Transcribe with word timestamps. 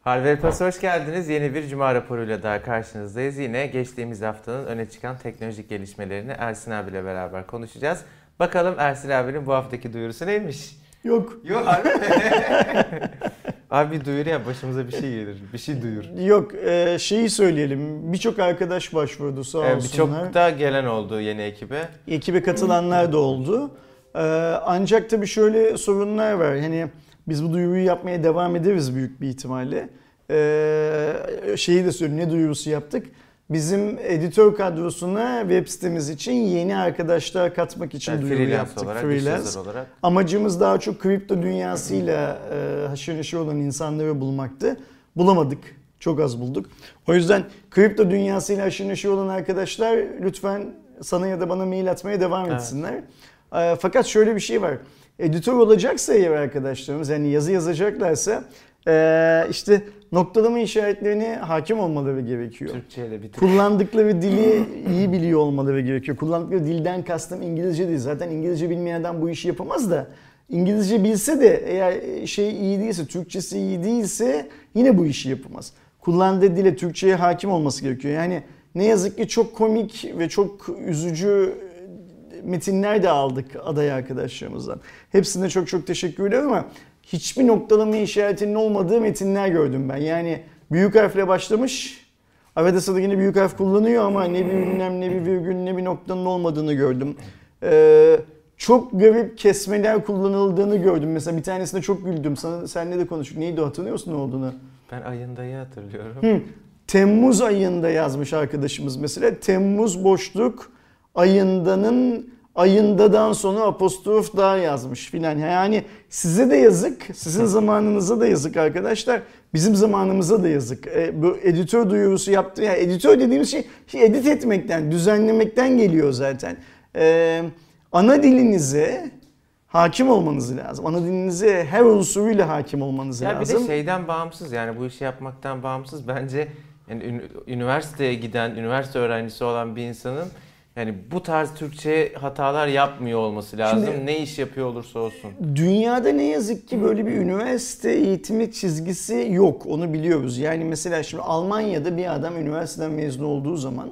Harvey 0.00 0.36
Plus 0.36 0.60
hoş 0.60 0.80
geldiniz. 0.80 1.28
Yeni 1.28 1.54
bir 1.54 1.68
Cuma 1.68 1.94
raporuyla 1.94 2.42
daha 2.42 2.62
karşınızdayız. 2.62 3.38
Yine 3.38 3.66
geçtiğimiz 3.66 4.22
haftanın 4.22 4.66
öne 4.66 4.88
çıkan 4.88 5.18
teknolojik 5.18 5.68
gelişmelerini 5.68 6.32
Ersin 6.38 6.70
abiyle 6.70 7.04
beraber 7.04 7.46
konuşacağız. 7.46 8.00
Bakalım 8.38 8.74
Ersin 8.78 9.10
abinin 9.10 9.46
bu 9.46 9.52
haftaki 9.52 9.92
duyurusu 9.92 10.26
neymiş? 10.26 10.76
Yok. 11.04 11.36
Yok 11.44 11.66
harbi 11.66 11.88
Abi 13.70 14.04
duyur 14.04 14.26
ya 14.26 14.46
başımıza 14.46 14.86
bir 14.86 14.92
şey 14.92 15.00
gelir. 15.00 15.36
Bir 15.52 15.58
şey 15.58 15.82
duyur. 15.82 16.04
Yok 16.18 16.54
e, 16.54 16.98
şeyi 16.98 17.30
söyleyelim. 17.30 18.12
Birçok 18.12 18.38
arkadaş 18.38 18.94
başvurdu 18.94 19.44
sağ 19.44 19.58
olsunlar. 19.58 19.82
Birçok 19.82 20.34
da 20.34 20.50
gelen 20.50 20.84
oldu 20.84 21.20
yeni 21.20 21.42
ekibe. 21.42 21.88
Ekibe 22.08 22.42
katılanlar 22.42 23.12
da 23.12 23.18
oldu. 23.18 23.70
E, 24.14 24.20
ancak 24.64 25.10
tabii 25.10 25.26
şöyle 25.26 25.76
sorunlar 25.78 26.32
var. 26.32 26.60
Hani 26.60 26.86
biz 27.28 27.44
bu 27.44 27.52
duyuruyu 27.52 27.84
yapmaya 27.84 28.24
devam 28.24 28.56
ederiz 28.56 28.94
büyük 28.96 29.20
bir 29.20 29.28
ihtimalle. 29.28 29.88
E, 30.30 31.56
şeyi 31.56 31.84
de 31.84 31.92
söyleyeyim 31.92 32.26
ne 32.26 32.30
duyurusu 32.30 32.70
yaptık. 32.70 33.06
Bizim 33.50 33.98
editör 34.02 34.54
kadrosuna 34.54 35.40
web 35.40 35.66
sitemiz 35.66 36.08
için 36.08 36.32
yeni 36.32 36.76
arkadaşlar 36.76 37.54
katmak 37.54 37.94
için 37.94 38.12
Yani 38.12 38.22
duyuru 38.22 38.42
yaptık. 38.42 38.84
olarak, 38.84 39.02
Freelance. 39.02 39.58
olarak. 39.58 39.86
Amacımız 40.02 40.60
daha 40.60 40.80
çok 40.80 41.00
kripto 41.00 41.42
dünyasıyla 41.42 42.38
e, 42.52 42.86
haşır 42.88 43.16
neşir 43.16 43.36
olan 43.36 43.56
insanları 43.56 44.20
bulmaktı. 44.20 44.76
Bulamadık. 45.16 45.58
Çok 46.00 46.20
az 46.20 46.40
bulduk. 46.40 46.66
O 47.08 47.14
yüzden 47.14 47.44
kripto 47.70 48.10
dünyasıyla 48.10 48.64
haşır 48.66 48.88
neşir 48.88 49.08
olan 49.08 49.28
arkadaşlar 49.28 49.98
lütfen 50.22 50.74
sana 51.02 51.26
ya 51.26 51.40
da 51.40 51.48
bana 51.48 51.66
mail 51.66 51.90
atmaya 51.90 52.20
devam 52.20 52.46
Evet. 52.46 52.60
etsinler. 52.60 52.94
E, 53.54 53.76
fakat 53.80 54.06
şöyle 54.06 54.34
bir 54.34 54.40
şey 54.40 54.62
var. 54.62 54.74
Editör 55.20 55.52
olacaksa 55.52 56.14
eğer 56.14 56.30
arkadaşlarımız 56.30 57.08
yani 57.08 57.28
yazı 57.28 57.52
yazacaklarsa 57.52 58.44
e, 58.88 59.46
işte 59.50 59.82
noktalama 60.12 60.58
işaretlerine 60.58 61.36
hakim 61.36 61.78
olmaları 61.80 62.20
gerekiyor. 62.20 62.70
Türkçe'ye 62.70 63.10
de 63.10 63.22
bir. 63.22 63.32
Kullandıkları 63.32 64.22
dili 64.22 64.64
iyi 64.94 65.12
biliyor 65.12 65.40
olmaları 65.40 65.80
gerekiyor. 65.80 66.16
Kullandıkları 66.16 66.64
dilden 66.66 67.02
kastım 67.02 67.42
İngilizce 67.42 67.88
değil. 67.88 67.98
Zaten 67.98 68.30
İngilizce 68.30 68.70
bilmeyen 68.70 69.00
adam 69.00 69.22
bu 69.22 69.30
işi 69.30 69.48
yapamaz 69.48 69.90
da. 69.90 70.06
İngilizce 70.48 71.04
bilse 71.04 71.40
de 71.40 71.64
eğer 71.66 72.26
şey 72.26 72.50
iyi 72.50 72.80
değilse, 72.80 73.06
Türkçesi 73.06 73.58
iyi 73.58 73.84
değilse 73.84 74.48
yine 74.74 74.98
bu 74.98 75.06
işi 75.06 75.28
yapamaz. 75.30 75.72
Kullandığı 76.00 76.56
dile 76.56 76.76
Türkçe'ye 76.76 77.14
hakim 77.14 77.50
olması 77.50 77.82
gerekiyor. 77.82 78.14
Yani 78.14 78.42
ne 78.74 78.84
yazık 78.84 79.16
ki 79.16 79.28
çok 79.28 79.54
komik 79.54 80.12
ve 80.18 80.28
çok 80.28 80.68
üzücü 80.86 81.54
metinler 82.44 83.02
de 83.02 83.08
aldık 83.08 83.46
aday 83.64 83.92
arkadaşlarımızdan. 83.92 84.80
Hepsine 85.12 85.48
çok 85.48 85.68
çok 85.68 85.86
teşekkür 85.86 86.26
ederim 86.26 86.46
ama 86.46 86.64
hiçbir 87.02 87.46
noktalama 87.46 87.96
işaretinin 87.96 88.54
olmadığı 88.54 89.00
metinler 89.00 89.48
gördüm 89.48 89.88
ben. 89.88 89.96
Yani 89.96 90.42
büyük 90.72 90.94
harfle 90.94 91.28
başlamış, 91.28 92.06
arada 92.56 92.80
sırada 92.80 93.00
yine 93.00 93.18
büyük 93.18 93.36
harf 93.36 93.56
kullanıyor 93.56 94.04
ama 94.04 94.24
ne 94.24 94.46
bir 94.46 94.52
ünlem, 94.52 95.00
ne 95.00 95.10
bir 95.10 95.26
virgül, 95.26 95.54
ne 95.54 95.76
bir 95.76 95.84
noktanın 95.84 96.26
olmadığını 96.26 96.72
gördüm. 96.72 97.16
Ee, 97.62 98.16
çok 98.56 99.00
garip 99.00 99.38
kesmeler 99.38 100.04
kullanıldığını 100.04 100.76
gördüm. 100.76 101.12
Mesela 101.12 101.36
bir 101.36 101.42
tanesinde 101.42 101.82
çok 101.82 102.04
güldüm. 102.04 102.36
Sana, 102.36 102.68
seninle 102.68 102.98
de 102.98 103.06
konuştuk. 103.06 103.38
Neydi 103.38 103.60
hatırlıyor 103.60 103.92
musun 103.92 104.12
ne 104.12 104.16
olduğunu? 104.16 104.52
Ben 104.92 105.02
ayındayı 105.02 105.56
hatırlıyorum. 105.56 106.16
Hı. 106.20 106.40
Temmuz 106.86 107.40
ayında 107.40 107.90
yazmış 107.90 108.32
arkadaşımız 108.32 108.96
mesela. 108.96 109.34
Temmuz 109.34 110.04
boşluk 110.04 110.72
ayındanın 111.14 112.30
ayındadan 112.54 113.32
sonra 113.32 113.60
apostrof 113.60 114.36
daha 114.36 114.56
yazmış 114.56 115.10
filan. 115.10 115.38
Yani 115.38 115.84
size 116.08 116.50
de 116.50 116.56
yazık, 116.56 117.02
sizin 117.14 117.44
zamanınıza 117.44 118.20
da 118.20 118.26
yazık 118.26 118.56
arkadaşlar. 118.56 119.22
Bizim 119.54 119.74
zamanımıza 119.76 120.42
da 120.42 120.48
yazık. 120.48 120.86
E, 120.86 121.22
bu 121.22 121.36
editör 121.42 121.90
duyurusu 121.90 122.30
yaptı. 122.30 122.62
Yani 122.62 122.78
editör 122.78 123.20
dediğimiz 123.20 123.50
şey, 123.50 123.64
şey 123.86 124.04
edit 124.04 124.26
etmekten, 124.26 124.92
düzenlemekten 124.92 125.78
geliyor 125.78 126.12
zaten. 126.12 126.56
E, 126.96 127.42
ana 127.92 128.22
dilinize 128.22 129.10
hakim 129.66 130.10
olmanız 130.10 130.56
lazım. 130.56 130.86
Ana 130.86 130.98
dilinize 131.02 131.64
her 131.70 131.82
unsuruyla 131.82 132.48
hakim 132.48 132.82
olmanız 132.82 133.20
Ya 133.20 133.30
bir 133.30 133.36
lazım. 133.36 133.62
de 133.62 133.66
şeyden 133.66 134.08
bağımsız 134.08 134.52
yani 134.52 134.78
bu 134.80 134.86
işi 134.86 135.04
yapmaktan 135.04 135.62
bağımsız 135.62 136.08
bence 136.08 136.48
yani 136.90 137.04
ün- 137.04 137.22
üniversiteye 137.46 138.14
giden, 138.14 138.50
üniversite 138.50 138.98
öğrencisi 138.98 139.44
olan 139.44 139.76
bir 139.76 139.82
insanın 139.82 140.28
yani 140.76 140.94
bu 141.12 141.22
tarz 141.22 141.54
Türkçe 141.54 142.12
hatalar 142.14 142.66
yapmıyor 142.66 143.18
olması 143.18 143.58
lazım. 143.58 143.84
Şimdi- 143.92 144.06
ne 144.06 144.18
iş 144.18 144.38
yapıyor 144.38 144.66
olursa 144.66 144.98
olsun. 144.98 145.30
Dünyada 145.54 146.08
ne 146.12 146.24
yazık 146.24 146.68
ki 146.68 146.82
böyle 146.82 147.06
bir 147.06 147.12
üniversite 147.12 147.92
eğitimi 147.92 148.52
çizgisi 148.52 149.28
yok. 149.30 149.66
Onu 149.66 149.92
biliyoruz. 149.92 150.38
Yani 150.38 150.64
mesela 150.64 151.02
şimdi 151.02 151.22
Almanya'da 151.22 151.96
bir 151.96 152.14
adam 152.14 152.36
üniversiteden 152.36 152.90
mezun 152.90 153.24
olduğu 153.24 153.56
zaman 153.56 153.88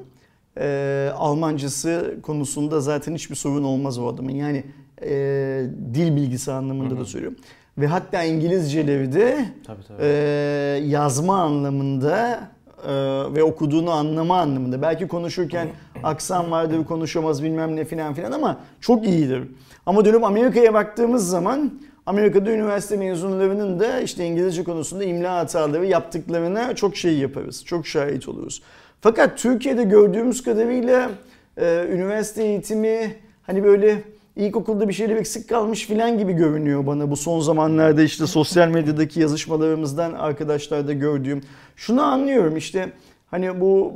e, 0.60 1.10
Almancası 1.16 2.16
konusunda 2.22 2.80
zaten 2.80 3.14
hiçbir 3.14 3.34
sorun 3.36 3.64
olmaz 3.64 3.98
o 3.98 4.06
adamın. 4.08 4.32
Yani 4.32 4.64
e, 5.02 5.10
dil 5.94 6.16
bilgisi 6.16 6.52
anlamında 6.52 6.90
Hı 6.94 6.96
hı. 6.96 7.00
da 7.00 7.04
söylüyorum. 7.04 7.38
Ve 7.78 7.86
hatta 7.86 8.22
İngilizceleri 8.24 9.12
de 9.12 9.44
Tabii 9.66 9.82
tabii. 9.88 10.02
e, 10.02 10.06
yazma 10.86 11.42
anlamında 11.42 12.40
e, 12.88 12.92
ve 13.34 13.42
okuduğunu 13.42 13.90
anlama 13.90 14.38
anlamında. 14.40 14.82
Belki 14.82 15.08
konuşurken 15.08 15.68
aksan 16.04 16.50
vardır, 16.50 16.84
konuşamaz 16.84 17.42
bilmem 17.42 17.76
ne 17.76 17.84
filan 17.84 18.14
filan 18.14 18.32
ama 18.32 18.60
çok 18.80 19.06
iyidir. 19.06 19.42
Ama 19.86 20.04
dönüp 20.04 20.24
Amerika'ya 20.24 20.74
baktığımız 20.74 21.28
zaman 21.28 21.72
Amerika'da 22.06 22.50
üniversite 22.50 22.96
mezunlarının 22.96 23.80
da 23.80 24.00
işte 24.00 24.24
İngilizce 24.24 24.64
konusunda 24.64 25.04
imla 25.04 25.36
hataları 25.36 25.86
yaptıklarına 25.86 26.76
çok 26.76 26.96
şey 26.96 27.18
yaparız. 27.18 27.64
Çok 27.64 27.86
şahit 27.86 28.28
oluruz. 28.28 28.62
Fakat 29.00 29.38
Türkiye'de 29.38 29.84
gördüğümüz 29.84 30.42
kadarıyla 30.42 31.10
e, 31.56 31.86
üniversite 31.92 32.44
eğitimi 32.44 33.14
hani 33.42 33.64
böyle 33.64 34.02
ilkokulda 34.36 34.88
bir 34.88 34.92
şeyler 34.92 35.16
eksik 35.16 35.48
kalmış 35.48 35.86
filan 35.86 36.18
gibi 36.18 36.32
görünüyor 36.32 36.86
bana 36.86 37.10
bu 37.10 37.16
son 37.16 37.40
zamanlarda 37.40 38.02
işte 38.02 38.26
sosyal 38.26 38.68
medyadaki 38.68 39.20
yazışmalarımızdan 39.20 40.12
arkadaşlarda 40.12 40.92
gördüğüm. 40.92 41.40
Şunu 41.76 42.02
anlıyorum 42.02 42.56
işte 42.56 42.92
hani 43.30 43.60
bu 43.60 43.92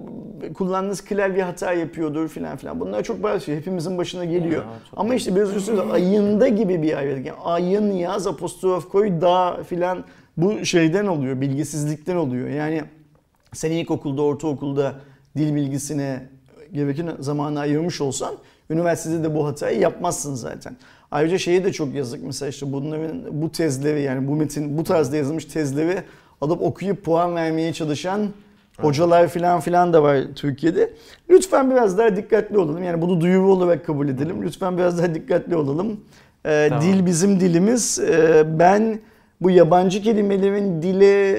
kullandığınız 0.54 1.04
klavye 1.04 1.42
hata 1.44 1.72
yapıyordur 1.72 2.28
filan 2.28 2.56
filan. 2.56 2.80
Bunlar 2.80 3.02
çok 3.02 3.22
bazı 3.22 3.44
şey 3.44 3.56
hepimizin 3.56 3.98
başına 3.98 4.24
geliyor. 4.24 4.62
Ya, 4.62 4.68
Ama 4.96 5.14
işte 5.14 5.36
biraz 5.36 5.48
söyledim 5.48 5.90
ayında 5.90 6.48
gibi 6.48 6.82
bir 6.82 6.96
ayet. 6.96 7.26
Yani 7.26 7.38
ayın 7.44 7.92
yaz 7.92 8.26
apostrof 8.26 8.88
koy 8.88 9.20
da 9.20 9.62
filan 9.68 10.04
bu 10.36 10.64
şeyden 10.64 11.06
oluyor 11.06 11.40
bilgisizlikten 11.40 12.16
oluyor. 12.16 12.48
Yani 12.48 12.82
sen 13.52 13.70
ilkokulda, 13.70 14.22
ortaokulda 14.22 14.94
dil 15.36 15.54
bilgisine 15.54 16.28
gereken 16.72 17.10
zamanı 17.18 17.60
ayırmış 17.60 18.00
olsan 18.00 18.34
üniversitede 18.70 19.24
de 19.24 19.34
bu 19.34 19.46
hatayı 19.46 19.78
yapmazsın 19.78 20.34
zaten. 20.34 20.76
Ayrıca 21.10 21.38
şeye 21.38 21.64
de 21.64 21.72
çok 21.72 21.94
yazık 21.94 22.22
mesela 22.22 22.48
işte 22.48 22.72
bunların 22.72 23.42
bu 23.42 23.52
tezleri 23.52 24.02
yani 24.02 24.28
bu 24.28 24.36
metin 24.36 24.78
bu 24.78 24.84
tarzda 24.84 25.16
yazılmış 25.16 25.44
tezleri 25.44 26.02
alıp 26.40 26.62
okuyup 26.62 27.04
puan 27.04 27.34
vermeye 27.34 27.72
çalışan 27.72 28.28
hocalar 28.82 29.28
filan 29.28 29.60
filan 29.60 29.92
da 29.92 30.02
var 30.02 30.18
Türkiye'de. 30.36 30.90
Lütfen 31.30 31.70
biraz 31.70 31.98
daha 31.98 32.16
dikkatli 32.16 32.58
olalım. 32.58 32.82
Yani 32.82 33.02
bunu 33.02 33.20
duyuru 33.20 33.52
olarak 33.52 33.86
kabul 33.86 34.08
edelim. 34.08 34.42
Lütfen 34.42 34.76
biraz 34.78 34.98
daha 34.98 35.14
dikkatli 35.14 35.56
olalım. 35.56 36.00
Ee, 36.46 36.66
Tamam. 36.68 36.84
Dil 36.84 37.06
bizim 37.06 37.40
dilimiz. 37.40 37.98
Ee, 37.98 38.44
ben 38.58 38.98
bu 39.40 39.50
yabancı 39.50 40.02
kelimelerin 40.02 40.82
dile 40.82 41.38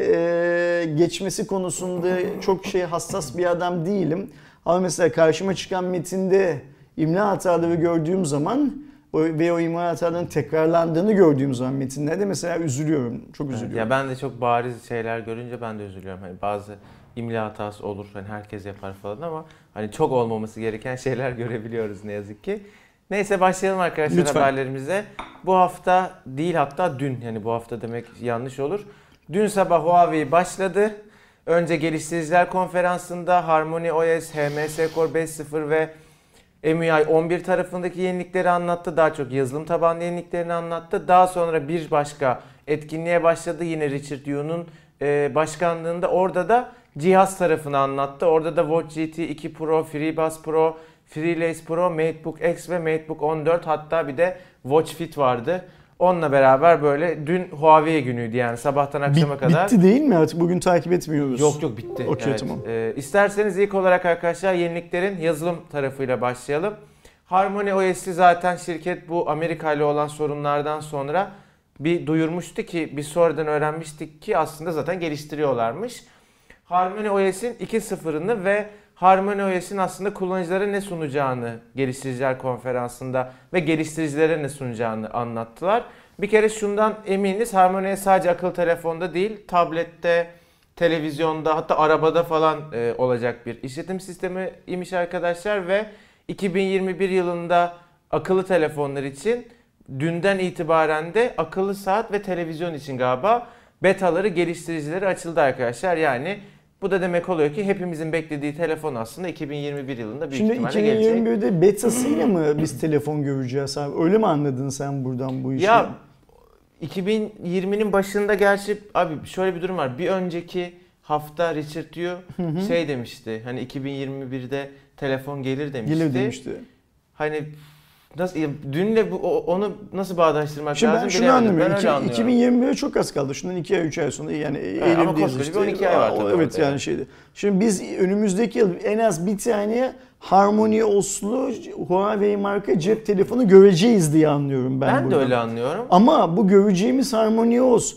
e, 0.81 0.86
geçmesi 0.86 1.48
konusunda 1.48 2.08
çok 2.42 2.66
şey 2.66 2.81
hassas 2.81 3.38
bir 3.38 3.46
adam 3.46 3.86
değilim. 3.86 4.30
Ama 4.66 4.80
mesela 4.80 5.12
karşıma 5.12 5.54
çıkan 5.54 5.84
metinde 5.84 6.62
imla 6.98 7.28
hataları 7.28 7.75
gördüğüm 7.75 8.25
zaman 8.25 8.74
ve 9.14 9.54
o 9.54 9.60
imla 9.60 9.88
hatalarının 9.88 10.28
tekrarlandığını 10.28 11.14
gördüğüm 11.14 11.54
zaman 11.54 11.74
metinlerde 11.74 12.25
mesela 12.25 12.58
üzülüyorum. 12.58 13.22
Çok 13.34 13.48
Evet, 13.48 13.56
üzülüyorum. 13.56 13.80
Ya 13.80 13.89
ben 13.89 14.10
de 14.10 14.16
çok 14.16 14.42
bariz 14.42 14.88
şeyler 14.88 15.19
görünce 15.19 15.62
ben 15.62 15.80
de 15.80 15.84
üzülüyorum. 15.84 16.22
Hani 16.22 16.34
bazı 16.42 16.75
imla 17.15 17.45
hatası 17.45 17.88
olur. 17.88 18.06
Hani 18.13 18.27
herkes 18.27 18.65
yapar 18.65 18.94
falan 18.94 19.21
ama 19.21 19.45
hani 19.74 19.92
çok 19.92 20.12
olmaması 20.12 20.60
gereken 20.60 20.95
şeyler 20.95 21.31
görebiliyoruz 21.42 22.04
ne 22.04 22.12
yazık 22.12 22.44
ki. 22.44 22.60
Neyse 23.10 23.39
başlayalım 23.39 23.80
arkadaşlar 23.80 24.18
Lütfen. 24.18 24.33
haberlerimize. 24.33 25.06
Bu 25.45 25.56
hafta 25.56 26.12
değil 26.25 26.56
hatta 26.56 27.00
dün 27.00 27.21
yani 27.21 27.44
bu 27.44 27.51
hafta 27.51 27.81
demek 27.81 28.06
yanlış 28.21 28.60
olur. 28.60 28.80
Dün 29.33 29.48
sabah 29.48 29.83
Huawei 29.83 30.31
başladı. 30.31 30.95
Önce 31.45 31.75
geliştiriciler 31.75 32.50
konferansında 32.50 33.48
Harmony 33.48 33.92
OS, 33.92 34.31
HMS 34.33 34.94
Core 34.95 35.24
5.0 35.24 35.69
ve 35.69 35.89
MUI 36.74 36.92
11 36.94 37.44
tarafındaki 37.44 38.01
yenilikleri 38.01 38.50
anlattı. 38.50 38.98
Daha 38.98 39.13
çok 39.13 39.31
yazılım 39.31 39.65
tabanlı 39.65 40.04
yeniliklerini 40.04 40.54
anlattı. 40.54 41.07
Daha 41.07 41.27
sonra 41.27 41.68
bir 41.68 41.92
başka 41.92 42.42
etkinliğe 42.68 43.24
başladı. 43.24 43.63
Yine 43.63 43.89
Richard 43.89 44.25
Yu'nun 44.25 44.68
e, 45.01 45.31
başkanlığında. 45.36 46.07
Orada 46.07 46.50
da 46.50 46.71
cihaz 46.98 47.38
tarafını 47.38 47.78
anlattı. 47.78 48.25
Orada 48.25 48.56
da 48.56 48.62
Watch 48.62 48.95
GT 48.95 49.19
2 49.19 49.54
Pro, 49.54 49.84
FreeBuds 49.84 50.42
Pro, 50.42 50.78
FreeLace 51.07 51.60
Pro, 51.68 51.90
MateBook 51.90 52.42
X 52.56 52.69
ve 52.69 52.80
MateBook 52.80 53.24
14 53.24 53.68
hatta 53.68 54.07
bir 54.07 54.18
de 54.18 54.38
Watch 54.63 54.94
Fit 54.94 55.18
vardı. 55.18 55.66
Onunla 56.00 56.31
beraber 56.31 56.84
böyle 56.84 57.28
dün 57.28 57.48
Huawei 57.51 58.04
günüydü 58.04 58.38
yani 58.38 58.57
sabahtan 58.57 59.01
akşama 59.01 59.34
Bit- 59.34 59.40
kadar. 59.40 59.66
Bitti 59.66 59.84
değil 59.84 60.01
mi 60.01 60.16
artık? 60.18 60.40
Bugün 60.40 60.60
takip 60.60 60.94
etmiyoruz. 60.94 61.40
Yok 61.42 61.62
yok 61.63 61.78
bitti. 61.78 62.06
Okey, 62.07 62.28
Evet. 62.30 62.40
tamam. 62.40 62.57
Ee, 62.68 62.94
isterseniz 62.96 63.57
ilk 63.57 63.74
olarak 63.74 64.06
arkadaşlar 64.06 64.54
yeniliklerin 64.54 65.18
yazılım 65.18 65.56
tarafıyla 65.72 66.22
başlayalım. 66.22 66.74
Harmony 67.25 67.74
OS'i 67.74 68.13
zaten 68.13 68.56
şirket 68.56 69.10
bu 69.10 69.30
Amerika 69.30 69.74
ile 69.74 69.84
olan 69.84 70.07
sorunlardan 70.07 70.80
sonra 70.80 71.31
bir 71.80 72.07
duyurmuştu 72.07 72.63
ki 72.63 72.94
biz 72.98 73.07
sonradan 73.07 73.48
öğrenmiştik 73.48 74.22
ki 74.22 74.38
aslında 74.38 74.72
zaten 74.72 75.00
geliştiriyorlarmış. 75.00 76.04
Harmony 76.65 77.10
OS'in 77.10 77.54
2.0'ını 77.54 78.45
ve 78.45 78.69
Harmony 78.95 79.57
OS'in 79.57 79.77
aslında 79.77 80.13
kullanıcılara 80.13 80.68
ne 80.68 80.81
sunacağını 80.81 81.60
geliştiriciler 81.75 82.38
konferansında 82.38 83.33
ve 83.54 83.60
geliştiricilere 83.60 84.44
ne 84.44 84.50
sunacağını 84.50 85.10
anlattılar. 85.10 85.83
Bir 86.19 86.30
kere 86.30 86.50
şundan 86.50 86.94
eminiz 87.06 87.54
Harmony 87.54 87.94
OS 87.94 88.00
sadece 88.00 88.31
akıllı 88.31 88.54
telefonda 88.54 89.13
değil 89.13 89.48
tablette, 89.48 90.31
televizyonda 90.75 91.56
hatta 91.56 91.77
arabada 91.77 92.24
falan 92.24 92.62
e, 92.74 92.94
olacak 92.98 93.45
bir 93.45 93.63
işletim 93.63 94.00
sistemi 94.00 94.51
imiş 94.68 94.94
arkadaşlar 94.94 95.68
ve 95.68 95.86
2021 96.27 97.10
yılında 97.10 97.74
akıllı 98.12 98.45
telefonlar 98.45 99.04
için 99.04 99.48
dünden 100.00 100.39
itibaren 100.39 101.13
de 101.13 101.33
akıllı 101.38 101.75
saat 101.75 102.12
ve 102.12 102.21
televizyon 102.21 102.74
için 102.74 102.98
galiba 102.98 103.48
betaları 103.83 104.27
geliştiricileri 104.27 105.07
açıldı 105.07 105.42
arkadaşlar. 105.42 105.98
Yani 105.98 106.39
bu 106.83 106.91
da 106.91 107.01
demek 107.01 107.30
oluyor 107.30 107.53
ki 107.53 107.63
hepimizin 107.63 108.13
beklediği 108.13 108.56
telefon 108.56 108.95
aslında 108.95 109.27
2021 109.27 109.97
yılında 109.97 110.31
büyük 110.31 110.38
Şimdi 110.38 110.51
ihtimalle 110.51 110.81
gelecek. 110.81 111.18
2021'de 111.18 111.62
betasıyla 111.62 112.27
mı 112.27 112.57
biz 112.57 112.80
telefon 112.80 113.24
göreceğiz 113.24 113.77
abi? 113.77 114.03
Öyle 114.03 114.18
mi 114.18 114.27
anladın 114.27 114.69
sen 114.69 115.06
buradan 115.06 115.44
bu 115.44 115.53
işi? 115.53 115.65
Ya 115.65 115.89
2020'nin 116.83 117.94
başında 117.94 118.33
gerçi 118.33 118.77
abi 118.94 119.25
şöyle 119.25 119.56
bir 119.56 119.62
durum 119.62 119.77
var. 119.77 119.97
Bir 119.97 120.09
önceki 120.09 120.74
hafta 121.01 121.56
Richard 121.56 121.95
Yu 121.95 122.12
şey 122.68 122.88
demişti. 122.88 123.41
Hani 123.44 123.65
2021'de 123.65 124.69
telefon 124.97 125.44
gelir 125.44 125.74
demişti. 125.74 125.97
Gelir 125.97 126.13
demişti. 126.13 126.51
Hani 127.13 127.44
nasıl 128.18 128.39
ya 128.39 128.50
dünle 128.71 129.12
bu 129.12 129.18
onu 129.39 129.71
nasıl 129.94 130.18
bağdaştırmak 130.18 130.77
Şimdi 130.77 130.89
ben 130.92 130.95
lazım 130.98 131.10
şunu 131.12 131.21
bilemedim. 131.21 131.38
anlamıyorum. 131.48 131.71
Ben 131.71 131.77
öyle 131.77 131.89
anlıyorum. 131.89 132.30
2021'e 132.63 132.74
çok 132.74 132.98
az 132.98 133.12
kaldı. 133.13 133.36
Şundan 133.36 133.56
2 133.57 133.77
ay 133.77 133.88
3 133.88 133.98
ay 133.98 134.12
sonra 134.12 134.31
yani 134.31 134.57
ama 134.57 134.88
Eylül'deyiz 134.88 135.19
koskoca 135.38 135.42
işte. 135.44 135.54
bir 135.54 135.60
12 135.68 135.89
ay 135.89 135.98
var 135.98 136.15
tabii 136.18 136.30
Evet 136.36 136.51
orada 136.56 136.62
yani 136.65 136.80
şeydi. 136.80 137.07
Şimdi 137.36 137.60
biz 137.60 137.81
önümüzdeki 138.00 138.60
yıl 138.60 138.69
en 138.83 139.00
az 139.00 139.25
bir 139.27 139.38
tane 139.38 139.94
Harmony 140.19 140.83
Oslo 140.83 141.50
Huawei 141.88 142.38
marka 142.38 142.80
cep 142.80 143.06
telefonu 143.06 143.48
göreceğiz 143.48 144.13
diye 144.13 144.27
anlıyorum 144.27 144.81
ben, 144.81 144.95
Ben, 144.95 145.01
de 145.01 145.06
buradan. 145.06 145.21
öyle 145.24 145.36
anlıyorum. 145.36 145.86
Ama 145.89 146.38
bu 146.38 146.48
göreceğimiz 146.48 147.13
Harmony 147.13 147.62
OS 147.62 147.94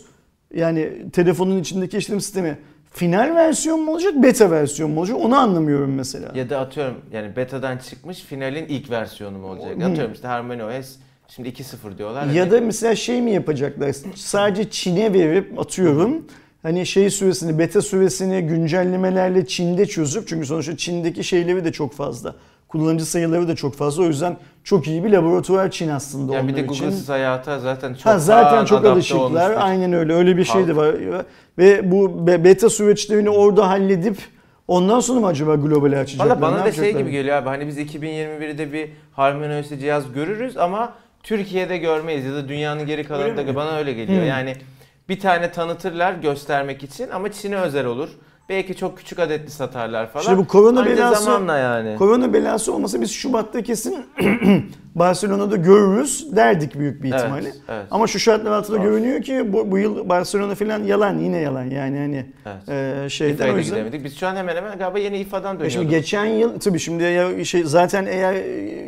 yani 0.53 0.89
telefonun 1.13 1.59
içindeki 1.59 1.97
işletim 1.97 2.21
sistemi 2.21 2.57
final 2.91 3.35
versiyon 3.35 3.79
mu 3.81 3.91
olacak, 3.91 4.13
beta 4.23 4.51
versiyon 4.51 4.91
mu 4.91 4.99
olacak 4.99 5.17
onu 5.21 5.35
anlamıyorum 5.37 5.95
mesela. 5.95 6.31
Ya 6.35 6.49
da 6.49 6.59
atıyorum 6.59 6.95
yani 7.13 7.35
betadan 7.35 7.77
çıkmış 7.77 8.19
finalin 8.21 8.65
ilk 8.65 8.89
versiyonu 8.89 9.37
mu 9.37 9.47
olacak? 9.47 9.81
Hı. 9.81 9.85
Atıyorum 9.85 10.13
işte 10.13 10.27
Harmony 10.27 10.63
OS 10.63 10.87
şimdi 11.27 11.49
2.0 11.49 11.97
diyorlar. 11.97 12.25
Ya 12.27 12.43
Hani 12.43 12.51
da 12.51 12.61
mesela 12.61 12.95
şey 12.95 13.21
mi 13.21 13.31
yapacaklar? 13.31 13.95
Sadece 14.15 14.69
Çin'e 14.69 15.13
verip 15.13 15.59
atıyorum. 15.59 16.25
Hani 16.63 16.85
şey 16.85 17.09
süresini, 17.09 17.59
beta 17.59 17.81
süresini 17.81 18.41
güncellemelerle 18.41 19.45
Çin'de 19.47 19.85
çözüp 19.85 20.27
çünkü 20.27 20.45
sonuçta 20.45 20.77
Çin'deki 20.77 21.23
şeyleri 21.23 21.65
de 21.65 21.71
çok 21.71 21.93
fazla. 21.93 22.35
Kullanıcı 22.67 23.05
sayıları 23.05 23.47
da 23.47 23.55
çok 23.55 23.75
fazla. 23.75 24.03
O 24.03 24.05
yüzden 24.05 24.37
çok 24.63 24.87
iyi 24.87 25.03
bir 25.03 25.09
laboratuvar 25.11 25.71
Çin 25.71 25.89
aslında 25.89 26.33
yani 26.33 26.47
bir 26.47 26.53
onlar 26.53 26.63
de 26.69 26.73
için. 26.73 26.83
Google'sız 26.85 27.09
hayata 27.09 27.59
zaten 27.59 27.93
çok 27.93 28.05
Ha, 28.05 28.19
zaten 28.19 28.65
çok 28.65 28.85
alışıklar. 28.85 29.19
olmuş 29.21 29.41
bir- 29.41 29.65
Aynen 29.67 29.93
öyle. 29.93 30.13
Öyle 30.13 30.37
bir 30.37 30.43
şey 30.43 30.67
de 30.67 30.73
halk. 30.73 30.77
var. 30.77 30.95
Ve 31.57 31.91
bu 31.91 32.27
be- 32.27 32.43
beta 32.43 32.69
süreçlerini 32.69 33.29
orada 33.29 33.69
halledip 33.69 34.17
ondan 34.67 34.99
sonra 34.99 35.19
mı 35.19 35.27
acaba 35.27 35.55
globale 35.55 35.97
açacaklar? 35.99 36.35
Valla 36.35 36.41
bana 36.41 36.65
da 36.65 36.71
şey 36.71 36.97
gibi 36.97 37.11
geliyor 37.11 37.37
abi 37.37 37.49
hani 37.49 37.67
biz 37.67 37.77
2021'de 37.77 38.73
bir 38.73 38.89
Harmony 39.13 39.59
OS 39.59 39.69
cihaz 39.69 40.13
görürüz 40.13 40.57
ama 40.57 40.93
Türkiye'de 41.23 41.77
görmeyiz 41.77 42.25
ya 42.25 42.33
da 42.33 42.47
dünyanın 42.49 42.85
geri 42.85 43.03
kalanında 43.03 43.41
Öyle 43.41 43.55
bana 43.55 43.71
öyle 43.77 43.93
geliyor. 43.93 44.21
Hı. 44.21 44.25
Yani 44.25 44.55
bir 45.09 45.19
tane 45.19 45.51
tanıtırlar 45.51 46.13
göstermek 46.13 46.83
için 46.83 47.09
ama 47.09 47.31
Çin'e 47.31 47.55
özel 47.57 47.85
olur. 47.85 48.09
Belki 48.49 48.75
çok 48.75 48.97
küçük 48.97 49.19
adetli 49.19 49.51
satarlar 49.51 50.07
falan. 50.11 50.21
İşte 50.23 50.37
bu 50.37 50.47
korona 50.47 50.79
Anca 50.79 50.91
belası- 50.91 51.23
zamanla 51.23 51.57
yani. 51.57 51.95
Korona 51.95 52.33
belası 52.33 52.73
olmasa 52.73 53.01
biz 53.01 53.11
Şubat'ta 53.11 53.61
kesin 53.63 54.05
Barcelona'da 54.95 55.55
görürüz 55.55 56.35
derdik 56.35 56.75
büyük 56.79 57.03
bir 57.03 57.11
Evet, 57.11 57.19
ihtimalle. 57.21 57.51
evet. 57.69 57.85
Ama 57.91 58.07
şu 58.07 58.19
şartlar 58.19 58.51
altında 58.51 58.77
Doğru. 58.77 58.83
görünüyor 58.85 59.21
ki 59.21 59.53
bu, 59.53 59.71
bu 59.71 59.77
yıl 59.77 60.09
Barcelona 60.09 60.55
falan 60.55 60.83
yalan 60.83 61.17
yine 61.17 61.37
yalan 61.37 61.63
yani 61.63 61.97
hani 61.97 62.25
Evet. 62.45 62.69
e, 63.05 63.09
şeyden 63.09 63.33
İFA'ya 63.33 63.53
o 63.53 63.57
yüzden. 63.57 63.75
gidemedik. 63.77 64.03
Biz 64.05 64.17
şu 64.17 64.27
an 64.27 64.35
hemen 64.35 64.55
hemen 64.55 64.77
galiba 64.77 64.99
yeni 64.99 65.17
İFA'dan 65.17 65.51
E 65.55 65.59
dönüyoruz. 65.59 65.73
Şimdi 65.73 65.87
geçen 65.89 66.25
yıl 66.25 66.59
tabii 66.59 66.79
şimdi 66.79 67.03
ya 67.03 67.45
şey 67.45 67.63
zaten 67.63 68.05
eğer 68.05 68.35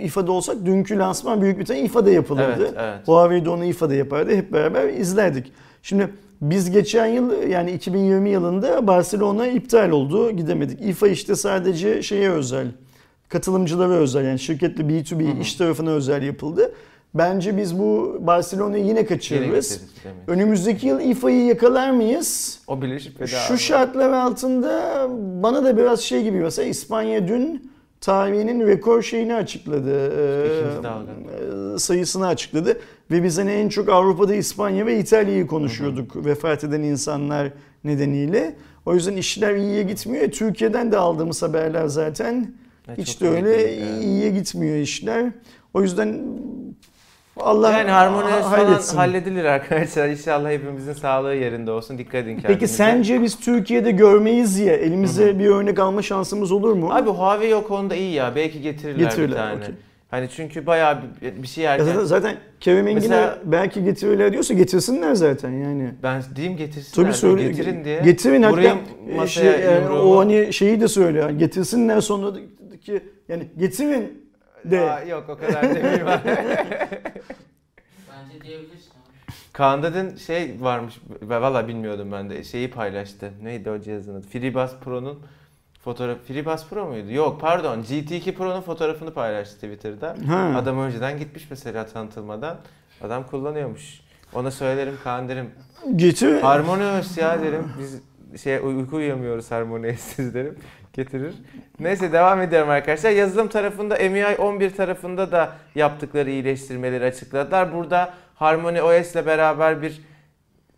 İFA'da 0.01 0.31
olsak 0.31 0.65
dünkü 0.65 0.97
lansman 0.97 1.41
büyük 1.41 1.59
bir 1.59 1.65
tane 1.65 1.79
İFA'da 1.79 2.11
yapılırdı. 2.11 2.57
Evet, 2.59 2.73
evet. 2.77 3.07
Huawei 3.07 3.45
de 3.45 3.49
onu 3.49 3.65
İFA'da 3.65 3.93
yapardı. 3.93 4.35
Hep 4.35 4.53
beraber 4.53 4.89
izlerdik. 4.89 5.51
Şimdi 5.83 6.09
biz 6.41 6.71
geçen 6.71 7.05
yıl 7.05 7.47
yani 7.49 7.71
2020 7.71 8.29
yılında 8.29 8.87
Barcelona 8.87 9.47
iptal 9.47 9.89
oldu. 9.91 10.31
Gidemedik. 10.31 10.81
İFA 10.81 11.07
işte 11.07 11.35
sadece 11.35 12.01
şeye 12.01 12.29
özel. 12.29 12.67
Katılımcılara 13.29 13.93
özel 13.93 14.25
yani 14.25 14.39
şirketli 14.39 14.83
B2B 14.83 15.41
iş 15.41 15.53
tarafına 15.53 15.89
özel 15.91 16.23
yapıldı. 16.23 16.71
Bence 17.13 17.57
biz 17.57 17.79
bu 17.79 18.17
Barcelona'yı 18.21 18.85
yine 18.85 19.05
kaçırırız. 19.05 19.81
Önümüzdeki 20.27 20.87
yıl 20.87 20.99
İFA'yı 20.99 21.45
yakalar 21.45 21.91
mıyız? 21.91 22.59
O 22.67 22.81
bile 22.81 22.99
şüpheli 22.99 23.27
Şu 23.27 23.57
şartlar 23.57 24.09
altında 24.11 25.07
bana 25.43 25.63
da 25.63 25.77
biraz 25.77 26.01
şey 26.01 26.23
gibi 26.23 26.37
mesela 26.39 26.67
İspanya 26.69 27.27
dün 27.27 27.71
tarihinin 28.01 28.67
rekor 28.67 29.01
şeyini 29.01 29.35
açıkladı. 29.35 30.11
Ee, 30.17 30.45
İkinci 30.45 30.83
dalga. 30.83 31.11
e, 31.75 31.79
sayısını 31.79 32.27
açıkladı. 32.27 32.77
Ve 33.11 33.23
biz 33.23 33.37
hani 33.37 33.51
en 33.51 33.69
çok 33.69 33.89
Avrupa'da 33.89 34.35
İspanya 34.35 34.85
ve 34.85 34.99
İtalya'yı 34.99 35.47
konuşuyorduk 35.47 36.25
vefat 36.25 36.63
eden 36.63 36.81
insanlar 36.81 37.49
nedeniyle. 37.83 38.55
O 38.85 38.95
yüzden 38.95 39.15
işler 39.17 39.55
iyiye 39.55 39.83
gitmiyor. 39.83 40.23
E, 40.23 40.31
Türkiye'den 40.31 40.91
de 40.91 40.97
aldığımız 40.97 41.41
haberler 41.43 41.87
zaten 41.87 42.51
Evet, 42.87 42.97
hiç 42.97 43.11
çok 43.11 43.21
de 43.21 43.29
öyle 43.29 43.53
evet. 43.53 44.03
iyiye 44.03 44.29
gitmiyor 44.29 44.75
işler. 44.75 45.25
O 45.73 45.81
yüzden 45.81 46.21
Allah 47.37 47.71
Yani 47.71 47.91
harmoni 47.91 48.29
halletsin. 48.31 48.97
halledilir 48.97 49.45
arkadaşlar. 49.45 50.07
İnşallah 50.09 50.49
hepimizin 50.49 50.93
sağlığı 50.93 51.35
yerinde 51.35 51.71
olsun. 51.71 51.97
Dikkat 51.97 52.15
edin 52.15 52.25
kendinize. 52.35 52.47
Peki 52.53 52.67
sence 52.67 53.21
biz 53.21 53.39
Türkiye'de 53.39 53.91
görmeyiz 53.91 54.59
ya 54.59 54.73
elimize 54.75 55.39
bir 55.39 55.45
örnek 55.47 55.79
alma 55.79 56.01
şansımız 56.01 56.51
olur 56.51 56.73
mu? 56.73 56.89
Abi 56.93 57.09
Huawei 57.09 57.55
o 57.55 57.63
konuda 57.67 57.95
iyi 57.95 58.13
ya. 58.13 58.35
Belki 58.35 58.61
getirirler, 58.61 58.99
Getirirler, 58.99 59.29
bir 59.29 59.35
tane. 59.35 59.55
okey. 59.63 59.75
Hani 60.09 60.29
çünkü 60.29 60.65
bayağı 60.65 61.01
bir, 61.21 61.43
bir 61.43 61.47
şey 61.47 61.63
Ya 61.63 61.71
erken. 61.73 61.85
zaten, 61.85 62.03
zaten 62.03 62.37
Kerem 62.59 62.87
Engin'e 62.87 63.29
belki 63.43 63.83
getirirler 63.83 64.31
diyorsa 64.31 64.53
getirsinler 64.53 65.15
zaten 65.15 65.51
yani. 65.51 65.93
Ben 66.03 66.23
diyeyim 66.35 66.57
getirsinler. 66.57 67.05
Tabii 67.05 67.17
söyle. 67.17 67.43
Getirin 67.43 67.83
diye. 67.85 67.99
Getirin 68.01 68.43
hatta 68.43 68.53
Vurayım 68.53 68.79
e, 69.09 69.15
masaya 69.15 69.57
şey, 69.57 69.65
yani 69.65 69.83
yumruğumu. 69.83 70.13
o 70.15 70.19
hani 70.19 70.53
şeyi 70.53 70.81
de 70.81 70.87
söyle. 70.87 71.19
Yani 71.19 71.37
getirsinler 71.37 72.01
sonra 72.01 72.35
da 72.35 72.39
ki 72.81 73.03
yani 73.27 73.47
getirin 73.57 74.29
de. 74.65 74.79
Aa, 74.91 75.01
yok 75.01 75.25
o 75.29 75.37
kadar 75.37 75.75
demeyeyim. 75.75 76.05
Bence 78.09 78.41
diyebilirsin 78.43 78.91
abi. 78.91 79.33
Kaan'da 79.53 79.93
dün 79.93 80.15
şey 80.15 80.55
varmış. 80.59 80.99
Valla 81.21 81.67
bilmiyordum 81.67 82.11
ben 82.11 82.29
de. 82.29 82.43
Şeyi 82.43 82.69
paylaştı. 82.69 83.31
Neydi 83.43 83.69
o 83.69 83.79
cihazın 83.79 84.15
adı? 84.15 84.27
FreeBuds 84.27 84.71
Pro'nun 84.83 85.19
fotoğraf 85.83 86.17
FreeBuds 86.27 86.67
Pro 86.69 86.85
muydu? 86.85 87.11
Yok 87.11 87.41
pardon. 87.41 87.79
GT2 87.81 88.33
Pro'nun 88.33 88.61
fotoğrafını 88.61 89.13
paylaştı 89.13 89.55
Twitter'da. 89.55 90.15
Ha. 90.27 90.53
Adam 90.57 90.79
önceden 90.79 91.17
gitmiş 91.17 91.47
mesela 91.49 91.85
tanıtılmadan. 91.85 92.57
Adam 93.01 93.27
kullanıyormuş. 93.27 94.01
Ona 94.33 94.51
söylerim 94.51 94.97
Kaan 95.03 95.29
derim. 95.29 95.51
Getir. 95.95 96.41
Harmonious 96.41 97.17
ya 97.17 97.41
derim. 97.41 97.67
Biz 97.79 98.01
şey 98.41 98.57
uyku 98.57 98.95
uyuyamıyoruz 98.95 99.51
harmoniyesiz 99.51 100.33
derim. 100.33 100.55
Getirir. 100.93 101.33
Neyse 101.79 102.11
devam 102.11 102.41
ediyorum 102.41 102.69
arkadaşlar. 102.69 103.11
Yazılım 103.11 103.47
tarafında 103.47 103.95
MII 103.95 104.35
11 104.37 104.75
tarafında 104.75 105.31
da 105.31 105.55
yaptıkları 105.75 106.29
iyileştirmeleri 106.29 107.05
açıkladılar. 107.05 107.73
Burada 107.73 108.13
Harmony 108.35 108.81
OS 108.81 109.11
ile 109.11 109.25
beraber 109.25 109.81
bir 109.81 110.01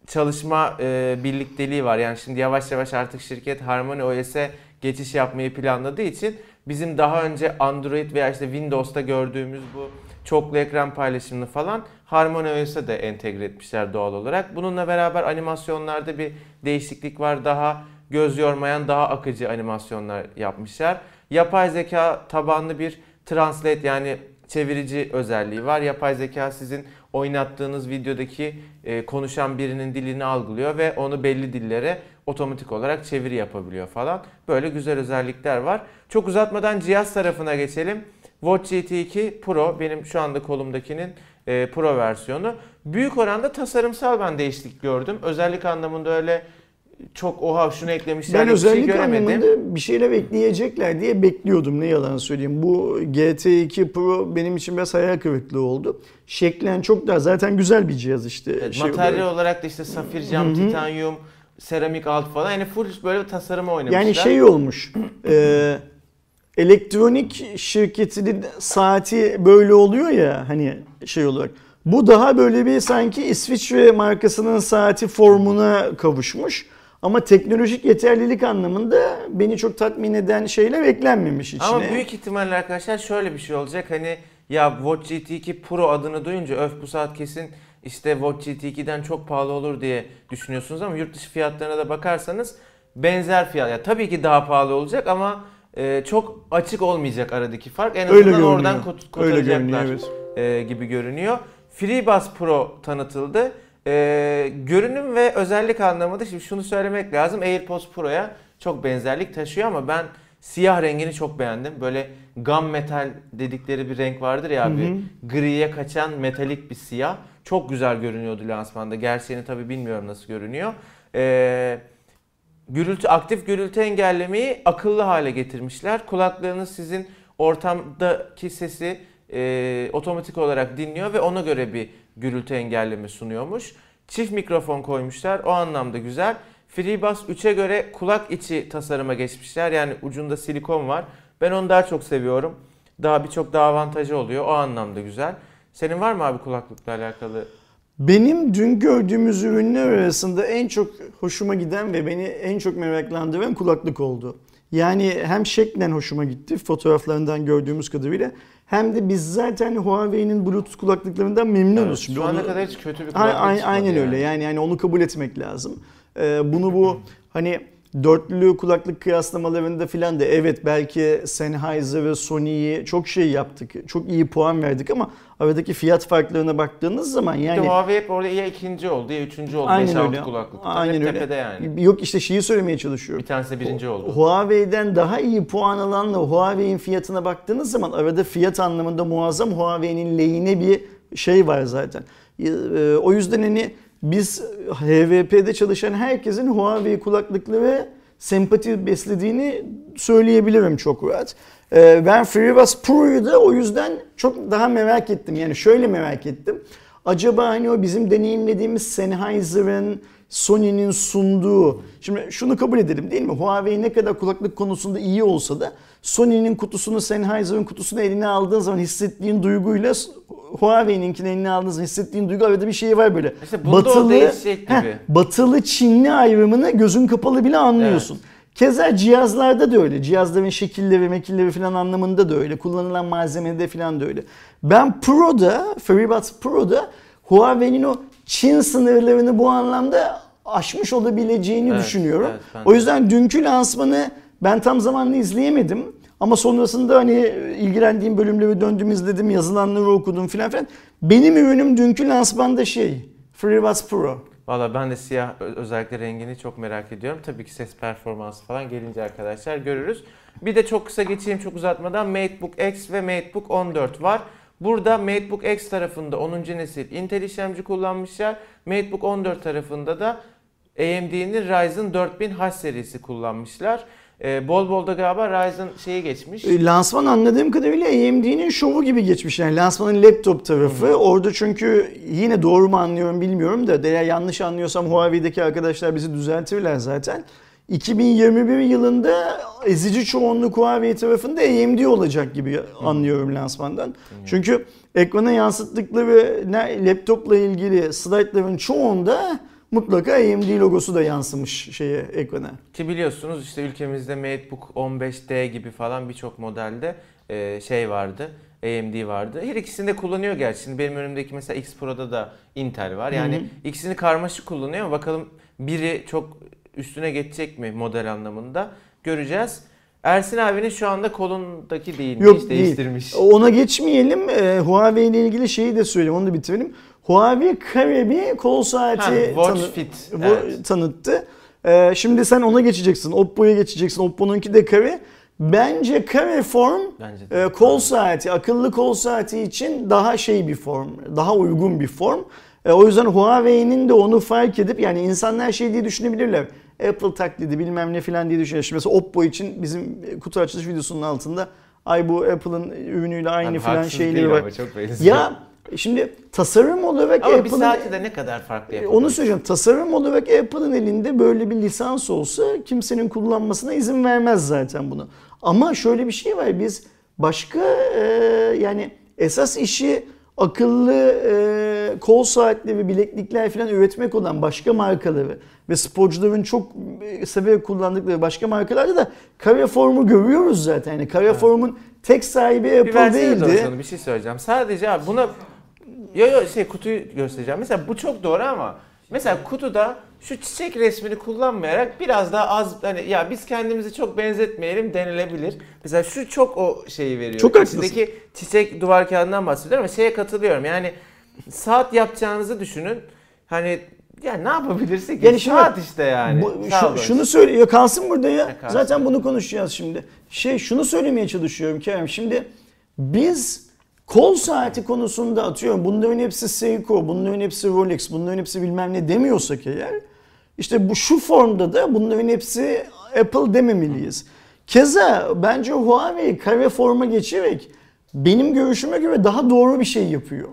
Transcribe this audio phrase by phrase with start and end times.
[0.07, 1.97] çalışma e, birlikteliği var.
[1.97, 7.57] Yani şimdi yavaş yavaş artık şirket Harmony OS'e geçiş yapmayı planladığı için bizim daha önce
[7.57, 9.89] Android veya işte Windows'ta gördüğümüz bu
[10.25, 14.55] çoklu ekran paylaşımını falan Harmony OS'e de entegre etmişler doğal olarak.
[14.55, 16.31] Bununla beraber animasyonlarda bir
[16.65, 17.45] değişiklik var.
[17.45, 21.01] Daha göz yormayan, daha akıcı animasyonlar yapmışlar.
[21.29, 25.81] Yapay zeka tabanlı bir translate yani çevirici özelliği var.
[25.81, 32.71] Yapay zeka sizin oynattığınız videodaki e, konuşan birinin dilini algılıyor ve onu belli dillere otomatik
[32.71, 34.23] olarak çeviri yapabiliyor falan.
[34.47, 35.81] Böyle güzel özellikler var.
[36.09, 38.03] Çok uzatmadan cihaz tarafına geçelim.
[38.39, 41.09] Watch GT 2 Pro benim şu anda kolumdakinin
[41.47, 42.53] e, Pro versiyonu.
[42.85, 45.17] Büyük oranda tasarımsal ben değişiklik gördüm.
[45.23, 46.41] Özellik anlamında öyle
[47.13, 49.27] çok oha şunu eklemişler Ben şey özellik göremedim.
[49.27, 52.63] anlamında bir şeyler ekleyecekler diye bekliyordum ne yalan söyleyeyim.
[52.63, 56.01] Bu GT2 Pro benim için biraz hayal kırıklığı oldu.
[56.27, 58.51] Şeklen çok daha zaten güzel bir cihaz işte.
[58.51, 59.33] Evet, şey materyal olarak.
[59.33, 61.15] olarak da işte safir cam, titanyum,
[61.61, 64.01] seramik alt falan yani full böyle tasarıma oynamışlar.
[64.01, 64.93] Yani şey olmuş.
[65.27, 65.77] e,
[66.57, 71.51] elektronik şirketinin saati böyle oluyor ya hani şey olarak.
[71.85, 76.65] Bu daha böyle bir sanki İsviçre markasının saati formuna kavuşmuş.
[77.01, 81.67] Ama teknolojik yeterlilik anlamında beni çok tatmin eden şeyler eklenmemiş içine.
[81.67, 84.17] Ama büyük ihtimalle arkadaşlar şöyle bir şey olacak hani
[84.49, 87.49] ya Watch GT2 Pro adını duyunca öf bu saat kesin
[87.83, 92.55] işte Watch GT2'den çok pahalı olur diye düşünüyorsunuz ama yurt dışı fiyatlarına da bakarsanız
[92.95, 93.69] benzer fiyat.
[93.71, 95.43] Ya tabii ki daha pahalı olacak ama
[95.77, 97.97] e, çok açık olmayacak aradaki fark.
[97.97, 98.55] En Öyle azından görünüyor.
[98.55, 99.99] oradan kot- Öyle kotaracaklar görünüyor,
[100.35, 100.37] evet.
[100.37, 101.37] e, gibi görünüyor.
[101.69, 103.51] FreeBuds Pro tanıtıldı.
[103.87, 107.41] E, görünüm ve özellik anlamında şimdi şunu söylemek lazım.
[107.41, 110.05] AirPods Pro'ya çok benzerlik taşıyor ama ben
[110.41, 111.73] siyah rengini çok beğendim.
[111.81, 115.01] Böyle gam metal dedikleri bir renk vardır ya abi.
[115.23, 117.17] Griye kaçan metalik bir siyah.
[117.43, 118.95] Çok güzel görünüyordu lansmanda.
[118.95, 120.73] Gerçeğini tabii bilmiyorum nasıl görünüyor.
[121.15, 121.79] Ee,
[122.69, 126.05] gürültü aktif gürültü engellemeyi akıllı hale getirmişler.
[126.05, 127.07] Kulaklarınız sizin
[127.37, 128.99] ortamdaki sesi
[129.33, 133.75] e, otomatik olarak dinliyor ve ona göre bir gürültü engelleme sunuyormuş.
[134.07, 135.39] Çift mikrofon koymuşlar.
[135.39, 136.35] O anlamda güzel.
[136.67, 139.71] FreeBuds 3'e göre kulak içi tasarıma geçmişler.
[139.71, 141.05] Yani ucunda silikon var.
[141.41, 142.59] Ben onu daha çok seviyorum.
[143.03, 144.45] Daha birçok daha avantajı oluyor.
[144.45, 145.35] O anlamda güzel.
[145.73, 147.45] Senin var mı abi kulaklıkla alakalı?
[147.99, 153.99] Benim dün gördüğümüz ürünler arasında en çok hoşuma giden ve beni en çok meraklandıran kulaklık
[153.99, 154.37] oldu.
[154.71, 158.31] Yani hem şeklen hoşuma gitti fotoğraflarından gördüğümüz kadarıyla
[158.65, 161.87] hem de biz zaten Huawei'nin Bluetooth kulaklıklarından memnunuz.
[161.87, 164.43] Evet, Şimdi şu ana onu- kadar hiç kötü bir kulaklık a- çıkmadı Aynen öyle yani
[164.43, 165.79] yani onu kabul etmek lazım.
[166.19, 166.99] Ee, bunu bu
[167.29, 167.59] hani
[168.03, 173.87] dörtlü kulaklık kıyaslamalarında filan da evet belki Sennheiser ve Sony'yi çok şey yaptık.
[173.87, 178.09] Çok iyi puan verdik ama aradaki fiyat farklarına baktığınız zaman Bir de yani Huawei hep
[178.11, 179.69] orada ya ikinci oldu ya üçüncü oldu.
[179.69, 180.21] Aynen 5-6 öyle.
[180.21, 180.69] kulaklıkta.
[180.69, 181.13] Aynen hep öyle.
[181.13, 181.83] tepede yani.
[181.83, 183.23] Yok işte şeyi söylemeye çalışıyorum.
[183.23, 184.11] Bir tanesi birinci oldu.
[184.11, 190.59] Huawei'den daha iyi puan alanla Huawei'in fiyatına baktığınız zaman arada fiyat anlamında muazzam Huawei'nin lehine
[190.59, 190.81] bir
[191.15, 192.03] şey var zaten.
[192.39, 192.51] Ee,
[192.95, 193.71] O yüzden hani
[194.03, 194.41] biz
[194.81, 199.65] HVP'de çalışan herkesin Huawei kulaklıkları sempati beslediğini
[199.97, 201.35] söyleyebilirim çok rahat.
[201.73, 205.35] Ee, Ben FreeBuds Pro'yu da o yüzden çok daha merak ettim.
[205.35, 206.63] Yani şöyle merak ettim.
[207.05, 213.31] Acaba hani o bizim deneyimlediğimiz Sennheiser'ın, Sony'nin sunduğu, şimdi şunu kabul edelim değil mi?
[213.31, 218.79] Huawei ne kadar kulaklık konusunda iyi olsa da Sony'nin kutusunu, Sennheiser'ın kutusunu eline aldığın zaman
[218.79, 219.93] hissettiğin duyguyla
[220.59, 223.33] Huawei'ninkini eline aldığın zaman hissettiğin duygu arada bir şey var böyle.
[223.43, 223.65] İşte
[224.61, 224.73] gibi.
[224.73, 228.19] Heh, batılı Çinli ayrımını gözün kapalı bile anlıyorsun.
[228.55, 230.03] Keza cihazlarda da öyle.
[230.03, 232.55] Cihazların şekilleri, mekilleri falan anlamında da öyle.
[232.57, 234.23] Kullanılan malzemede falan da öyle.
[234.63, 236.87] Ben Pro'da, FreeBuds Pro'da
[237.23, 242.27] Huawei'nin o Çin sınırlarını bu anlamda aşmış olabileceğini Evet, düşünüyorum.
[242.55, 244.11] evet, o yüzden dünkü lansmanı
[244.43, 245.85] ben tam zamanlı izleyemedim.
[246.19, 247.13] Ama sonrasında hani
[247.59, 250.67] ilgilendiğim bölümleri döndüm izledim, yazılanları okudum filan filan.
[251.01, 254.17] Benim ürünüm dünkü lansmanda şey, FreeBuds Pro.
[254.51, 257.19] Valla ben de siyah özellikle rengini çok merak ediyorum.
[257.25, 260.03] Tabii ki ses performansı falan gelince arkadaşlar görürüz.
[260.41, 264.21] Bir de çok kısa geçeyim çok uzatmadan MateBook X ve MateBook 14 var.
[264.61, 266.31] Burada MateBook X tarafında 10.
[266.31, 268.35] nesil Intel işlemci kullanmışlar.
[268.65, 270.09] MateBook 14 tarafında da
[270.79, 273.85] AMD'nin Ryzen 4000H serisi kullanmışlar.
[274.23, 276.45] Ee, bol bol da galiba Ryzen şeyi geçmiş.
[276.45, 279.39] E, Lansman anladığım kadarıyla AMD'nin şovu gibi geçmiş.
[279.39, 280.95] Yani lansmanın laptop tarafı.
[280.95, 286.75] Orada çünkü yine doğru mu anlıyorum bilmiyorum da eğer yanlış anlıyorsam Huawei'deki arkadaşlar bizi düzeltirler
[286.75, 287.23] zaten.
[287.69, 293.95] 2021 yılında ezici çoğunluk Huawei tarafında AMD olacak gibi anlıyorum lansmandan.
[294.25, 296.43] Çünkü ekrana yansıttıkları
[296.85, 299.39] laptopla ilgili slaytların çoğunda
[299.71, 302.51] mutlaka AMD logosu da yansımış şeye ekrana.
[302.73, 306.95] Ki biliyorsunuz işte ülkemizde MateBook 15D gibi falan birçok modelde
[307.29, 308.31] e, şey vardı.
[308.63, 309.41] AMD vardı.
[309.45, 310.63] Her ikisini de kullanıyor gerçi.
[310.63, 313.11] Şimdi benim önümdeki mesela X Pro'da da Intel var.
[313.11, 316.37] Yani ikisini karmaşık kullanıyor bakalım biri çok
[316.77, 318.71] üstüne geçecek mi model anlamında
[319.03, 319.63] göreceğiz.
[320.03, 322.19] Ersin abinin şu anda kolundaki değil.
[322.19, 322.63] Yok hiç değil.
[322.63, 323.15] değiştirmiş.
[323.15, 324.29] Ona geçmeyelim.
[324.29, 326.15] Ee, Huawei ile ilgili şeyi de söyleyeyim.
[326.15, 326.73] Onu da bitirelim.
[327.03, 330.65] Huawei kare bir kol saati Ha, Watch tanı- Fit, evet.
[330.65, 331.25] tanıttı.
[331.65, 333.11] Ee, şimdi sen ona geçeceksin.
[333.11, 334.01] Oppo'ya geçeceksin.
[334.01, 334.99] Oppo'nunki de kare.
[335.39, 337.43] Bence kare form Bence de.
[337.43, 342.19] e, kol saati, akıllı kol saati için daha şey bir form, daha uygun bir form.
[342.65, 346.45] E, o yüzden Huawei'nin de onu fark edip yani insanlar şey diye düşünebilirler.
[346.89, 348.63] Apple taklidi bilmem ne filan diye düşünüyor.
[348.63, 351.47] Şimdi mesela Oppo için bizim kutu açılış videosunun altında
[351.85, 354.39] ay bu Apple'ın ürünüyle aynı Hani filan şeyleri var.
[354.39, 355.15] ama çok benziyor.
[355.15, 355.33] Ya
[355.75, 358.97] şimdi tasarım olarak Ama bir Apple'ın saati de ne kadar farklı e, yapabilir?
[358.97, 359.41] onu söyleyeceğim.
[359.43, 365.07] Tasarım olarak Apple'ın elinde böyle bir lisans olsa kimsenin kullanmasına izin vermez zaten bunu.
[365.41, 366.59] Ama şöyle bir şey var.
[366.59, 366.83] Biz
[367.17, 367.59] başka
[367.95, 368.01] e,
[368.59, 370.05] yani esas işi
[370.37, 370.93] akıllı
[371.25, 375.39] e, kol saatleri ve bileklikler falan üretmek olan başka markaları
[375.69, 380.91] ve sporcuların çok e, severek kullandıkları başka markalarda da kare formu görüyoruz zaten.
[380.91, 383.79] Yani kare formun tek sahibi bir Apple versene değildi.
[383.79, 384.39] bir şey söyleyeceğim.
[384.39, 385.29] Sadece abi buna
[386.15, 387.59] yo yo şey kutuyu göstereceğim.
[387.59, 393.09] Mesela bu çok doğru ama mesela kutuda şu çiçek resmini kullanmayarak biraz daha az hani
[393.09, 395.57] ya biz kendimizi çok benzetmeyelim denilebilir.
[395.83, 397.39] Mesela şu çok o şeyi veriyor.
[397.39, 397.81] Çok haklısın.
[397.81, 400.65] İçindeki çiçek duvar kağıdından bahsediyorum ama şeye katılıyorum.
[400.65, 400.93] Yani
[401.49, 402.99] saat yapacağınızı düşünün.
[403.47, 403.79] Hani
[404.23, 405.25] ya ne yapabilirsin ki?
[405.25, 406.41] Yani şimdi saat işte yani.
[406.41, 406.95] Bu, şu- olun.
[406.95, 408.37] şunu söyle ya kalsın burada ya.
[408.37, 408.73] Ya kalsın.
[408.73, 410.05] Zaten bunu konuşacağız şimdi.
[410.29, 412.09] Şey şunu söylemeye çalışıyorum Kerem.
[412.09, 412.47] Şimdi
[412.97, 413.70] biz
[414.11, 419.67] kol saati konusunda atıyorum bunların hepsi Seiko, bunların hepsi Rolex, bunların hepsi bilmem ne demiyorsak
[419.67, 419.93] eğer
[420.57, 422.85] işte bu şu formda da bunların hepsi
[423.19, 424.25] Apple dememeliyiz.
[424.67, 427.71] Keza bence Huawei kare forma geçerek
[428.13, 430.49] benim görüşüme göre daha doğru bir şey yapıyor.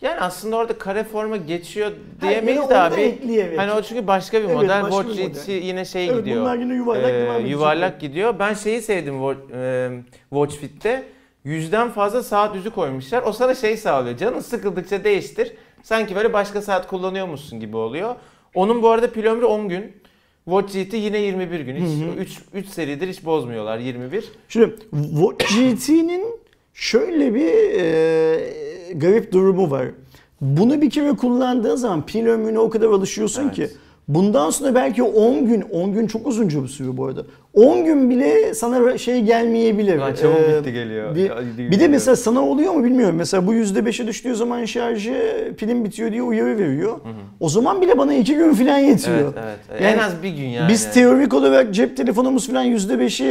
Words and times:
Yani 0.00 0.20
aslında 0.20 0.56
orada 0.56 0.78
kare 0.78 1.04
forma 1.04 1.36
geçiyor 1.36 1.90
diyemeyiz 2.22 2.68
de 2.68 2.78
abi. 2.78 3.56
Hani 3.56 3.72
o 3.72 3.82
çünkü 3.82 4.06
başka 4.06 4.38
bir 4.40 4.44
Evet, 4.44 4.56
model. 4.56 4.82
başka 4.82 5.02
Watch 5.02 5.18
bir 5.18 5.28
model. 5.28 5.66
Yine 5.66 5.84
şey 5.84 6.06
Evet, 6.08 6.18
gidiyor. 6.18 6.40
bunlar 6.40 6.56
yine 6.56 6.74
yuvarlak 6.74 7.10
edecek. 7.10 7.50
Yuvarlak 7.50 8.00
gidiyor. 8.00 8.38
Ben 8.38 8.54
şeyi 8.54 8.82
sevdim 8.82 9.14
e, 9.54 9.90
Watch 10.30 10.56
Fit'te. 10.56 11.17
Yüzden 11.48 11.90
fazla 11.90 12.22
saat 12.22 12.54
yüzü 12.54 12.70
koymuşlar. 12.70 13.22
O 13.22 13.32
sana 13.32 13.54
şey 13.54 13.76
sağlıyor. 13.76 14.16
Canın 14.16 14.40
sıkıldıkça 14.40 15.04
değiştir. 15.04 15.52
Sanki 15.82 16.16
böyle 16.16 16.32
başka 16.32 16.62
saat 16.62 16.86
kullanıyormuşsun 16.86 17.60
gibi 17.60 17.76
oluyor. 17.76 18.14
Onun 18.54 18.82
bu 18.82 18.88
arada 18.88 19.10
pil 19.12 19.26
ömrü 19.26 19.44
10 19.44 19.68
gün. 19.68 19.92
Watch 20.44 20.72
GT 20.74 20.94
yine 20.94 21.18
21 21.18 21.60
gün. 21.60 21.76
Hiç 21.76 22.18
3 22.18 22.38
3 22.54 22.68
seridir 22.68 23.08
hiç 23.08 23.24
bozmuyorlar 23.24 23.78
21. 23.78 24.24
Şimdi 24.48 24.76
Watch 24.90 25.44
GT'nin 25.44 26.26
şöyle 26.74 27.34
bir 27.34 27.80
e, 27.80 28.92
garip 28.94 29.32
durumu 29.32 29.70
var. 29.70 29.86
Bunu 30.40 30.82
bir 30.82 30.90
kere 30.90 31.10
kullandığın 31.16 31.76
zaman 31.76 32.06
pil 32.06 32.26
ömrüne 32.26 32.58
o 32.58 32.70
kadar 32.70 32.86
alışıyorsun 32.86 33.42
Evet. 33.42 33.54
ki 33.54 33.68
bundan 34.08 34.50
sonra 34.50 34.74
belki 34.74 35.02
10 35.02 35.46
gün, 35.46 35.60
10 35.60 35.92
gün 35.92 36.06
çok 36.06 36.26
uzunca 36.26 36.62
bir 36.62 36.68
süre 36.68 36.96
bu 36.96 37.06
arada. 37.06 37.24
10 37.58 37.84
gün 37.84 38.10
bile 38.10 38.54
sana 38.54 38.98
şey 38.98 39.22
gelmeyebilir. 39.22 39.98
Lan 39.98 40.14
çabuk 40.14 40.36
Ee, 40.40 40.58
bitti 40.58 40.72
geliyor. 40.72 41.14
Bir, 41.14 41.30
Ya, 41.30 41.36
bir 41.58 41.80
de 41.80 41.88
mesela 41.88 42.16
sana 42.16 42.40
oluyor 42.48 42.72
mu 42.74 42.84
bilmiyorum. 42.84 43.16
Mesela 43.16 43.46
bu 43.46 43.54
%5'e 43.54 44.06
düştüğü 44.06 44.34
zaman 44.34 44.64
şarjı 44.64 45.14
pilin 45.58 45.84
bitiyor 45.84 46.12
diye 46.12 46.22
uyarı 46.22 46.58
veriyor. 46.58 47.00
O 47.40 47.48
zaman 47.48 47.80
bile 47.82 47.98
bana 47.98 48.14
2 48.14 48.34
gün 48.34 48.54
falan 48.54 48.78
yetiyor. 48.78 49.18
Evet 49.18 49.34
evet. 49.70 49.82
Yani 49.82 49.94
en 49.94 49.98
az 49.98 50.22
bir 50.22 50.28
gün 50.28 50.44
yani. 50.48 50.68
Biz 50.68 50.90
teorik 50.92 51.34
olarak 51.34 51.74
cep 51.74 51.96
telefonumuz 51.96 52.46
falan 52.48 52.66
%5'i 52.66 53.26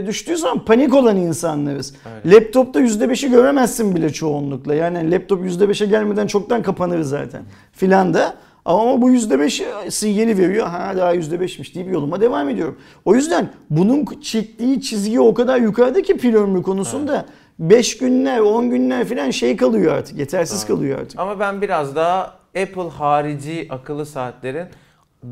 e, 0.00 0.06
düştüğü 0.06 0.36
zaman 0.36 0.64
panik 0.64 0.94
olan 0.94 1.16
insanlarız. 1.16 1.94
Laptopta 2.26 2.80
%5'i 2.80 3.30
göremezsin 3.30 3.96
bile 3.96 4.12
çoğunlukla. 4.12 4.74
Yani 4.74 5.10
laptop 5.10 5.44
%5'e 5.44 5.86
gelmeden 5.86 6.26
çoktan 6.26 6.62
kapanır 6.62 7.02
zaten 7.02 7.42
filan 7.72 8.14
da. 8.14 8.34
Ama 8.64 9.02
bu 9.02 9.10
%5 9.10 9.90
sinyali 9.90 10.38
veriyor. 10.38 10.66
Ha 10.66 10.96
daha 10.96 11.14
%5'miş 11.14 11.74
deyip 11.74 11.92
yoluma 11.92 12.20
devam 12.20 12.48
ediyorum. 12.48 12.78
O 13.04 13.14
yüzden 13.14 13.50
bunun 13.70 14.20
çektiği 14.20 14.80
çizgi 14.80 15.20
o 15.20 15.34
kadar 15.34 15.58
yukarıda 15.58 16.02
ki 16.02 16.16
pil 16.16 16.34
ömrü 16.34 16.62
konusunda 16.62 17.26
5 17.58 17.98
günler 17.98 18.38
10 18.40 18.70
günler 18.70 19.04
falan 19.04 19.30
şey 19.30 19.56
kalıyor 19.56 19.94
artık. 19.94 20.18
Yetersiz 20.18 20.66
kalıyor 20.66 20.98
artık. 21.00 21.20
Ama 21.20 21.40
ben 21.40 21.62
biraz 21.62 21.96
daha 21.96 22.22
Apple 22.62 22.88
harici 22.98 23.66
akıllı 23.70 24.06
saatlerin 24.06 24.66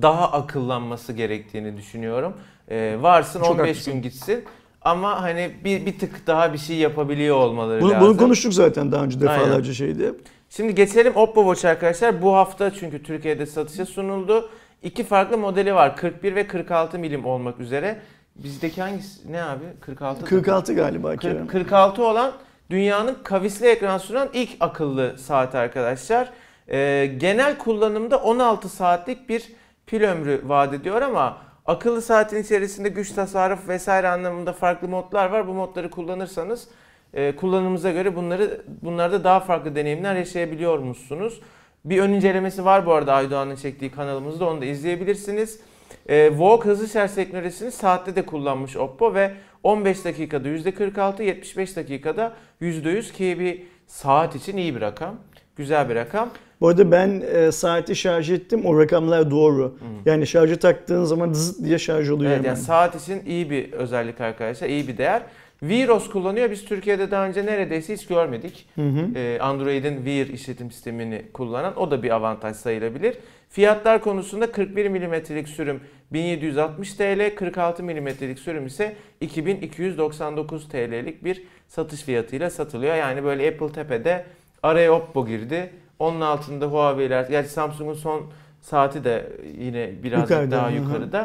daha 0.03 0.33
akıllanması 0.33 1.13
gerektiğini 1.13 1.77
düşünüyorum. 1.77 2.33
Ee, 2.71 2.97
varsın 3.01 3.41
Çok 3.41 3.51
15 3.51 3.69
haklısın. 3.69 3.93
gün 3.93 4.03
gitsin 4.03 4.45
ama 4.83 5.23
hani 5.23 5.51
bir, 5.65 5.87
bir 5.87 5.99
tık 5.99 6.27
daha 6.27 6.53
bir 6.53 6.59
şey 6.59 6.77
yapabiliyor 6.77 7.37
olmaları 7.37 7.81
Bunu, 7.81 7.91
lazım. 7.93 8.09
bunu 8.09 8.17
konuştuk 8.17 8.55
zaten 8.55 8.93
daha 8.93 9.05
önce 9.05 9.21
defalarca 9.21 9.55
Aynen. 9.55 9.73
şeydi. 9.73 10.15
Şimdi 10.51 10.75
geçelim 10.75 11.17
Oppo 11.17 11.41
Watch 11.45 11.65
arkadaşlar. 11.65 12.23
Bu 12.23 12.35
hafta 12.37 12.71
çünkü 12.75 13.03
Türkiye'de 13.03 13.47
satışa 13.47 13.87
sunuldu. 13.87 14.51
İki 14.83 15.05
farklı 15.05 15.39
modeli 15.39 15.75
var. 15.75 15.97
41 15.97 16.35
ve 16.35 16.47
46 16.47 16.99
milim 16.99 17.27
olmak 17.27 17.61
üzere. 17.61 17.99
Bizdeki 18.37 18.83
hangisi 18.83 19.33
ne 19.33 19.43
abi? 19.43 19.65
46 19.81 20.21
da- 20.23 20.25
46 20.25 20.75
galiba 20.75 21.11
Kır- 21.11 21.19
Kerem. 21.21 21.47
46 21.47 22.05
olan 22.05 22.33
dünyanın 22.71 23.17
kavisli 23.25 23.67
ekran 23.69 23.99
sunan 23.99 24.29
ilk 24.33 24.51
akıllı 24.61 25.19
saat 25.19 25.55
arkadaşlar. 25.55 26.31
Ee, 26.69 27.07
genel 27.19 27.59
kullanımda 27.59 28.17
16 28.19 28.69
saatlik 28.69 29.29
bir 29.29 29.53
pil 29.87 30.03
ömrü 30.03 30.41
vaat 30.45 30.75
ediyor 30.75 31.03
ama 31.03 31.39
akıllı 31.67 32.03
saatin 32.03 32.43
içerisinde 32.43 32.89
güç 32.89 33.13
tasarruf 33.13 33.69
vesaire 33.69 34.09
anlamında 34.09 34.53
farklı 34.53 34.89
modlar 34.89 35.27
var. 35.31 35.47
Bu 35.49 35.53
modları 35.55 35.91
kullanırsanız 35.91 36.69
e, 37.15 37.37
kullanımınıza 37.37 37.91
göre 37.91 38.17
bunları 38.17 38.63
bunlarda 38.83 39.25
daha 39.25 39.41
farklı 39.41 39.75
deneyimler 39.77 40.15
yaşayabiliyor 40.17 40.79
musunuz? 40.79 41.41
Bir 41.85 41.99
ön 41.99 42.13
incelemesi 42.13 42.65
var 42.65 42.87
bu 42.87 42.93
arada 42.93 43.15
Aydoğan'ın 43.15 43.57
çektiği 43.57 43.91
kanalımızda 43.91 44.49
onu 44.49 44.61
da 44.61 44.65
izleyebilirsiniz. 44.65 45.61
E, 46.09 46.39
VOOC 46.39 46.65
hızlı 46.65 46.89
şarj 46.89 47.13
teknolojisini 47.13 47.71
saatte 47.71 48.17
de 48.17 48.27
kullanmış 48.27 48.77
Oppo 48.77 49.15
ve 49.15 49.33
15 49.63 50.05
dakikada 50.05 50.49
%46, 50.49 51.23
75 51.23 51.77
dakikada 51.77 52.33
%100 52.63 53.13
ki 53.13 53.41
bir 53.41 53.63
saat 53.87 54.37
için 54.37 54.57
iyi 54.57 54.77
bir 54.77 54.81
rakam. 54.81 55.15
Güzel 55.57 55.89
bir 55.89 55.95
rakam. 55.95 56.31
Bu 56.61 56.69
arada 56.69 56.93
ben 56.93 57.23
e, 57.35 57.53
saati 57.53 57.97
şarj 57.97 58.31
ettim. 58.31 58.67
O 58.67 58.81
rakamlar 58.81 59.31
doğru. 59.31 59.79
Yani 60.07 60.27
şarjı 60.27 60.59
taktığın 60.59 61.05
zaman 61.05 61.33
zıt 61.33 61.65
diye 61.65 61.79
şarj 61.79 62.11
oluyor 62.11 62.31
Evet 62.31 62.39
hemen. 62.39 62.49
yani 62.55 62.65
saat 62.65 63.03
için 63.03 63.23
iyi 63.27 63.51
bir 63.51 63.73
özellik 63.73 64.21
arkadaşlar, 64.21 64.69
iyi 64.69 64.89
bir 64.89 64.99
değer. 64.99 65.23
Viros 65.63 66.11
kullanıyor. 66.11 66.51
Biz 66.51 66.65
Türkiye'de 66.65 67.11
daha 67.11 67.27
önce 67.27 67.47
neredeyse 67.47 67.95
hiç 67.95 68.07
görmedik. 68.07 68.69
Ee, 69.17 69.39
Android'in 69.41 69.97
Wear 69.97 70.27
işletim 70.27 70.71
sistemini 70.71 71.23
kullanan 71.33 71.79
o 71.79 71.91
da 71.91 72.03
bir 72.03 72.11
avantaj 72.11 72.57
sayılabilir. 72.57 73.17
Fiyatlar 73.49 74.01
konusunda 74.03 74.53
41 74.53 74.89
mm'lik 74.89 75.49
sürüm 75.49 75.81
1760 76.13 76.95
TL, 76.95 77.35
46 77.35 77.83
mm'lik 77.83 78.39
sürüm 78.39 78.67
ise 78.67 78.97
2299 79.21 80.69
TL'lik 80.69 81.25
bir 81.25 81.43
satış 81.69 82.03
fiyatıyla 82.03 82.51
satılıyor. 82.51 82.95
Yani 82.95 83.25
böyle 83.25 83.49
Apple 83.49 83.73
Tepe'de 83.73 84.25
araya 84.63 84.93
Oppo 84.93 85.27
girdi. 85.27 85.71
Onun 85.99 86.21
altında 86.21 86.67
Huawei'ler, 86.67 87.29
gerçi 87.29 87.51
Samsung'un 87.51 87.95
son 87.95 88.23
saati 88.61 89.05
de 89.05 89.33
yine 89.59 90.03
birazcık 90.03 90.31
Yukarıda, 90.31 90.57
daha 90.57 90.71
hı 90.71 91.17
hı. 91.17 91.21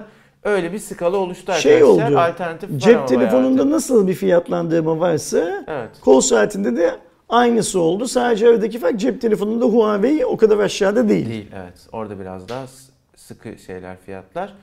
Öyle 0.46 0.74
bir 0.74 0.80
skala 0.80 1.18
oluştu 1.18 1.54
Şey 1.54 1.74
arkadaşlar. 1.76 2.08
oldu, 2.12 2.20
Alternatif 2.20 2.70
Cep 2.82 3.08
telefonunda 3.08 3.58
bayağı. 3.64 3.72
nasıl 3.72 4.08
bir 4.08 4.14
fiyatlandırma 4.14 5.00
varsa 5.00 5.64
Evet. 5.68 5.90
kol 6.02 6.22
saatinde 6.22 6.76
de 6.76 6.92
aynısı 7.30 7.80
oldu. 7.80 8.08
Sadece 8.08 8.48
aradaki 8.50 8.80
fark 8.80 9.00
cep 9.00 9.22
telefonunda 9.22 9.66
Huawei 9.66 10.26
o 10.26 10.38
kadar 10.38 10.60
aşağıda 10.60 11.10
değil. 11.10 11.30
Değil 11.30 11.48
evet. 11.56 11.88
Orada 11.92 12.20
biraz 12.20 12.50
daha 12.50 12.66
sıkı 13.16 13.58
şeyler 13.60 13.98
fiyatlar. 14.06 14.54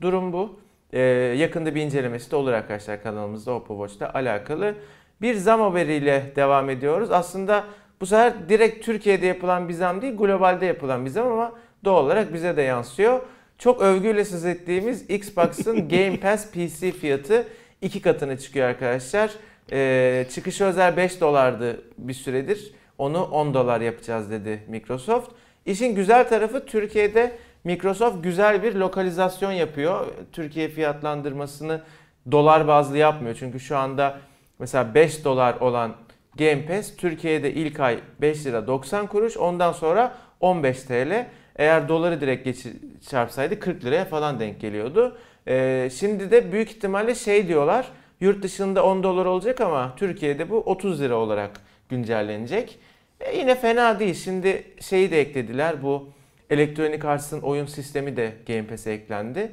Durum 0.00 0.32
bu. 0.32 0.56
Ee, 0.92 1.00
yakında 1.38 1.74
bir 1.74 1.82
incelemesi 1.82 2.30
de 2.30 2.36
olur 2.36 2.52
arkadaşlar 2.52 3.02
kanalımızda 3.02 3.52
Oppo 3.52 3.86
Watch'la 3.88 4.14
alakalı. 4.18 4.74
Bir 5.20 5.34
zam 5.34 5.60
haberiyle 5.60 6.32
devam 6.36 6.70
ediyoruz. 6.70 7.10
Aslında 7.10 7.64
bu 8.00 8.06
sefer 8.06 8.32
direkt 8.48 8.84
Türkiye'de 8.84 9.26
yapılan 9.26 9.68
bir 9.68 9.74
zam 9.74 10.02
değil, 10.02 10.16
globalde 10.16 10.66
yapılan 10.66 11.04
bir 11.04 11.10
zam 11.10 11.26
ama 11.32 11.52
doğal 11.84 12.04
olarak 12.04 12.34
bize 12.34 12.56
de 12.56 12.62
yansıyor. 12.62 13.20
Çok 13.62 13.82
övgüyle 13.82 14.24
söz 14.24 14.44
ettiğimiz 14.44 15.10
Xbox'ın 15.10 15.88
Game 15.88 16.20
Pass 16.20 16.50
PC 16.50 16.92
fiyatı 16.92 17.46
iki 17.82 18.02
katına 18.02 18.38
çıkıyor 18.38 18.68
arkadaşlar. 18.68 19.30
Ee, 19.72 20.26
çıkışı 20.34 20.64
özel 20.64 20.96
5 20.96 21.20
dolardı 21.20 21.82
bir 21.98 22.14
süredir. 22.14 22.74
Onu 22.98 23.24
10 23.24 23.54
dolar 23.54 23.80
yapacağız 23.80 24.30
dedi 24.30 24.62
Microsoft. 24.68 25.30
İşin 25.66 25.94
güzel 25.94 26.28
tarafı 26.28 26.66
Türkiye'de 26.66 27.32
Microsoft 27.64 28.24
güzel 28.24 28.62
bir 28.62 28.74
lokalizasyon 28.74 29.52
yapıyor. 29.52 30.06
Türkiye 30.32 30.68
fiyatlandırmasını 30.68 31.82
dolar 32.30 32.68
bazlı 32.68 32.98
yapmıyor. 32.98 33.36
Çünkü 33.38 33.60
şu 33.60 33.76
anda 33.76 34.18
mesela 34.58 34.94
5 34.94 35.24
dolar 35.24 35.54
olan 35.60 35.94
Game 36.38 36.66
Pass 36.66 36.96
Türkiye'de 36.96 37.52
ilk 37.52 37.80
ay 37.80 37.98
5 38.20 38.46
lira 38.46 38.66
90 38.66 39.06
kuruş 39.06 39.36
ondan 39.36 39.72
sonra 39.72 40.14
15 40.40 40.82
TL. 40.82 41.26
Eğer 41.56 41.88
doları 41.88 42.20
direkt 42.20 42.44
geçir, 42.44 42.72
çarpsaydı 43.10 43.60
40 43.60 43.84
liraya 43.84 44.04
falan 44.04 44.40
denk 44.40 44.60
geliyordu. 44.60 45.16
Ee, 45.48 45.88
şimdi 45.94 46.30
de 46.30 46.52
büyük 46.52 46.70
ihtimalle 46.70 47.14
şey 47.14 47.48
diyorlar 47.48 47.86
yurt 48.20 48.42
dışında 48.42 48.84
10 48.84 49.02
dolar 49.02 49.26
olacak 49.26 49.60
ama 49.60 49.94
Türkiye'de 49.96 50.50
bu 50.50 50.56
30 50.56 51.00
lira 51.00 51.16
olarak 51.16 51.50
güncellenecek. 51.88 52.78
E, 53.20 53.38
yine 53.38 53.54
fena 53.54 54.00
değil. 54.00 54.14
Şimdi 54.14 54.64
şeyi 54.80 55.10
de 55.10 55.20
eklediler 55.20 55.82
bu 55.82 56.08
Electronic 56.50 57.08
Arts'ın 57.08 57.40
oyun 57.40 57.66
sistemi 57.66 58.16
de 58.16 58.32
Game 58.46 58.66
Pass'e 58.66 58.92
eklendi. 58.92 59.52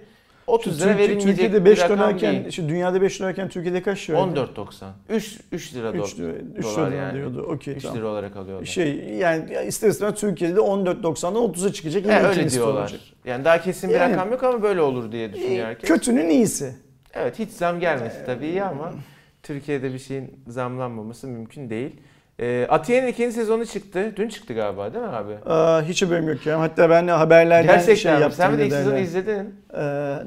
30 0.49 0.81
lira 0.81 0.89
verilmeyecek 0.97 1.27
Türkiye'de 1.27 1.65
bir 1.65 1.71
5 1.71 1.79
rakam 1.79 1.99
dönerken, 1.99 2.49
şu 2.49 2.69
dünyada 2.69 3.01
5 3.01 3.19
dönerken 3.19 3.49
Türkiye'de 3.49 3.81
kaç 3.81 4.09
lira? 4.09 4.17
14.90. 4.17 4.89
3 5.09 5.39
3 5.51 5.73
lira 5.75 5.91
3 5.91 5.95
do- 6.01 6.17
lira, 6.17 6.31
3 6.57 6.63
dolar 6.65 6.87
lira 6.91 6.95
yani. 6.95 7.13
diyordu. 7.13 7.41
Okey 7.41 7.73
3 7.73 7.81
tamam. 7.83 7.97
lira 7.97 8.07
olarak 8.07 8.35
alıyorlar. 8.35 8.65
Şey 8.65 8.95
yani 9.13 9.45
ister 9.67 9.89
istemez 9.89 10.15
Türkiye'de 10.15 10.59
14.90'dan 10.59 11.35
30'a 11.35 11.73
çıkacak. 11.73 12.05
E, 12.05 12.07
Yine 12.07 12.19
öyle 12.19 12.31
ikincisi 12.33 12.55
diyorlar. 12.55 12.81
olacak. 12.81 12.99
Yani 13.25 13.45
daha 13.45 13.61
kesin 13.61 13.89
bir 13.89 13.95
Yani- 13.95 14.13
rakam 14.13 14.31
yok 14.31 14.43
ama 14.43 14.63
böyle 14.63 14.81
olur 14.81 15.11
diye 15.11 15.33
düşünüyor 15.33 15.65
herkes. 15.65 15.89
Kötünün 15.89 16.29
iyisi. 16.29 16.75
Evet 17.13 17.39
hiç 17.39 17.49
zam 17.49 17.79
gelmesi 17.79 18.25
tabii 18.25 18.47
iyi 18.47 18.63
ama 18.63 18.93
Türkiye'de 19.43 19.93
bir 19.93 19.99
şeyin 19.99 20.31
zamlanmaması 20.47 21.27
mümkün 21.27 21.69
değil. 21.69 21.91
Ee, 22.41 22.65
Atiye'nin 22.69 23.07
ikinci 23.07 23.35
sezonu 23.35 23.65
çıktı. 23.65 24.13
Dün 24.15 24.29
çıktı 24.29 24.53
galiba 24.53 24.93
değil 24.93 25.05
mi 25.05 25.11
abi? 25.11 25.33
Aa, 25.45 25.81
hiç 25.81 26.01
haberim 26.03 26.29
yok 26.29 26.45
ya. 26.45 26.59
Hatta 26.59 26.89
ben 26.89 27.07
de 27.07 27.11
haberlerden 27.11 27.67
Gerçekten 27.75 27.95
şey 27.95 28.11
mi? 28.13 28.21
yaptım. 28.21 28.37
Sen 28.37 28.53
bir 28.53 28.57
de 28.57 28.65
ilk 28.65 28.73
sezonu 28.73 28.97
izledin. 28.97 29.55
Ee, 29.73 29.79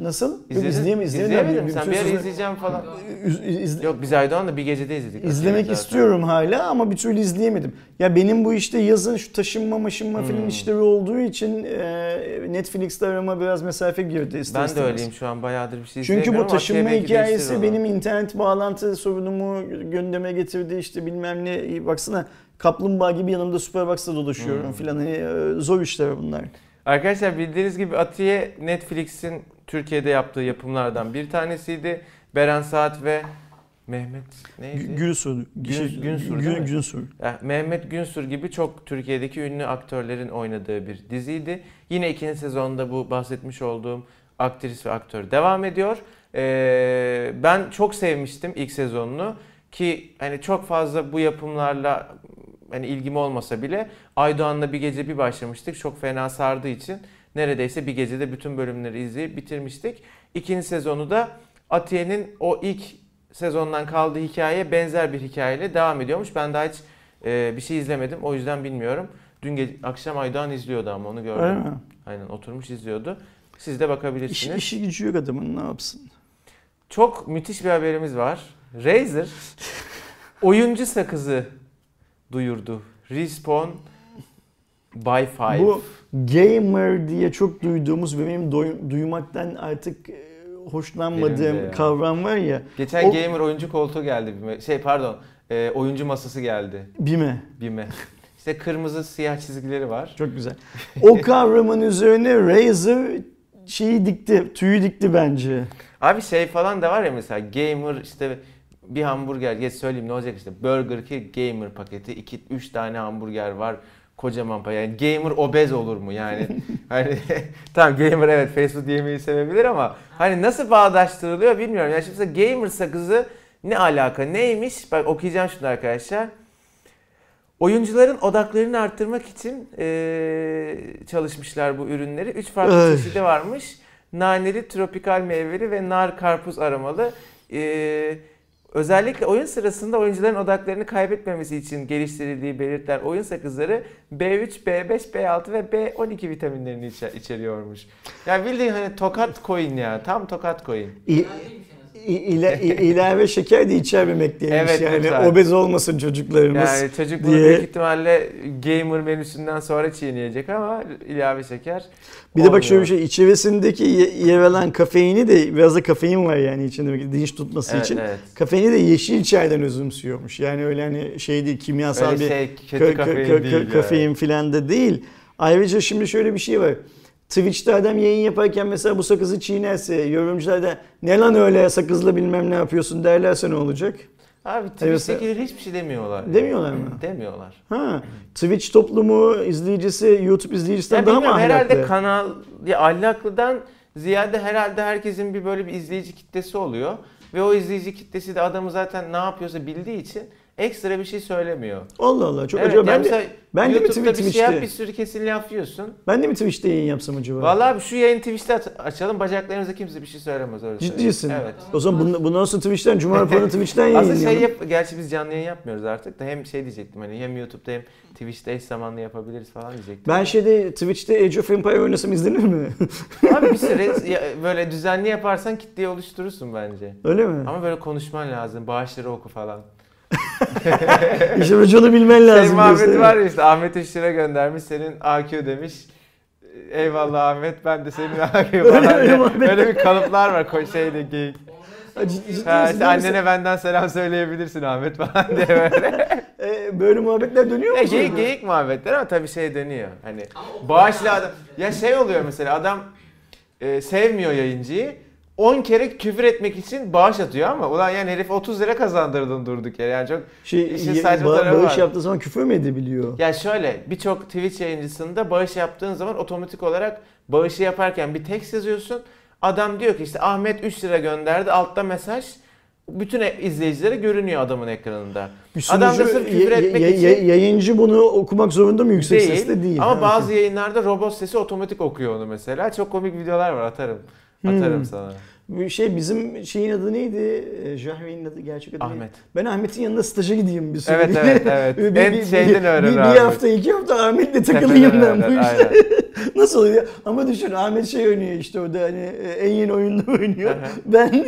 nasıl? 0.03 0.31
Yok 0.33 0.41
İzledin. 0.51 0.69
izleyeyim, 0.69 1.03
izleyemedim. 1.03 1.71
Sen 1.71 1.91
bir 1.91 1.97
ara 1.99 2.09
izleyeceğim 2.09 2.55
falan. 2.55 2.83
İz- 3.27 3.41
iz- 3.63 3.83
Yok 3.85 3.97
biz 4.03 4.13
Aydoğan'la 4.13 4.57
bir 4.57 4.63
gecede 4.63 4.97
izledik. 4.97 5.25
İzlemek 5.25 5.71
istiyorum 5.71 6.23
hala 6.23 6.69
ama 6.69 6.91
bir 6.91 6.97
türlü 6.97 7.21
izleyemedim. 7.21 7.73
Ya 8.03 8.17
benim 8.17 8.45
bu 8.45 8.55
işte 8.55 8.79
yazın 8.79 9.17
şu 9.17 9.33
taşınma 9.33 9.79
maşınma 9.79 10.19
Hmm. 10.19 10.27
film 10.27 10.49
işleri 10.49 10.77
olduğu 10.77 11.19
için 11.21 11.65
e, 11.65 12.19
Netflix'te 12.49 13.07
arama 13.07 13.41
biraz 13.41 13.63
mesafe 13.63 14.03
girdi 14.03 14.39
ister 14.39 14.61
Ben 14.63 14.69
de 14.69 14.71
istemez. 14.71 14.91
öyleyim 14.91 15.13
şu 15.13 15.27
an 15.27 15.43
bayağıdır 15.43 15.79
bir 15.83 15.87
şey 15.87 16.03
Çünkü 16.03 16.39
bu 16.39 16.47
taşınma 16.47 16.91
hikayesi 16.91 17.63
benim 17.63 17.85
internet 17.85 18.39
bağlantı 18.39 18.97
sorunumu 18.97 19.69
gündeme 19.91 20.33
getirdi 20.33 20.75
işte 20.77 21.07
bilmem 21.07 21.45
ne 21.45 21.87
baksana 21.87 22.27
kaplumbağa 22.59 23.11
gibi 23.11 23.33
yanımda 23.33 23.59
Superbox'ta 23.59 24.15
dolaşıyorum 24.15 24.67
Hmm. 24.67 24.73
filan 24.73 24.97
hani 24.97 25.11
e, 25.11 25.61
zor 25.61 25.81
işler 25.81 26.19
bunlar. 26.19 26.43
Arkadaşlar 26.87 27.39
bildiğiniz 27.39 27.79
gibi 27.79 27.97
Atiye 27.97 28.51
Netflix'in 28.61 29.43
Türkiye'de 29.67 30.11
yaptığı 30.11 30.41
yapımlardan 30.41 31.15
bir 31.15 31.31
tanesiydi. 31.31 32.01
Beren 32.35 32.63
Saat 32.63 33.03
ve 33.05 33.23
Mehmet 33.87 34.25
neydi? 34.59 34.83
Gü- 34.85 34.95
Gülsur. 34.97 35.45
Gün- 35.57 35.73
Şey, 35.73 36.01
Günsur 36.01 36.39
Gün- 36.39 36.47
değil 36.51 36.59
mi? 36.59 36.67
Günsur. 36.67 37.03
Ya, 37.23 37.39
Mehmet 37.43 37.91
Günsur 37.91 38.25
gibi 38.25 38.51
çok 38.51 38.87
Türkiye'deki 38.87 39.41
ünlü 39.41 39.67
aktörlerin 39.67 40.29
oynadığı 40.29 40.87
bir 40.87 41.11
diziydi. 41.11 41.63
Yine 41.91 42.11
ikinci 42.11 42.39
sezonda 42.39 42.91
bu 42.93 43.11
bahsetmiş 43.11 43.63
olduğum 43.63 44.07
aktris 44.39 44.87
ve 44.87 44.91
aktör 44.91 45.31
devam 45.31 45.65
ediyor. 45.65 45.99
Ee, 46.35 47.33
ben 47.43 47.71
çok 47.71 47.95
sevmiştim 47.95 48.53
ilk 48.57 48.73
sezonunu 48.73 49.37
ki 49.73 50.13
hani 50.19 50.41
çok 50.41 50.67
fazla 50.67 51.13
bu 51.13 51.21
yapımlarla 51.21 52.09
hani 52.71 52.87
ilgim 52.87 53.17
olmasa 53.17 53.63
bile 53.63 53.89
Aydoğan'la 54.17 54.73
bir 54.73 54.79
gece 54.81 55.09
bir 55.09 55.19
başlamıştık. 55.19 55.79
Çok 55.79 56.01
fena 56.01 56.29
sardığı 56.31 56.69
için 56.69 56.97
neredeyse 57.35 57.87
bir 57.87 57.93
gecede 57.93 58.33
bütün 58.33 58.59
bölümleri 58.59 59.01
izleyip 59.03 59.37
bitirmiştik. 59.37 60.03
İkinci 60.35 60.67
sezonu 60.67 61.11
da 61.11 61.29
Atiye'nin 61.71 62.31
o 62.41 62.61
ilk 62.63 62.83
sezondan 63.33 63.87
kaldığı 63.87 64.19
hikayeye 64.19 64.73
benzer 64.73 65.13
bir 65.13 65.21
hikayeyle 65.21 65.75
devam 65.75 66.01
ediyormuş. 66.01 66.37
Ben 66.37 66.55
daha 66.55 66.65
hiç 66.65 66.75
e, 67.25 67.53
bir 67.57 67.61
şey 67.61 67.79
izlemedim. 67.79 68.19
O 68.23 68.35
yüzden 68.35 68.65
bilmiyorum. 68.65 69.07
Dün 69.43 69.57
gece, 69.57 69.77
akşam 69.83 70.19
Aydoğan 70.19 70.51
izliyordu 70.51 70.91
ama 70.91 71.09
onu 71.09 71.23
gördüm. 71.23 71.45
Öyle 71.45 71.55
mi? 71.59 71.75
Aynen 72.07 72.27
oturmuş 72.27 72.71
izliyordu. 72.71 73.19
Siz 73.59 73.81
de 73.81 73.89
bakabilirsiniz. 73.89 74.57
işi 74.57 74.83
gücü 74.83 75.07
yok 75.07 75.17
adamın 75.17 75.57
ne 75.57 75.61
yapsın. 75.61 76.01
Çok 76.89 77.29
müthiş 77.29 77.65
bir 77.65 77.71
haberimiz 77.71 78.17
var. 78.17 78.41
Razer 78.75 79.29
oyuncu 80.43 80.87
sakızı 80.87 81.47
duyurdu. 82.33 82.83
Respawn 83.11 83.71
by 84.95 85.11
5. 85.11 85.61
Bu 85.61 85.83
gamer 86.13 87.09
diye 87.09 87.33
çok 87.33 87.63
duyduğumuz 87.63 88.19
ve 88.19 88.27
benim 88.27 88.53
doy- 88.53 88.91
duymaktan 88.91 89.55
artık 89.55 90.11
hoşlanmadığım 90.71 91.65
ya. 91.65 91.71
kavram 91.71 92.25
var 92.25 92.37
ya. 92.37 92.63
Geçen 92.77 93.09
o- 93.09 93.13
gamer 93.13 93.41
oyuncu 93.41 93.73
koltuğu 93.73 94.03
geldi. 94.03 94.35
BİM'e. 94.41 94.61
Şey 94.61 94.79
pardon 94.79 95.17
e, 95.51 95.71
oyuncu 95.71 96.05
masası 96.07 96.41
geldi 96.41 96.87
Bime. 96.99 97.43
BİM'e. 97.61 97.89
İşte 98.39 98.59
kırmızı 98.59 99.05
siyah 99.05 99.41
çizgileri 99.41 99.89
var. 99.91 100.15
Çok 100.19 100.35
güzel. 100.35 100.55
O 101.03 101.21
kavramın 101.21 101.81
üzerine 101.81 102.39
Razer 102.39 103.21
şeyi 103.67 104.07
dikti, 104.07 104.55
tüyü 104.55 104.83
dikti 104.83 105.15
bence. 105.15 105.65
Abi 106.01 106.23
şey 106.23 106.47
falan 106.47 106.83
da 106.83 106.91
var 106.91 107.03
ya 107.03 107.13
mesela 107.13 107.39
gamer 107.39 108.03
işte 108.03 108.39
bir 108.89 109.03
hamburger 109.03 109.53
geç 109.53 109.73
söyleyeyim 109.73 110.09
ne 110.09 110.13
olacak 110.13 110.35
işte 110.37 110.51
Burger 110.63 111.07
King 111.07 111.35
gamer 111.35 111.71
paketi 111.71 112.13
2 112.13 112.41
3 112.51 112.69
tane 112.69 112.99
hamburger 112.99 113.51
var 113.51 113.77
kocaman 114.23 114.63
paket. 114.63 114.81
Yani 114.81 114.97
gamer 114.97 115.31
obez 115.37 115.73
olur 115.73 115.97
mu 115.97 116.13
yani? 116.13 116.47
hani 116.89 117.19
tamam 117.75 117.97
gamer 117.97 118.29
evet 118.29 118.55
fast 118.55 118.75
food 118.75 118.87
yemeyi 118.89 119.19
sevebilir 119.19 119.65
ama 119.65 119.97
hani 120.19 120.43
nasıl 120.43 120.71
bağdaştırılıyor 120.71 121.59
bilmiyorum. 121.59 121.93
Yani 121.93 122.03
şimdi 122.05 122.19
mesela 122.19 122.55
gamer 122.55 122.69
sakızı 122.69 123.27
ne 123.65 123.79
alaka 123.79 124.23
neymiş? 124.23 124.93
Bak 124.93 125.07
okuyacağım 125.07 125.49
şimdi 125.49 125.67
arkadaşlar. 125.67 126.29
Oyuncuların 127.61 128.19
odaklarını 128.21 128.81
arttırmak 128.81 129.27
için 129.27 129.69
eee, 129.79 130.77
çalışmışlar 131.11 131.79
bu 131.79 131.89
ürünleri. 131.89 132.31
Üç 132.31 132.47
farklı 132.47 132.97
çeşidi 132.97 133.23
varmış. 133.23 133.77
Naneli, 134.13 134.69
tropikal 134.69 135.21
meyveli 135.21 135.71
ve 135.71 135.89
nar 135.89 136.17
karpuz 136.17 136.59
aromalı. 136.59 137.13
Eee, 137.51 138.19
özellikle 138.75 139.27
oyun 139.27 139.45
sırasında 139.45 139.99
oyuncuların 139.99 140.35
odaklarını 140.35 140.87
kaybetmemesi 140.87 141.57
için 141.57 141.87
geliştirildiği 141.87 142.59
belirtilen 142.59 143.01
oyun 143.01 143.23
sakızları 143.23 143.83
B3, 144.13 144.65
B5, 144.67 145.13
B6 145.13 145.53
ve 145.53 145.59
B12 145.73 146.29
vitaminlerini 146.31 146.87
içe- 146.87 147.13
içeriyormuş. 147.17 147.87
Ya 148.27 148.45
bildiğin 148.45 148.73
hani 148.73 148.97
tokat 148.97 149.45
coin 149.45 149.77
ya. 149.77 150.03
Tam 150.03 150.27
tokat 150.27 150.67
coin. 150.67 150.91
İ- 151.09 151.27
ile- 152.07 152.61
ilave 152.81 153.27
şeker 153.27 153.69
de 153.69 153.75
içermemekteymiş 153.77 154.59
Evet, 154.71 154.81
yani 154.81 154.97
lütfen. 154.97 155.31
obez 155.31 155.53
olmasın 155.53 155.99
çocuklarımız. 155.99 156.71
Yani 156.83 156.91
çocuk 156.97 157.23
bunu 157.25 157.33
diye. 157.37 157.45
büyük 157.49 157.63
ihtimalle 157.63 158.29
gamer 158.65 159.01
menüsünden 159.01 159.61
sonra 159.61 159.93
çiğneyecek 159.93 160.49
ama 160.49 160.85
ilave 161.09 161.45
şeker 161.45 161.85
Bir 162.37 162.45
de 162.45 162.53
bak 162.53 162.65
şöyle 162.65 162.83
bir 162.83 162.87
olmuyor. 162.87 162.99
şey 162.99 163.07
içerisindeki 163.07 163.85
ye- 163.85 164.11
yer 164.27 164.39
alan 164.39 164.71
kafeini 164.73 165.29
de 165.29 165.57
biraz 165.57 165.75
da 165.75 165.83
kafein 165.83 166.25
var 166.25 166.37
yani 166.37 166.65
içinde 166.65 167.13
dinç 167.13 167.35
tutması 167.35 167.73
Evet, 167.77 167.85
için. 167.85 167.97
evet. 167.97 168.19
Kafeini 168.35 168.73
de 168.73 168.77
yeşil 168.77 169.23
çaydan 169.25 169.63
özümsüyormuş. 169.63 170.41
Yani 170.41 170.65
öyle 170.67 170.83
hani 170.85 171.21
şey 171.21 171.47
değil 171.47 171.59
kimyasal 171.59 172.13
Öyle 172.13 172.21
bir 172.25 172.29
şey 172.29 172.51
kötü 172.71 172.85
ka- 172.85 172.95
kafein 172.97 173.17
ka- 173.17 173.29
ka- 173.39 173.43
değil 173.43 173.53
yani. 173.55 173.69
kafein 173.69 174.15
filan 174.15 174.53
da 174.53 174.69
değil. 174.69 175.03
Ayrıca 175.39 175.81
şimdi 175.81 176.09
şöyle 176.09 176.35
bir 176.35 176.39
şey 176.39 176.61
var. 176.61 176.75
Twitch'te 177.33 177.75
adam 177.75 177.99
yayın 177.99 178.25
yaparken 178.25 178.67
mesela 178.67 178.99
bu 178.99 179.03
sakızı 179.03 179.41
çiğnerse 179.41 179.95
yorumcular 180.03 180.63
da 180.63 180.79
ne 181.03 181.19
lan 181.19 181.35
öyle 181.35 181.71
sakızla 181.71 182.17
bilmem 182.17 182.51
ne 182.51 182.55
yapıyorsun 182.55 183.05
derlerse 183.05 183.51
ne 183.51 183.55
olacak? 183.55 183.95
Abi 184.45 184.69
Twitch'tekiler 184.69 185.37
hiçbir 185.37 185.61
şey 185.61 185.75
demiyorlar. 185.75 186.35
Demiyorlar 186.35 186.73
mı? 186.73 186.91
Demiyorlar. 187.03 187.55
Ha, 187.69 188.03
Twitch 188.35 188.73
toplumu 188.73 189.35
izleyicisi 189.45 190.21
YouTube 190.23 190.55
izleyicisinden 190.55 191.01
Ya 191.01 191.07
daha 191.07 191.15
mı 191.15 191.21
bilmiyorum, 191.21 191.41
herhalde 191.43 191.73
ahlaklı? 191.73 191.89
kanal 191.89 192.27
ya 192.67 192.81
ahlaklıdan 192.81 193.61
ziyade 193.97 194.39
herhalde 194.39 194.83
herkesin 194.83 195.35
bir 195.35 195.45
böyle 195.45 195.67
bir 195.67 195.73
izleyici 195.73 196.15
kitlesi 196.15 196.59
oluyor. 196.59 196.93
Ve 197.35 197.43
o 197.43 197.55
izleyici 197.55 197.95
kitlesi 197.95 198.35
de 198.35 198.41
adamı 198.41 198.71
zaten 198.71 199.13
ne 199.13 199.17
yapıyorsa 199.17 199.67
bildiği 199.67 199.97
için 200.01 200.23
ekstra 200.59 200.99
bir 200.99 201.05
şey 201.05 201.21
söylemiyor. 201.21 201.83
Allah 201.99 202.27
Allah 202.27 202.49
çok 202.49 202.61
evet, 202.61 202.75
yani 202.75 202.87
Ben 202.87 203.05
de, 203.05 203.27
ben 203.55 203.75
de 203.75 203.79
mi 203.81 203.89
tweet 203.89 204.19
bir 204.19 204.33
şey 204.33 204.43
yap 204.43 204.51
bir 204.53 204.57
Twitch'te? 204.57 204.85
sürü 204.85 204.93
kesin 204.93 205.27
laf 205.27 205.53
yiyorsun. 205.53 205.95
Ben 206.07 206.23
de 206.23 206.27
mi 206.27 206.33
Twitch'te 206.35 206.69
yayın 206.69 206.85
yapsam 206.87 207.17
acaba? 207.17 207.43
Vallahi 207.43 207.73
abi 207.75 207.81
şu 207.81 207.97
yayın 207.97 208.19
Twitch'te 208.19 208.55
aç- 208.55 208.67
açalım 208.79 209.21
bacaklarınıza 209.21 209.75
kimse 209.75 210.03
bir 210.03 210.07
şey 210.07 210.21
söylemez 210.21 210.65
öyle. 210.65 210.79
Ciddisin. 210.79 211.31
Evet. 211.31 211.55
O 211.73 211.81
zaman 211.81 212.01
bundan, 212.01 212.25
bundan 212.25 212.45
sonra 212.45 212.61
Twitch'ten, 212.63 212.99
Cuma 212.99 213.21
raporunu 213.21 213.47
Twitch'ten 213.49 213.95
Aslında 213.95 214.15
yayınlayalım. 214.15 214.33
şey 214.41 214.43
yap, 214.43 214.53
gerçi 214.69 214.99
biz 214.99 215.11
canlı 215.11 215.33
yayın 215.33 215.47
yapmıyoruz 215.47 215.85
artık 215.85 216.19
da 216.21 216.25
hem 216.25 216.47
şey 216.47 216.63
diyecektim 216.63 217.01
hani 217.01 217.19
hem 217.19 217.37
YouTube'da 217.37 217.71
hem 217.73 217.83
Twitch'te 218.13 218.53
eş 218.53 218.63
zamanlı 218.63 219.01
yapabiliriz 219.01 219.51
falan 219.51 219.73
diyecektim. 219.73 220.05
Ben 220.15 220.25
şeyde 220.25 220.71
Twitch'te 220.71 221.25
Age 221.25 221.41
of 221.41 221.51
Empire 221.51 221.81
oynasam 221.81 222.13
izlenir 222.13 222.39
mi? 222.39 222.69
Abi 223.37 223.51
bir 223.51 223.57
süre 223.59 223.85
ya- 224.11 224.23
böyle 224.43 224.71
düzenli 224.71 225.09
yaparsan 225.09 225.57
kitleyi 225.59 225.89
oluşturursun 225.89 226.55
bence. 226.55 226.95
Öyle 227.05 227.27
mi? 227.27 227.49
Ama 227.49 227.63
böyle 227.63 227.79
konuşman 227.79 228.31
lazım. 228.33 228.67
Bağışları 228.67 229.11
oku 229.11 229.29
falan. 229.29 229.61
İşte 231.41 231.57
raconı 231.59 231.93
bilmen 231.93 232.19
Şey 232.19 232.27
lazım. 232.27 232.55
muhabbeti 232.57 232.79
diyorsun. 232.83 233.01
var 233.01 233.17
ya 233.17 233.23
işte 233.27 233.43
Ahmet 233.43 233.77
3 233.77 233.97
lira 233.97 234.11
göndermiş 234.11 234.63
senin 234.63 234.95
AQ 235.01 235.47
demiş. 235.47 235.75
Eyvallah 236.71 237.29
Ahmet 237.29 237.65
ben 237.65 237.85
de 237.85 237.91
senin 237.91 238.19
AQ 238.19 238.65
falan 238.71 238.95
öyle. 238.95 239.51
Öyle 239.51 239.69
bir 239.69 239.75
kalıplar 239.75 240.31
var 240.33 240.43
ko- 240.45 240.73
şeyde 240.73 241.03
geyik. 241.03 241.37
Ha, 241.95 242.03
ciddi- 242.03 242.35
ciddi 242.35 242.51
Ha, 242.51 242.63
misin? 242.63 242.73
işte 242.75 242.87
annene 242.87 243.27
benden 243.27 243.57
selam 243.57 243.89
söyleyebilirsin 243.91 244.63
Ahmet 244.63 244.97
falan 244.97 245.27
diye 245.37 245.49
böyle. 245.49 246.09
Ee, 246.43 246.81
böyle 246.81 247.01
muhabbetler 247.01 247.51
dönüyor 247.51 247.79
mu? 247.79 247.85
geyik, 247.91 248.17
geyik 248.17 248.43
muhabbetler 248.43 248.93
ama 248.93 249.09
tabii 249.09 249.29
şey 249.29 249.55
dönüyor. 249.55 249.89
Hani 250.03 250.23
bağışlı 250.69 251.11
adam. 251.13 251.31
Ya 251.59 251.73
şey 251.73 251.95
oluyor 251.97 252.21
mesela 252.25 252.55
adam 252.55 252.79
e, 253.61 253.81
sevmiyor 253.81 254.33
yayıncıyı. 254.33 254.97
10 255.37 255.63
kere 255.63 255.97
küfür 255.97 256.25
etmek 256.25 256.57
için 256.59 256.93
bağış 256.93 257.21
atıyor 257.21 257.49
ama 257.49 257.69
ulan 257.71 257.91
yani 257.91 258.11
herif 258.11 258.31
30 258.31 258.61
lira 258.61 258.77
kazandırdın 258.77 259.47
durduk 259.47 259.79
yere. 259.79 259.91
Yani 259.91 260.09
çok 260.09 260.21
Şey, 260.45 260.75
İşin 260.75 260.95
saçma 260.95 261.31
ba- 261.31 261.37
tarafı 261.39 261.63
bağış 261.63 261.73
var. 261.73 261.79
yaptığı 261.79 262.01
zaman 262.01 262.19
küfür 262.19 262.45
mü 262.45 262.55
edebiliyor? 262.55 263.19
Ya 263.19 263.33
şöyle 263.33 263.81
birçok 263.87 264.23
Twitch 264.23 264.61
yayıncısında 264.61 265.31
bağış 265.31 265.57
yaptığın 265.57 265.95
zaman 265.95 266.19
otomatik 266.19 266.63
olarak 266.63 267.01
bağışı 267.29 267.63
yaparken 267.63 268.15
bir 268.15 268.25
tekst 268.25 268.55
yazıyorsun. 268.55 269.03
Adam 269.43 269.81
diyor 269.81 269.97
ki 269.97 270.03
işte 270.03 270.21
Ahmet 270.21 270.65
3 270.65 270.85
lira 270.85 270.99
gönderdi 270.99 271.53
altta 271.53 271.83
mesaj. 271.83 272.25
Bütün 272.89 273.21
e- 273.21 273.35
izleyicilere 273.41 273.97
görünüyor 273.97 274.43
adamın 274.43 274.69
ekranında. 274.69 275.29
Bir 275.57 275.67
Adam 275.71 275.81
da 275.99 276.03
sunucu- 276.03 276.09
sırf 276.13 276.27
küfür 276.31 276.51
etmek 276.53 276.81
ye- 276.83 276.91
için- 276.91 277.03
ye- 277.09 277.25
yayıncı 277.25 277.79
bunu 277.79 278.01
okumak 278.01 278.53
zorunda 278.53 278.85
mı 278.85 278.93
yüksek 278.93 279.21
Değil. 279.21 279.31
sesle 279.31 279.63
değil. 279.63 279.83
Ama 279.83 279.97
Ha, 279.97 280.03
bazı 280.03 280.33
yayınlarda 280.33 280.85
robot 280.85 281.15
sesi 281.15 281.39
otomatik 281.39 281.81
okuyor 281.81 282.17
onu 282.17 282.27
mesela. 282.27 282.73
Çok 282.73 282.91
komik 282.93 283.15
videolar 283.19 283.53
var 283.53 283.63
atarım. 283.65 283.99
Atarım 284.47 284.77
Hmm. 284.79 284.85
sana. 284.85 285.13
Bir 285.49 285.69
şey 285.69 285.97
bizim 285.97 286.45
şeyin 286.47 286.71
adı 286.71 286.93
neydi? 286.93 287.45
Ee, 287.65 287.77
Jahve'nin 287.77 288.25
adı 288.25 288.41
gerçek 288.41 288.75
adı 288.75 288.85
neydi? 288.85 288.95
Ahmet. 288.95 289.11
Ben 289.37 289.45
Ahmet'in 289.45 289.83
yanına 289.83 290.03
staja 290.03 290.35
gideyim 290.35 290.75
bir 290.75 290.79
süre. 290.81 290.95
Evet 290.97 291.17
evet 291.25 291.43
evet. 291.47 291.77
Bir- 291.95 292.01
en 292.01 292.13
bir- 292.13 292.25
şeyden 292.25 292.63
bir, 292.63 292.69
öğren 292.69 292.93
bir, 292.93 292.99
abi. 292.99 293.15
bir 293.15 293.19
hafta 293.21 293.49
iki 293.49 293.73
hafta 293.73 294.07
Ahmet'le 294.07 294.47
takılayım 294.47 294.93
ben 295.03 295.21
bu 295.23 295.25
aynen. 295.25 295.73
Nasıl 296.37 296.61
oluyor? 296.61 296.87
Ama 297.05 297.29
düşün 297.29 297.51
Ahmet 297.51 297.87
şey 297.87 298.09
oynuyor 298.09 298.33
işte 298.33 298.61
orada 298.61 298.81
hani 298.81 298.99
e, 299.25 299.29
en 299.33 299.51
yeni 299.51 299.73
oyunda 299.73 300.13
oynuyor. 300.13 300.55
Ben 300.87 301.25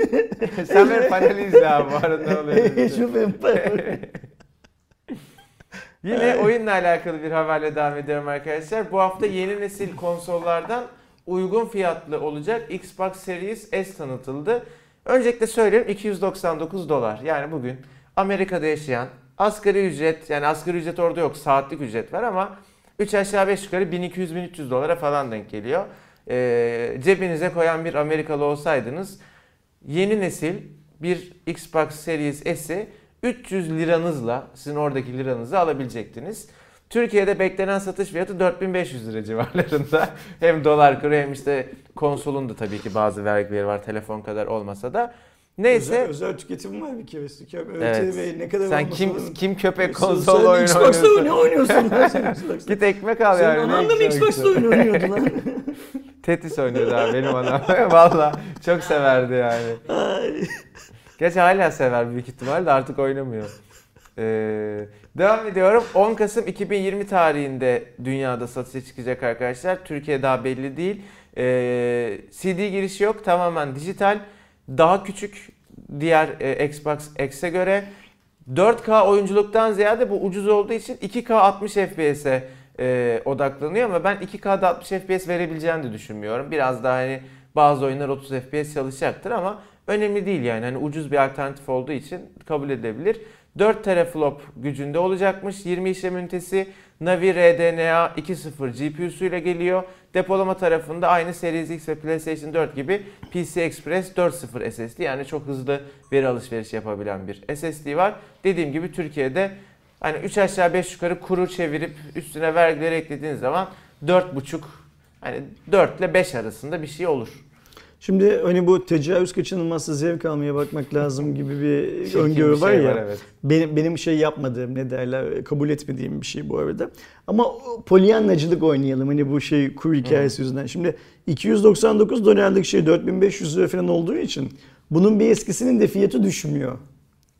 Sen 0.64 0.90
benim 0.90 1.08
paneli 1.08 1.46
izle 1.46 1.68
abi 1.68 1.90
bu 1.92 1.96
arada 2.06 2.30
ne 2.32 2.38
oluyor. 2.38 2.56
Age 2.66 3.04
of 3.04 3.16
Empires. 3.16 3.98
Yine 6.04 6.36
oyunla 6.44 6.72
alakalı 6.72 7.22
bir 7.22 7.30
haberle 7.30 7.74
devam 7.74 7.96
ediyorum 7.96 8.28
arkadaşlar. 8.28 8.92
Bu 8.92 9.00
hafta 9.00 9.26
yeni 9.26 9.60
nesil 9.60 9.96
konsollardan 9.96 10.84
uygun 11.26 11.66
fiyatlı 11.66 12.20
olacak 12.20 12.72
Xbox 12.72 13.16
Series 13.16 13.70
S 13.70 13.94
tanıtıldı. 13.96 14.66
Öncelikle 15.04 15.46
söyleyeyim 15.46 15.88
299 15.88 16.88
dolar. 16.88 17.20
Yani 17.24 17.52
bugün 17.52 17.76
Amerika'da 18.16 18.66
yaşayan 18.66 19.08
asgari 19.38 19.86
ücret 19.86 20.30
yani 20.30 20.46
asgari 20.46 20.76
ücret 20.76 20.98
orada 20.98 21.20
yok 21.20 21.36
saatlik 21.36 21.80
ücret 21.80 22.12
var 22.12 22.22
ama 22.22 22.58
3 22.98 23.14
aşağı 23.14 23.48
5 23.48 23.64
yukarı 23.64 23.84
1200-1300 23.84 24.70
dolara 24.70 24.96
falan 24.96 25.32
denk 25.32 25.50
geliyor. 25.50 25.84
Ee, 26.28 26.96
cebinize 27.04 27.52
koyan 27.52 27.84
bir 27.84 27.94
Amerikalı 27.94 28.44
olsaydınız 28.44 29.20
yeni 29.86 30.20
nesil 30.20 30.54
bir 31.00 31.32
Xbox 31.46 31.94
Series 31.94 32.60
S'i 32.60 32.88
300 33.22 33.70
liranızla 33.70 34.46
sizin 34.54 34.76
oradaki 34.76 35.18
liranızı 35.18 35.58
alabilecektiniz. 35.58 36.48
Türkiye'de 36.94 37.38
beklenen 37.38 37.78
satış 37.78 38.08
fiyatı 38.08 38.40
4500 38.40 39.08
lira 39.08 39.24
civarlarında. 39.24 40.08
hem 40.40 40.64
dolar 40.64 41.00
kuru 41.00 41.14
hem 41.14 41.32
işte 41.32 41.68
konsolun 41.96 42.48
da 42.48 42.54
tabii 42.56 42.78
ki 42.78 42.94
bazı 42.94 43.24
vergileri 43.24 43.66
var 43.66 43.82
telefon 43.82 44.20
kadar 44.20 44.46
olmasa 44.46 44.94
da. 44.94 45.14
Neyse 45.58 45.92
Özel, 45.92 46.08
özel 46.08 46.38
tüketim 46.38 46.82
var 46.82 46.98
bir 46.98 47.06
kere. 47.06 47.28
Tüketim, 47.28 47.82
Evet. 47.82 48.14
evet. 48.14 48.36
ne 48.38 48.48
kadar 48.48 48.66
sen 48.66 48.90
kim 48.90 49.34
kim 49.34 49.56
köpek 49.56 49.94
konsol 49.96 50.38
sen 50.40 50.46
oyunu 50.46 50.64
Xbox'ta 50.64 51.06
oynuyorsun? 51.08 51.24
ne 51.24 51.32
oynuyorsun 51.32 51.84
Xbox'ta? 52.30 52.74
Git 52.74 52.82
ekmek 52.82 53.20
al 53.20 53.36
Senin 53.38 53.48
yani. 53.48 53.60
anan 53.60 53.88
da 53.88 53.94
mı 53.94 54.00
ne 54.00 54.06
Xbox'ta 54.06 54.48
oyun 54.48 54.64
oynuyordu 54.64 55.10
lan? 55.12 55.28
Tetris 56.22 56.58
oynuyordu 56.58 56.94
abi 56.94 57.12
benim 57.12 57.34
anam. 57.34 57.60
Valla 57.90 58.32
çok 58.66 58.82
severdi 58.82 59.34
yani. 59.34 59.76
Gerçi 61.18 61.40
hala 61.40 61.70
sever 61.70 62.10
büyük 62.10 62.28
ihtimalle 62.28 62.70
artık 62.70 62.98
oynamıyor. 62.98 63.50
Ee, 64.18 64.86
devam 65.18 65.46
ediyorum. 65.46 65.84
10 65.94 66.14
Kasım 66.14 66.46
2020 66.46 67.06
tarihinde 67.06 67.84
dünyada 68.04 68.46
satışa 68.46 68.86
çıkacak 68.86 69.22
arkadaşlar. 69.22 69.84
Türkiye 69.84 70.22
daha 70.22 70.44
belli 70.44 70.76
değil. 70.76 71.02
Ee, 71.36 72.20
CD 72.30 72.70
girişi 72.70 73.04
yok. 73.04 73.24
Tamamen 73.24 73.74
dijital. 73.74 74.18
Daha 74.68 75.04
küçük 75.04 75.48
diğer 76.00 76.28
e, 76.40 76.66
Xbox 76.66 77.10
X'e 77.18 77.50
göre. 77.50 77.84
4K 78.54 79.06
oyunculuktan 79.06 79.72
ziyade 79.72 80.10
bu 80.10 80.24
ucuz 80.24 80.48
olduğu 80.48 80.72
için 80.72 80.96
2K 80.96 81.32
60 81.32 81.72
FPS'e 81.72 82.48
e, 82.80 83.22
odaklanıyor 83.24 83.88
ama 83.88 84.04
ben 84.04 84.16
2K'da 84.16 84.68
60 84.68 84.88
FPS 84.88 85.28
verebileceğini 85.28 85.82
de 85.82 85.92
düşünmüyorum. 85.92 86.50
Biraz 86.50 86.84
daha 86.84 86.96
hani 86.96 87.20
bazı 87.56 87.84
oyunlar 87.84 88.08
30 88.08 88.30
FPS 88.30 88.74
çalışacaktır 88.74 89.30
ama 89.30 89.62
önemli 89.86 90.26
değil 90.26 90.42
yani. 90.42 90.64
Hani 90.64 90.78
ucuz 90.78 91.12
bir 91.12 91.24
alternatif 91.24 91.68
olduğu 91.68 91.92
için 91.92 92.20
kabul 92.46 92.70
edilebilir. 92.70 93.20
4 93.58 93.84
teraflop 93.84 94.42
gücünde 94.56 94.98
olacakmış. 94.98 95.66
20 95.66 95.90
işlem 95.90 96.16
ünitesi 96.16 96.68
Navi 97.00 97.34
RDNA 97.34 98.06
2.0 98.16 98.70
GPU'su 98.70 99.24
ile 99.24 99.40
geliyor. 99.40 99.82
Depolama 100.14 100.56
tarafında 100.56 101.08
aynı 101.08 101.34
Series 101.34 101.70
X 101.70 101.88
ve 101.88 101.94
PlayStation 101.94 102.54
4 102.54 102.76
gibi 102.76 103.02
PC 103.32 103.62
Express 103.62 104.12
4.0 104.12 104.70
SSD 104.70 105.02
yani 105.02 105.26
çok 105.26 105.46
hızlı 105.46 105.80
veri 106.12 106.28
alışverişi 106.28 106.76
yapabilen 106.76 107.28
bir 107.28 107.56
SSD 107.56 107.96
var. 107.96 108.14
Dediğim 108.44 108.72
gibi 108.72 108.92
Türkiye'de 108.92 109.50
hani 110.00 110.18
3 110.18 110.38
aşağı 110.38 110.74
5 110.74 110.92
yukarı 110.92 111.20
kuru 111.20 111.48
çevirip 111.48 111.96
üstüne 112.14 112.54
vergileri 112.54 112.94
eklediğiniz 112.94 113.40
zaman 113.40 113.68
4.5 114.04 114.60
hani 115.20 115.40
4 115.72 115.98
ile 115.98 116.14
5 116.14 116.34
arasında 116.34 116.82
bir 116.82 116.86
şey 116.86 117.06
olur. 117.06 117.43
Şimdi 118.06 118.40
hani 118.42 118.66
bu 118.66 118.86
tecavüz 118.86 119.32
kaçınılmazsa 119.32 119.94
zevk 119.94 120.24
almaya 120.24 120.54
bakmak 120.54 120.94
lazım 120.94 121.34
gibi 121.34 121.60
bir 121.60 122.04
Çirkin 122.04 122.18
öngörü 122.18 122.52
bir 122.52 122.58
şey 122.58 122.68
var 122.68 122.72
ya. 122.72 123.04
evet. 123.06 123.18
Benim, 123.44 123.76
benim 123.76 123.98
şey 123.98 124.18
yapmadığım 124.18 124.74
ne 124.74 124.90
derler 124.90 125.44
kabul 125.44 125.70
etmediğim 125.70 126.20
bir 126.20 126.26
şey 126.26 126.48
bu 126.48 126.58
arada. 126.58 126.90
Ama 127.26 127.44
polyanlacılık 127.86 128.62
oynayalım 128.62 129.08
hani 129.08 129.30
bu 129.30 129.40
şey 129.40 129.74
kur 129.74 129.94
hikayesi 129.94 130.42
yüzünden. 130.42 130.66
Şimdi 130.66 130.96
299 131.26 132.26
dolarlık 132.26 132.66
şey 132.66 132.86
4500 132.86 133.56
lira 133.56 133.68
falan 133.68 133.88
olduğu 133.88 134.16
için 134.16 134.48
bunun 134.90 135.20
bir 135.20 135.30
eskisinin 135.30 135.80
de 135.80 135.86
fiyatı 135.86 136.22
düşmüyor 136.22 136.78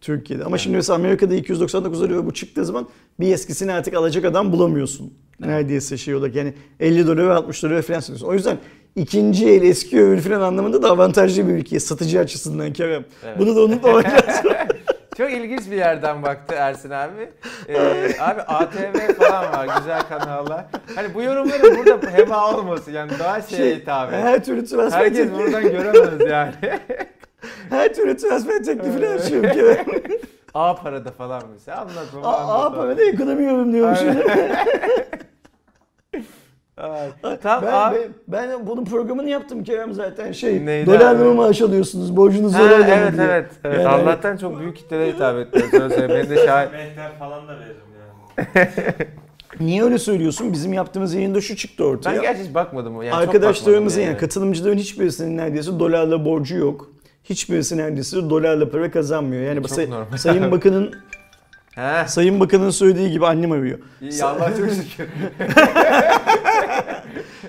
Türkiye'de. 0.01 0.45
Ama 0.45 0.59
şimdi 0.59 0.77
mesela 0.77 0.97
Amerika'da 0.97 1.35
299 1.35 2.03
lira 2.03 2.27
bu 2.27 2.35
çıktığı 2.35 2.65
zaman 2.65 2.89
bir 3.21 3.33
eskisini 3.33 3.73
artık 3.73 3.95
alacak 3.95 4.25
adam 4.25 4.53
bulamıyorsun. 4.53 5.13
Neredeyse 5.41 5.97
şey 5.97 6.15
olarak 6.15 6.35
yani 6.35 6.55
50 6.81 7.07
dolar 7.07 7.29
ve 7.29 7.33
60 7.33 7.63
dolar 7.63 7.83
falan 7.83 8.01
satıyorsun. 8.01 8.27
O 8.27 8.35
yüzden 8.35 8.59
ikinci 8.97 9.49
el 9.49 9.63
eski 9.63 9.97
ürün 9.99 10.19
falan 10.21 10.41
anlamında 10.41 10.83
da 10.83 10.91
avantajlı 10.91 11.49
bir 11.49 11.53
ülke 11.53 11.81
satıcı 11.81 12.21
açısından 12.21 12.73
Kerem. 12.73 13.05
Evet. 13.25 13.39
Bunu 13.39 13.57
da 13.57 13.61
unutmamak 13.61 14.05
lazım. 14.05 14.53
Çok 15.17 15.33
ilginç 15.33 15.71
bir 15.71 15.77
yerden 15.77 16.23
baktı 16.23 16.55
Ersin 16.59 16.91
abi. 16.91 17.31
Ee, 17.69 17.77
abi 18.21 18.41
ATV 18.43 19.15
falan 19.19 19.53
var 19.53 19.79
güzel 19.79 20.03
kanallar. 20.03 20.65
Hani 20.95 21.15
bu 21.15 21.23
yorumların 21.23 21.77
burada 21.79 22.13
heba 22.13 22.55
olmasın 22.55 22.93
yani 22.93 23.13
daha 23.19 23.43
şeye 23.43 23.57
Şey, 23.57 23.77
hitap 23.81 24.13
et. 24.13 24.19
her 24.23 24.45
türlü 24.45 24.67
transfer 24.67 25.01
Herkes 25.01 25.33
buradan 25.33 25.63
göremez 25.63 26.31
yani. 26.31 26.55
her 27.71 27.95
türlü 27.95 28.17
transfer 28.17 28.63
teklifiyle 28.65 29.09
açıyorum 29.09 29.51
Kerem. 29.51 29.87
A 30.55 30.75
parada 30.77 31.11
falan 31.11 31.43
mesela 31.53 31.79
anlat 31.81 32.07
baba 32.17 32.29
Aa, 32.29 32.55
anlat. 32.67 32.77
parada 32.77 33.03
ekonomi 33.05 33.45
yorumluyormuş. 33.45 33.99
Ay, 36.77 37.09
Tamam 37.43 37.65
ben, 37.67 37.73
abi. 37.73 37.97
ben, 38.29 38.51
ben 38.51 38.67
bunun 38.67 38.85
programını 38.85 39.29
yaptım 39.31 39.65
Kerem 39.65 39.93
zaten 39.93 40.33
şey. 40.33 40.67
Neydi 40.67 40.87
dolarla 40.87 41.25
mı 41.25 41.35
maaş 41.35 41.63
alıyorsunuz? 41.63 42.17
Borcunuzu 42.17 42.59
Ha, 42.59 42.63
orayla 42.63 42.79
mı 42.97 43.03
evet 43.03 43.13
diye. 43.13 43.27
evet. 43.27 43.51
evet. 43.65 43.77
Yani- 43.79 43.89
Allah'tan 43.89 44.37
çok 44.37 44.61
büyük 44.61 44.77
kitlere 44.77 45.13
hitap 45.13 45.37
söyle. 45.73 46.09
Benim 46.15 46.31
de 46.31 46.47
şahit. 46.47 46.73
Mehter 46.73 47.19
falan 47.19 47.49
da 47.49 47.53
veririm 47.59 47.77
yani. 48.37 48.69
Niye 49.61 49.83
öyle 49.85 49.99
söylüyorsun? 49.99 50.53
Bizim 50.53 50.73
yaptığımız 50.73 51.15
yayında 51.15 51.41
şu 51.41 51.57
çıktı 51.57 51.85
ortaya. 51.85 52.15
Ben 52.17 52.23
gerçi 52.23 52.43
hiç 52.43 52.55
bakmadım. 52.55 53.03
Yani 53.03 53.11
çok 53.11 53.19
Arkadaşlarımızın 53.21 53.99
bakmadım 54.01 54.13
yani 54.15 54.21
katılımcıların 54.21 54.77
hiçbirisinin 54.77 55.37
neredeyse 55.37 55.79
dolarla 55.79 56.25
borcu 56.25 56.57
yok. 56.57 56.91
Hiçbirisi 57.25 57.77
neredeyse 57.77 58.31
dolarla 58.31 58.71
para 58.71 58.91
kazanmıyor. 58.91 59.43
Yani 59.43 59.57
Çok 59.63 59.71
Say- 59.71 59.91
normal. 59.91 60.17
Sayın 60.17 60.51
Bakan'ın 60.53 60.95
He. 61.75 62.09
Sayın 62.09 62.41
Bakan'ın 62.41 62.71
söylediği 62.71 63.11
gibi 63.11 63.27
annem 63.27 63.53
arıyor. 63.53 63.79
İyi 64.01 64.25
Allah 64.25 64.49
çok 64.57 64.71
şükür. 64.71 65.09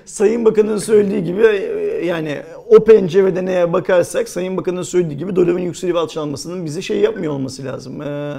Sayın 0.04 0.44
Bakan'ın 0.44 0.78
söylediği 0.78 1.24
gibi 1.24 1.42
e, 1.46 2.04
yani 2.06 2.42
o 2.68 2.84
pencereden 2.84 3.46
eğer 3.46 3.72
bakarsak 3.72 4.28
Sayın 4.28 4.56
Bakan'ın 4.56 4.82
söylediği 4.82 5.18
gibi 5.18 5.36
doların 5.36 5.58
yükselip 5.58 5.96
alçalmasının 5.96 6.64
bizi 6.64 6.82
şey 6.82 7.00
yapmıyor 7.00 7.32
olması 7.32 7.64
lazım. 7.64 8.02
E, 8.02 8.34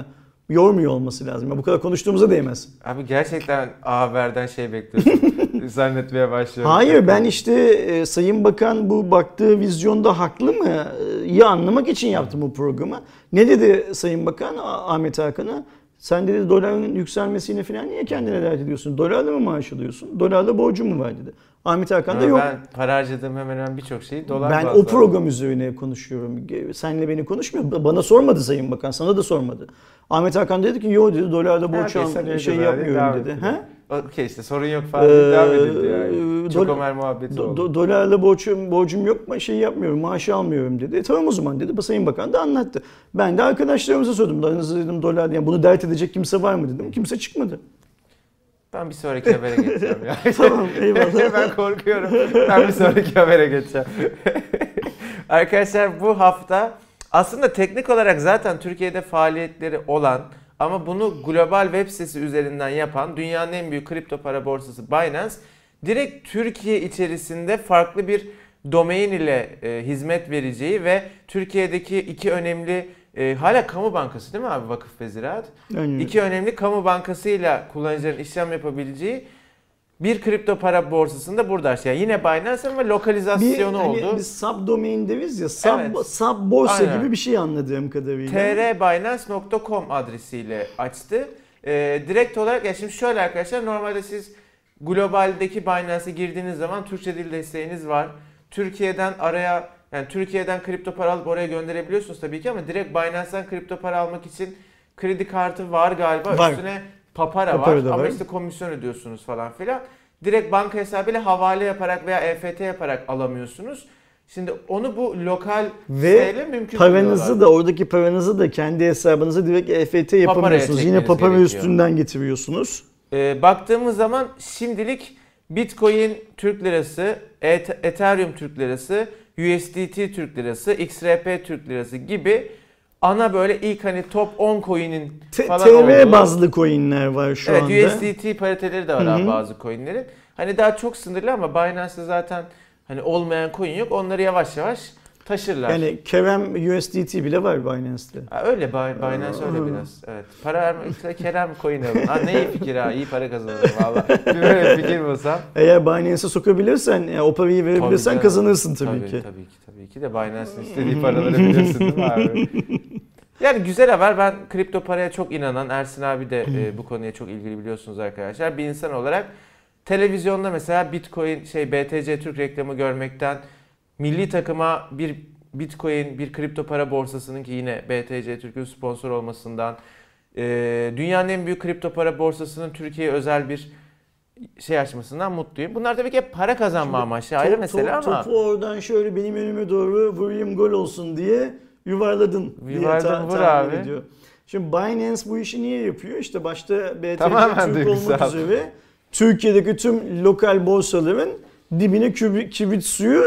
yormuyor 0.48 0.92
olması 0.92 1.26
lazım. 1.26 1.50
Ya 1.50 1.58
bu 1.58 1.62
kadar 1.62 1.80
konuştuğumuza 1.80 2.30
değmez. 2.30 2.68
Abi 2.84 3.06
gerçekten 3.06 3.70
A 3.82 4.00
Haber'den 4.00 4.46
şey 4.46 4.72
bekliyorsun. 4.72 5.32
Zannetmeye 5.68 6.30
başlıyorum. 6.30 6.72
Hayır 6.74 7.06
ben 7.06 7.24
işte 7.24 7.52
e, 7.62 8.06
Sayın 8.06 8.44
Bakan 8.44 8.90
bu 8.90 9.10
baktığı 9.10 9.60
vizyonda 9.60 10.18
haklı 10.18 10.52
mı? 10.52 10.86
İyi 11.28 11.44
anlamak 11.44 11.88
için 11.88 12.08
yaptım 12.08 12.42
bu 12.42 12.52
programı. 12.52 13.00
Ne 13.32 13.48
dedi 13.48 13.94
Sayın 13.94 14.26
Bakan 14.26 14.54
Ah- 14.60 14.90
Ahmet 14.90 15.18
Hakan'a? 15.18 15.64
Sen 15.98 16.28
dedi 16.28 16.48
doların 16.48 16.94
yükselmesine 16.94 17.62
falan 17.62 17.88
niye 17.88 18.04
kendine 18.04 18.42
dert 18.42 18.60
ediyorsun? 18.60 18.98
Dolarla 18.98 19.32
mı 19.32 19.40
maaş 19.40 19.72
alıyorsun? 19.72 20.20
Dolarla 20.20 20.58
borcun 20.58 20.88
mu 20.88 21.02
var 21.02 21.12
dedi. 21.22 21.32
Ahmet 21.64 21.90
Hakan 21.90 22.20
da 22.20 22.24
yok. 22.24 22.40
Ben 22.42 22.58
para 22.72 22.94
harcadığım 22.94 23.36
hemen 23.36 23.56
hemen 23.56 23.76
birçok 23.76 24.02
şeyi 24.02 24.28
dolar 24.28 24.50
Ben 24.50 24.66
o 24.66 24.84
program 24.84 25.26
üzerine 25.26 25.74
konuşuyorum. 25.74 26.46
Senle 26.74 27.08
beni 27.08 27.24
konuşmuyor. 27.24 27.84
Bana 27.84 28.02
sormadı 28.02 28.40
Sayın 28.40 28.70
Bakan. 28.70 28.90
Sana 28.90 29.16
da 29.16 29.22
sormadı. 29.22 29.66
Ahmet 30.10 30.36
Hakan 30.36 30.62
dedi 30.62 30.80
ki 30.80 30.88
yo 30.90 31.14
dedi 31.14 31.32
dolarda 31.32 31.72
borç 31.72 31.96
al 31.96 32.38
şey 32.38 32.56
yapmıyorum 32.56 33.24
dedi. 33.24 33.32
Ha? 33.40 33.60
Okey 33.90 34.26
işte 34.26 34.42
sorun 34.42 34.66
yok 34.66 34.84
falan 34.92 35.08
deyip 35.08 35.32
devam 35.32 35.52
edildi 35.54 35.86
yani. 35.86 36.46
Ee, 36.46 36.50
Çok 36.50 36.68
Ömer 36.68 36.92
muhabbeti 36.92 37.34
Do- 37.34 37.42
oldu. 37.42 37.60
do- 37.60 37.74
dolarla 37.74 38.22
borcum, 38.22 38.70
borcum 38.70 39.06
yok 39.06 39.28
mu 39.28 39.40
şey 39.40 39.56
yapmıyorum 39.56 40.00
maaşı 40.00 40.34
almıyorum 40.34 40.80
dedi. 40.80 40.96
E, 40.96 41.02
tamam 41.02 41.26
o 41.28 41.32
zaman 41.32 41.60
dedi. 41.60 41.82
Sayın 41.82 42.06
Bakan 42.06 42.32
da 42.32 42.40
anlattı. 42.40 42.82
Ben 43.14 43.38
de 43.38 43.42
arkadaşlarımıza 43.42 44.14
sordum. 44.14 44.42
Dolarınızı 44.42 44.78
dedim 44.84 45.02
dolar 45.02 45.30
yani 45.30 45.46
bunu 45.46 45.62
dert 45.62 45.84
edecek 45.84 46.12
kimse 46.14 46.42
var 46.42 46.54
mı 46.54 46.68
dedim. 46.74 46.90
Kimse 46.90 47.18
çıkmadı. 47.18 47.60
Ben 48.72 48.88
bir 48.90 48.94
sonraki 48.94 49.32
habere 49.32 49.56
geçeceğim 49.56 49.98
ya. 50.06 50.32
Tamam 50.36 50.68
eyvallah. 50.80 51.32
ben 51.34 51.56
korkuyorum. 51.56 52.10
Ben 52.48 52.68
bir 52.68 52.72
sonraki 52.72 53.14
habere 53.14 53.46
geçeceğim. 53.46 53.86
Arkadaşlar 55.28 56.00
bu 56.00 56.20
hafta 56.20 56.78
aslında 57.12 57.52
teknik 57.52 57.90
olarak 57.90 58.20
zaten 58.20 58.60
Türkiye'de 58.60 59.00
faaliyetleri 59.00 59.80
olan 59.86 60.20
ama 60.58 60.86
bunu 60.86 61.22
global 61.22 61.64
web 61.64 61.88
sitesi 61.88 62.18
üzerinden 62.18 62.68
yapan 62.68 63.16
dünyanın 63.16 63.52
en 63.52 63.70
büyük 63.70 63.88
kripto 63.88 64.18
para 64.18 64.44
borsası 64.44 64.90
Binance 64.90 65.34
direkt 65.86 66.28
Türkiye 66.28 66.80
içerisinde 66.80 67.56
farklı 67.56 68.08
bir 68.08 68.28
domain 68.72 69.12
ile 69.12 69.58
e, 69.62 69.82
hizmet 69.86 70.30
vereceği 70.30 70.84
ve 70.84 71.02
Türkiye'deki 71.28 71.98
iki 71.98 72.32
önemli 72.32 72.88
e, 73.16 73.34
hala 73.34 73.66
kamu 73.66 73.92
bankası 73.92 74.32
değil 74.32 74.44
mi 74.44 74.50
abi 74.50 74.68
Vakıf 74.68 75.00
ve 75.00 75.08
Ziraat? 75.08 75.44
Aynen. 75.78 75.98
İki 75.98 76.22
önemli 76.22 76.54
kamu 76.54 76.84
bankasıyla 76.84 77.68
kullanıcıların 77.68 78.18
işlem 78.18 78.52
yapabileceği 78.52 79.24
bir 80.00 80.20
kripto 80.20 80.58
para 80.58 80.90
borsasında 80.90 81.48
burada 81.48 81.70
aşağı. 81.70 81.94
Yine 81.96 82.20
Binance 82.20 82.68
ama 82.68 82.84
bir, 82.84 82.88
lokalizasyonu 82.88 83.78
hani 83.78 83.88
oldu. 83.88 84.14
biz 84.16 84.38
subdomain 84.38 85.08
deriz 85.08 85.40
ya 85.40 85.48
sub, 85.48 85.80
Evet. 85.80 86.06
sub 86.06 86.50
borsa 86.50 86.74
Aynen. 86.74 86.98
gibi 86.98 87.12
bir 87.12 87.16
şey 87.16 87.38
anladığım 87.38 87.90
kadarıyla. 87.90 88.32
trbinance.com 88.32 89.90
adresiyle 89.90 90.66
açtı. 90.78 91.28
Ee, 91.66 92.02
direkt 92.08 92.38
olarak 92.38 92.64
ya 92.64 92.74
şimdi 92.74 92.92
şöyle 92.92 93.20
arkadaşlar 93.20 93.66
normalde 93.66 94.02
siz 94.02 94.32
globaldeki 94.80 95.62
Binance'e 95.66 96.10
girdiğiniz 96.10 96.58
zaman 96.58 96.84
Türkçe 96.84 97.14
dil 97.14 97.32
desteğiniz 97.32 97.88
var. 97.88 98.08
Türkiye'den 98.50 99.12
araya 99.18 99.68
yani 99.92 100.08
Türkiye'den 100.08 100.62
kripto 100.62 100.94
para 100.94 101.12
alıp 101.12 101.26
oraya 101.26 101.46
gönderebiliyorsunuz 101.46 102.20
tabii 102.20 102.40
ki 102.40 102.50
ama 102.50 102.66
direkt 102.66 102.90
Binance'dan 102.90 103.46
kripto 103.46 103.76
para 103.76 103.98
almak 103.98 104.26
için 104.26 104.56
kredi 104.96 105.28
kartı 105.28 105.72
var 105.72 105.92
galiba. 105.92 106.38
Var. 106.38 106.50
Üstüne 106.52 106.82
papara, 107.14 107.52
Papara 107.52 107.76
var 107.84 107.90
ama 107.92 108.02
var. 108.02 108.08
işte 108.08 108.24
komisyon 108.24 108.70
ödüyorsunuz 108.70 109.24
falan 109.24 109.52
filan. 109.52 109.80
Direkt 110.24 110.52
banka 110.52 110.78
hesabıyla 110.78 111.26
havale 111.26 111.64
yaparak 111.64 112.06
veya 112.06 112.20
EFT 112.20 112.60
yaparak 112.60 113.04
alamıyorsunuz. 113.08 113.86
Şimdi 114.28 114.52
onu 114.68 114.96
bu 114.96 115.16
lokal 115.24 115.64
Ve 115.90 116.46
mümkün 116.50 116.78
Paranızı 116.78 117.40
da 117.40 117.50
oradaki 117.52 117.84
paranızı 117.84 118.38
da 118.38 118.50
kendi 118.50 118.84
hesabınıza 118.84 119.46
direkt 119.46 119.70
EFT 119.70 120.12
yapamıyorsunuz. 120.12 120.84
Yine 120.84 121.04
papara 121.04 121.34
gerekiyor. 121.34 121.46
üstünden 121.60 121.96
getiriyorsunuz. 121.96 122.84
Ee, 123.12 123.42
baktığımız 123.42 123.96
zaman 123.96 124.28
şimdilik 124.38 125.18
Bitcoin 125.50 126.16
Türk 126.36 126.64
Lirası, 126.64 127.18
Et- 127.42 127.78
Ethereum 127.82 128.32
Türk 128.32 128.58
Lirası, 128.58 129.08
USDT 129.38 129.94
Türk 130.14 130.38
Lirası, 130.38 130.72
XRP 130.72 131.44
Türk 131.44 131.68
Lirası 131.68 131.96
gibi 131.96 132.52
ana 133.02 133.34
böyle 133.34 133.60
ilk 133.60 133.84
hani 133.84 134.04
top 134.10 134.28
10 134.38 134.60
coin'in 134.62 135.12
T- 135.32 135.46
falan 135.46 135.68
TL 135.68 136.12
bazlı 136.12 136.50
coinler 136.50 137.06
var 137.06 137.34
şu 137.34 137.50
evet, 137.50 137.62
anda. 137.62 137.86
USDT 137.86 138.38
pariteleri 138.38 138.88
de 138.88 138.94
var 138.94 139.06
Hı 139.06 139.10
abi 139.10 139.22
hı. 139.22 139.26
bazı 139.26 139.54
coin'lerin. 139.62 140.04
Hani 140.36 140.56
daha 140.56 140.76
çok 140.76 140.96
sınırlı 140.96 141.32
ama 141.32 141.50
Binance'da 141.54 142.04
zaten 142.04 142.44
hani 142.88 143.02
olmayan 143.02 143.50
coin 143.56 143.74
yok. 143.74 143.92
Onları 143.92 144.22
yavaş 144.22 144.56
yavaş 144.56 144.80
taşırlar. 145.24 145.70
Yani 145.70 145.98
Kerem 146.04 146.42
USDT 146.76 147.14
bile 147.14 147.42
var 147.42 147.64
Binance'te. 147.64 148.20
Ha, 148.30 148.42
öyle 148.44 148.68
Bi- 148.68 148.72
Binance 149.02 149.44
öyle 149.46 149.66
biraz. 149.66 150.02
Evet. 150.06 150.24
Para 150.42 150.60
vermek 150.60 151.18
Kerem 151.18 151.50
coin 151.62 151.82
alın. 151.82 152.06
Ha 152.06 152.16
ne 152.24 152.32
iyi 152.32 152.48
fikir 152.52 152.76
ha. 152.76 152.92
iyi 152.92 153.06
para 153.06 153.30
kazanırım 153.30 153.70
valla. 153.82 154.06
Böyle 154.26 154.76
fikir 154.76 155.04
bulsam. 155.04 155.40
Eğer 155.56 155.86
Binance'e 155.86 156.16
sokabilirsen, 156.16 157.02
yani 157.02 157.22
o 157.22 157.34
parayı 157.34 157.64
verebilirsen 157.64 158.10
canım. 158.10 158.22
kazanırsın 158.22 158.74
tabii, 158.74 159.06
ki. 159.06 159.22
Tabii 159.22 159.44
ki 159.44 159.56
tabii 159.66 159.88
ki 159.88 160.00
de 160.02 160.10
Binance'ın 160.10 160.62
istediği 160.62 161.00
paraları 161.00 161.38
biliyorsun 161.38 161.80
değil 161.80 161.96
mi 161.96 162.04
abi? 162.04 162.48
Yani 163.40 163.62
güzel 163.64 163.90
haber. 163.90 164.18
Ben 164.18 164.34
kripto 164.48 164.80
paraya 164.80 165.10
çok 165.12 165.32
inanan 165.32 165.68
Ersin 165.70 166.02
abi 166.02 166.30
de 166.30 166.42
e, 166.42 166.78
bu 166.78 166.84
konuya 166.84 167.12
çok 167.12 167.28
ilgili 167.28 167.58
biliyorsunuz 167.58 167.98
arkadaşlar. 167.98 168.58
Bir 168.58 168.64
insan 168.64 168.92
olarak 168.92 169.26
televizyonda 169.84 170.50
mesela 170.50 170.92
Bitcoin 170.92 171.44
şey 171.44 171.72
BTC 171.72 172.20
Türk 172.20 172.38
reklamı 172.38 172.74
görmekten 172.74 173.38
milli 173.98 174.28
takıma 174.28 174.88
bir 174.92 175.16
Bitcoin 175.54 176.18
bir 176.18 176.32
kripto 176.32 176.66
para 176.66 176.90
borsasının 176.90 177.42
ki 177.42 177.52
yine 177.52 177.82
BTC 177.88 178.38
Türk'ün 178.38 178.64
sponsor 178.64 179.10
olmasından 179.10 179.76
e, 180.36 180.92
dünyanın 180.96 181.28
en 181.28 181.46
büyük 181.46 181.62
kripto 181.62 181.92
para 181.92 182.18
borsasının 182.18 182.70
Türkiye'ye 182.70 183.12
özel 183.12 183.48
bir 183.48 183.72
şey 184.58 184.78
açmasından 184.78 185.32
mutluyum. 185.32 185.74
Bunlar 185.74 185.96
tabii 185.96 186.10
ki 186.10 186.16
hep 186.16 186.32
para 186.32 186.56
kazanma 186.56 186.98
amaçlı 186.98 187.36
ayrı 187.38 187.50
Top- 187.52 187.60
mesele 187.60 187.90
top- 187.90 188.06
ama 188.06 188.22
Topu 188.22 188.38
oradan 188.44 188.80
şöyle 188.80 189.16
benim 189.16 189.36
önüme 189.36 189.68
doğru 189.68 190.12
vurayım 190.12 190.56
gol 190.56 190.70
olsun 190.70 191.16
diye 191.16 191.54
yuvarladın 191.88 192.54
diye 192.68 192.80
ta- 192.98 193.24
vur 193.26 193.30
tahmin 193.36 193.70
abi. 193.70 193.76
ediyor. 193.76 194.02
Şimdi 194.46 194.68
Binance 194.72 195.22
bu 195.26 195.38
işi 195.38 195.62
niye 195.62 195.82
yapıyor? 195.82 196.18
İşte 196.18 196.44
başta 196.44 197.02
BTC 197.02 197.16
Tamamen 197.16 197.74
Türk 197.74 197.86
duygusal. 197.86 198.04
olmak 198.14 198.34
üzere 198.34 198.72
Türkiye'deki 199.12 199.76
tüm 199.76 200.24
lokal 200.24 200.66
borsaların 200.66 201.28
dibine 201.80 202.12
kibrit 202.12 202.84
suyu 202.84 203.24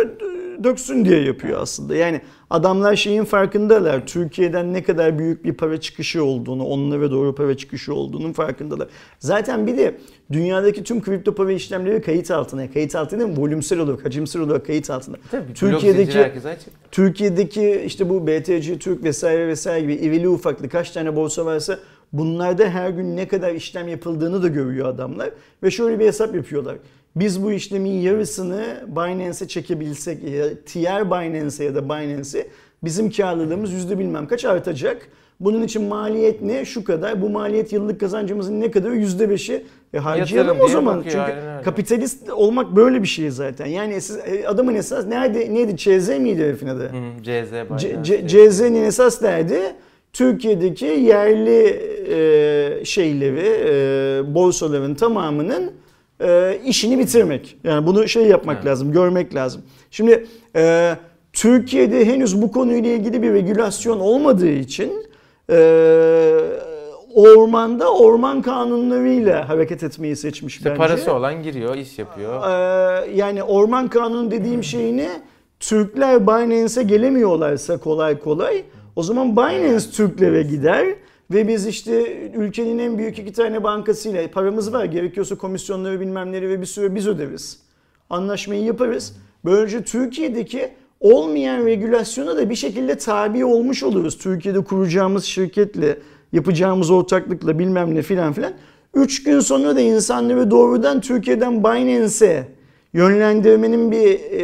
döksün 0.64 1.06
diye 1.06 1.20
yapıyor 1.22 1.62
aslında. 1.62 1.96
Yani 1.96 2.22
adamlar 2.50 2.96
şeyin 2.96 3.24
farkındalar. 3.24 4.08
Türkiye'den 4.08 4.74
ne 4.74 4.84
kadar 4.84 5.20
büyük 5.20 5.46
bir 5.46 5.54
para 5.54 5.80
çıkışı 5.82 6.24
olduğunu, 6.24 6.66
onlara 6.66 7.12
doğru 7.12 7.36
para 7.36 7.58
çıkışı 7.58 7.94
olduğunun 7.94 8.34
farkındalar. 8.34 8.88
Zaten 9.20 9.68
bir 9.68 9.78
de 9.78 9.98
dünyadaki 10.32 10.84
tüm 10.84 11.02
kripto 11.02 11.36
para 11.36 11.52
işlemleri 11.52 12.02
kayıt 12.02 12.32
altına. 12.32 12.72
Kayıt 12.72 12.96
altına 12.96 13.20
değil 13.20 13.32
mi? 13.32 13.38
Volümsel 13.40 13.80
olarak, 13.80 14.06
hacimsel 14.06 14.42
olarak 14.42 14.66
kayıt 14.66 14.90
altında. 14.90 15.18
Tabii, 15.32 15.54
Türkiye'deki- 15.54 16.12
açık. 16.50 16.70
Türkiye'deki 16.92 17.84
işte 17.86 18.10
bu 18.10 18.28
BTC 18.28 18.80
Türk 18.80 19.04
vesaire 19.04 19.48
vesaire 19.48 19.82
gibi 19.82 19.94
irili 19.94 20.30
ufaklı 20.30 20.70
kaç 20.70 20.92
tane 20.92 21.16
borsa 21.16 21.46
varsa 21.46 21.80
bunlarda 22.14 22.70
her 22.70 22.90
gün 22.90 23.18
ne 23.18 23.28
kadar 23.28 23.54
işlem 23.54 23.88
yapıldığını 23.88 24.44
da 24.44 24.48
görüyor 24.48 24.88
adamlar. 24.88 25.30
Ve 25.64 25.72
şöyle 25.72 26.00
bir 26.00 26.06
hesap 26.06 26.36
yapıyorlar. 26.36 26.76
Biz 27.16 27.44
bu 27.44 27.52
işlemin 27.52 27.92
yarısını 28.02 28.64
Binance'e 28.88 29.48
çekebilsek, 29.48 30.24
ya 30.24 30.46
TR 30.66 31.06
Binance'e 31.12 31.66
ya 31.66 31.76
da 31.76 31.86
Binance'e 31.86 32.48
bizim 32.84 33.12
karlılığımız 33.12 33.72
yüzde 33.74 34.00
bilmem 34.00 34.28
kaç 34.28 34.46
artacak. 34.46 35.08
Bunun 35.40 35.64
için 35.64 35.84
maliyet 35.84 36.42
ne? 36.42 36.66
Şu 36.66 36.84
kadar. 36.84 37.22
Bu 37.22 37.30
maliyet 37.30 37.74
yıllık 37.74 38.00
kazancımızın 38.00 38.62
ne 38.62 38.72
kadar? 38.72 38.92
Yüzde 38.92 39.30
beşi. 39.30 39.64
E 39.94 39.98
harcayalım 39.98 40.48
Yatırım 40.48 40.66
o 40.66 40.68
zaman. 40.68 40.98
bakıyor, 40.98 41.26
Çünkü 41.28 41.40
aynen 41.40 41.64
kapitalist 41.64 42.30
olmak 42.30 42.76
böyle 42.76 43.02
bir 43.02 43.08
şey 43.08 43.30
zaten. 43.30 43.66
Yani 43.66 43.94
esas, 43.94 44.18
e, 44.28 44.48
adamın 44.48 44.76
esas 44.76 45.06
nerede 45.08 45.54
neydi? 45.54 45.78
ÇZ 45.78 46.10
miydi 46.10 46.44
herifin 46.44 46.68
adı? 46.68 46.84
Hı, 46.84 47.24
CZ 47.24 47.52
Binance. 47.52 47.98
C- 48.04 48.28
C- 48.28 48.28
CZ'nin 48.50 48.84
esas 48.84 49.22
derdi 49.22 49.60
Türkiye'deki 50.14 50.86
yerli 50.86 51.66
e, 52.10 52.86
şeyleri, 52.86 53.40
e, 53.70 54.36
borsaların 54.36 54.96
tamamının 54.96 55.72
e, 56.24 56.60
işini 56.66 57.00
bitirmek. 57.00 57.58
Yani 57.64 57.86
bunu 57.86 58.08
şey 58.08 58.24
yapmak 58.28 58.56
Evet. 58.56 58.66
lazım, 58.66 58.92
görmek 58.92 59.36
lazım. 59.36 59.62
Şimdi 59.92 60.28
e, 60.56 60.96
Türkiye'de 61.34 62.06
henüz 62.06 62.42
bu 62.42 62.52
konuyla 62.52 62.90
ilgili 62.92 63.22
bir 63.22 63.34
regülasyon 63.34 64.00
olmadığı 64.00 64.50
için 64.52 64.94
e, 65.50 65.58
ormanda 67.16 67.94
orman 67.94 68.42
kanunlarıyla 68.42 69.50
hareket 69.50 69.84
etmeyi 69.84 70.16
seçmiş 70.16 70.58
İşte 70.58 70.70
bence. 70.70 70.78
parası 70.78 71.14
olan 71.14 71.44
giriyor, 71.44 71.76
iş 71.76 72.00
yapıyor. 72.00 72.44
Ee, 72.44 73.12
yani 73.16 73.44
orman 73.44 73.88
kanunu 73.88 74.32
dediğim 74.32 74.64
şey 74.64 74.98
ne? 74.98 75.10
Türkler 75.60 76.28
Binance'e 76.28 76.84
gelemiyorlarsa 76.84 77.78
kolay 77.78 78.20
kolay 78.20 78.64
o 78.96 79.04
zaman 79.04 79.38
Binance 79.38 79.86
Türklere 79.92 80.44
gider 80.44 80.88
Ve 81.32 81.48
biz 81.48 81.68
işte 81.68 82.14
ülkenin 82.36 82.80
en 82.80 82.98
büyük 82.98 83.20
iki 83.20 83.34
tane 83.34 83.64
bankasıyla 83.64 84.32
paramız 84.32 84.74
var. 84.74 84.86
Gerekiyorsa 84.86 85.36
komisyonları 85.38 86.00
bilmemleri 86.00 86.50
ve 86.50 86.62
bir 86.62 86.66
süre 86.66 86.96
biz 86.96 87.08
öderiz. 87.08 87.60
Anlaşmayı 88.10 88.64
yaparız. 88.64 89.16
Böylece 89.46 89.84
Türkiye'deki 89.84 90.70
olmayan 91.00 91.66
regülasyona 91.66 92.38
da 92.38 92.50
bir 92.50 92.56
şekilde 92.56 92.98
tabi 92.98 93.46
olmuş 93.46 93.84
oluruz. 93.84 94.18
Türkiye'de 94.18 94.64
kuracağımız 94.64 95.24
şirketle, 95.24 95.98
yapacağımız 96.32 96.90
ortaklıkla 96.90 97.60
bilmem 97.60 97.96
ne 97.96 98.02
filan 98.02 98.34
filan. 98.34 98.54
Üç 98.94 99.24
gün 99.24 99.40
sonra 99.40 99.76
da 99.76 99.80
insanları 99.80 100.52
doğrudan 100.52 101.02
Türkiye'den 101.02 101.64
Binance'e 101.64 102.48
yönlendirmenin 102.94 103.92
bir 103.92 104.32
e, 104.32 104.44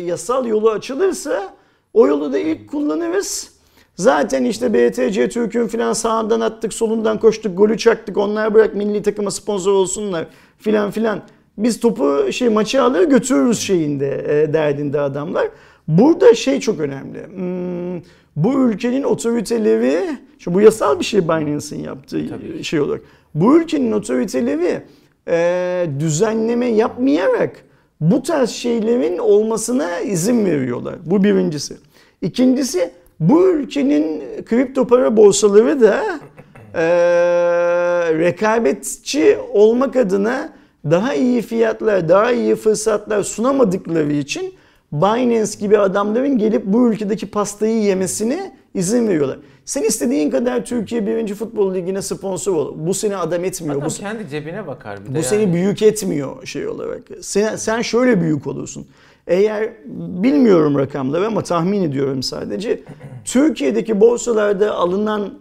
yasal 0.00 0.46
yolu 0.46 0.70
açılırsa 0.70 1.54
o 1.94 2.06
yolu 2.06 2.32
da 2.32 2.38
ilk 2.38 2.70
kullanırız. 2.70 3.57
Zaten 3.98 4.44
işte 4.44 4.74
BTC 4.74 5.28
Türk'ün 5.28 5.66
filan 5.66 5.92
sağından 5.92 6.40
attık, 6.40 6.72
solundan 6.72 7.18
koştuk, 7.18 7.58
golü 7.58 7.78
çaktık. 7.78 8.16
Onlar 8.16 8.54
bırak 8.54 8.74
milli 8.74 9.02
takıma 9.02 9.30
sponsor 9.30 9.72
olsunlar 9.72 10.26
filan 10.58 10.90
filan. 10.90 11.22
Biz 11.58 11.80
topu 11.80 12.32
şey 12.32 12.48
maçı 12.48 12.82
alır 12.82 13.08
götürürüz 13.08 13.58
şeyinde 13.60 14.42
e, 14.42 14.52
derdinde 14.52 15.00
adamlar. 15.00 15.48
Burada 15.88 16.34
şey 16.34 16.60
çok 16.60 16.80
önemli. 16.80 17.26
Hmm, 17.26 18.02
bu 18.36 18.68
ülkenin 18.68 19.02
otoriteleri, 19.02 20.18
şu 20.38 20.54
bu 20.54 20.60
yasal 20.60 21.00
bir 21.00 21.04
şey 21.04 21.24
Binance'in 21.24 21.82
yaptığı 21.84 22.28
Tabii. 22.28 22.64
şey 22.64 22.80
olarak. 22.80 23.00
Bu 23.34 23.58
ülkenin 23.58 23.92
otoriteleri 23.92 24.82
e, 25.28 25.86
düzenleme 26.00 26.66
yapmayarak 26.66 27.64
bu 28.00 28.22
tarz 28.22 28.50
şeylerin 28.50 29.18
olmasına 29.18 30.00
izin 30.00 30.46
veriyorlar. 30.46 30.94
Bu 31.04 31.24
birincisi. 31.24 31.76
İkincisi 32.22 32.90
bu 33.20 33.48
ülkenin 33.48 34.22
kripto 34.44 34.86
para 34.86 35.16
borsaları 35.16 35.80
da 35.80 36.20
e, 36.74 36.84
rekabetçi 38.18 39.38
olmak 39.52 39.96
adına 39.96 40.52
daha 40.84 41.14
iyi 41.14 41.42
fiyatlar, 41.42 42.08
daha 42.08 42.32
iyi 42.32 42.56
fırsatlar 42.56 43.22
sunamadıkları 43.22 44.12
için 44.12 44.54
Binance 44.92 45.52
gibi 45.60 45.78
adamların 45.78 46.38
gelip 46.38 46.64
bu 46.64 46.92
ülkedeki 46.92 47.30
pastayı 47.30 47.82
yemesine 47.82 48.56
izin 48.74 49.08
veriyorlar. 49.08 49.38
Sen 49.64 49.82
istediğin 49.82 50.30
kadar 50.30 50.64
Türkiye 50.64 51.06
1. 51.06 51.34
Futbol 51.34 51.74
Ligi'ne 51.74 52.02
sponsor 52.02 52.54
ol. 52.54 52.74
Bu 52.76 52.94
seni 52.94 53.16
adam 53.16 53.44
etmiyor. 53.44 53.76
Adam 53.76 53.88
Bu, 53.88 53.94
kendi 53.94 54.28
cebine 54.28 54.66
bakar 54.66 55.00
bir 55.00 55.04
de 55.04 55.10
bu 55.10 55.14
yani. 55.14 55.24
seni 55.24 55.52
büyük 55.52 55.82
etmiyor 55.82 56.46
şey 56.46 56.68
olarak. 56.68 57.02
Sen, 57.20 57.56
sen 57.56 57.82
şöyle 57.82 58.20
büyük 58.20 58.46
olursun. 58.46 58.86
Eğer 59.28 59.72
bilmiyorum 60.22 60.78
rakamları 60.78 61.26
ama 61.26 61.42
tahmin 61.42 61.82
ediyorum 61.82 62.22
sadece. 62.22 62.80
Türkiye'deki 63.24 64.00
borsalarda 64.00 64.74
alınan 64.74 65.38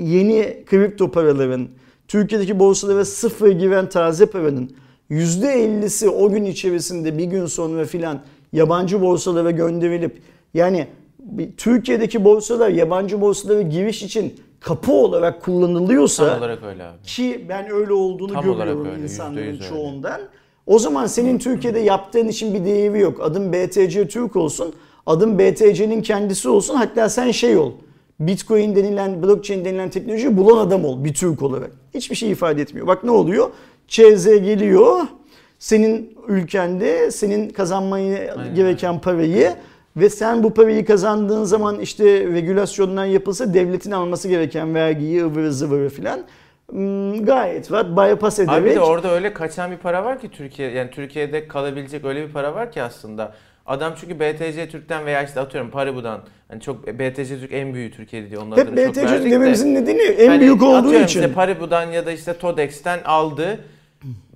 yeni 0.00 0.64
kripto 0.66 1.10
paraların, 1.10 1.68
Türkiye'deki 2.08 2.58
borsalara 2.58 3.04
sıfır 3.04 3.50
giren 3.50 3.88
taze 3.88 4.26
paranın 4.26 4.70
%50'si 5.10 6.08
o 6.08 6.30
gün 6.30 6.44
içerisinde 6.44 7.18
bir 7.18 7.24
gün 7.24 7.46
sonra 7.46 7.84
filan 7.84 8.20
yabancı 8.52 9.00
borsalara 9.00 9.50
gönderilip 9.50 10.22
yani 10.54 10.86
Türkiye'deki 11.56 12.24
borsalar 12.24 12.68
yabancı 12.68 13.20
borsalara 13.20 13.62
giriş 13.62 14.02
için 14.02 14.34
kapı 14.60 14.92
olarak 14.92 15.42
kullanılıyorsa 15.42 16.28
Tam 16.28 16.38
olarak 16.38 16.62
öyle 16.62 16.84
abi. 16.84 17.02
ki 17.02 17.46
ben 17.48 17.70
öyle 17.70 17.92
olduğunu 17.92 18.32
Tam 18.32 18.44
görüyorum 18.44 18.86
öyle, 18.86 19.02
insanların 19.02 19.46
yüz 19.46 19.60
öyle. 19.60 19.74
O 20.66 20.78
zaman 20.78 21.06
senin 21.06 21.38
Türkiye'de 21.38 21.78
yaptığın 21.78 22.28
işin 22.28 22.54
bir 22.54 22.64
değeri 22.64 23.00
yok. 23.00 23.20
Adın 23.22 23.52
BTC 23.52 24.08
Türk 24.08 24.36
olsun, 24.36 24.74
adın 25.06 25.38
BTC'nin 25.38 26.02
kendisi 26.02 26.48
olsun. 26.48 26.74
Hatta 26.74 27.08
sen 27.08 27.30
şey 27.30 27.56
ol. 27.56 27.72
Bitcoin 28.20 28.76
denilen, 28.76 29.22
blockchain 29.22 29.64
denilen 29.64 29.90
teknolojiyi 29.90 30.36
bulan 30.36 30.66
adam 30.66 30.84
ol 30.84 31.04
bir 31.04 31.14
Türk 31.14 31.42
olarak. 31.42 31.70
Hiçbir 31.94 32.16
şey 32.16 32.30
ifade 32.30 32.62
etmiyor. 32.62 32.86
Bak 32.86 33.04
ne 33.04 33.10
oluyor? 33.10 33.50
ÇZ 33.88 34.24
geliyor. 34.24 35.06
Senin 35.58 36.16
ülkende 36.28 37.10
senin 37.10 37.48
kazanmayı 37.48 38.32
Aynen, 38.38 38.54
gereken 38.54 39.00
parayı 39.00 39.54
ve 39.96 40.10
sen 40.10 40.42
bu 40.42 40.54
parayı 40.54 40.86
kazandığın 40.86 41.44
zaman 41.44 41.80
işte 41.80 42.04
regülasyonlar 42.04 43.06
yapılsa 43.06 43.54
devletin 43.54 43.90
alması 43.90 44.28
gereken 44.28 44.74
vergiyi 44.74 45.24
ıvırı 45.24 45.52
zıvırı 45.52 45.88
filan 45.88 46.20
gayet 47.24 47.72
rahat 47.72 47.86
bypass 47.90 48.38
ederek 48.38 48.62
Abi 48.62 48.74
de 48.74 48.80
orada 48.80 49.10
öyle 49.10 49.32
kaçan 49.32 49.70
bir 49.70 49.76
para 49.76 50.04
var 50.04 50.20
ki 50.20 50.30
Türkiye 50.30 50.70
yani 50.70 50.90
Türkiye'de 50.90 51.48
kalabilecek 51.48 52.04
öyle 52.04 52.28
bir 52.28 52.32
para 52.32 52.54
var 52.54 52.72
ki 52.72 52.82
aslında. 52.82 53.34
Adam 53.66 53.92
çünkü 54.00 54.20
BTC 54.20 54.68
Türk'ten 54.68 55.06
veya 55.06 55.22
işte 55.22 55.40
atıyorum 55.40 55.70
Paribu'dan 55.70 56.20
hani 56.48 56.60
çok 56.60 56.86
BTC 56.86 57.40
Türk 57.40 57.52
en 57.52 57.74
büyüğü 57.74 57.90
Türkiye'de 57.90 58.30
diye 58.30 58.38
onun 58.38 58.56
hep 58.56 58.72
BTC 58.76 59.24
de. 59.24 59.30
dememizin 59.30 59.74
nedeni 59.74 60.02
en 60.02 60.28
Hani 60.28 60.40
büyük 60.40 60.62
olduğu 60.62 60.94
için. 60.94 61.06
işte 61.06 61.32
Paribu'dan 61.32 61.90
ya 61.90 62.06
da 62.06 62.12
işte 62.12 62.38
Todex'ten 62.38 63.00
aldı. 63.04 63.60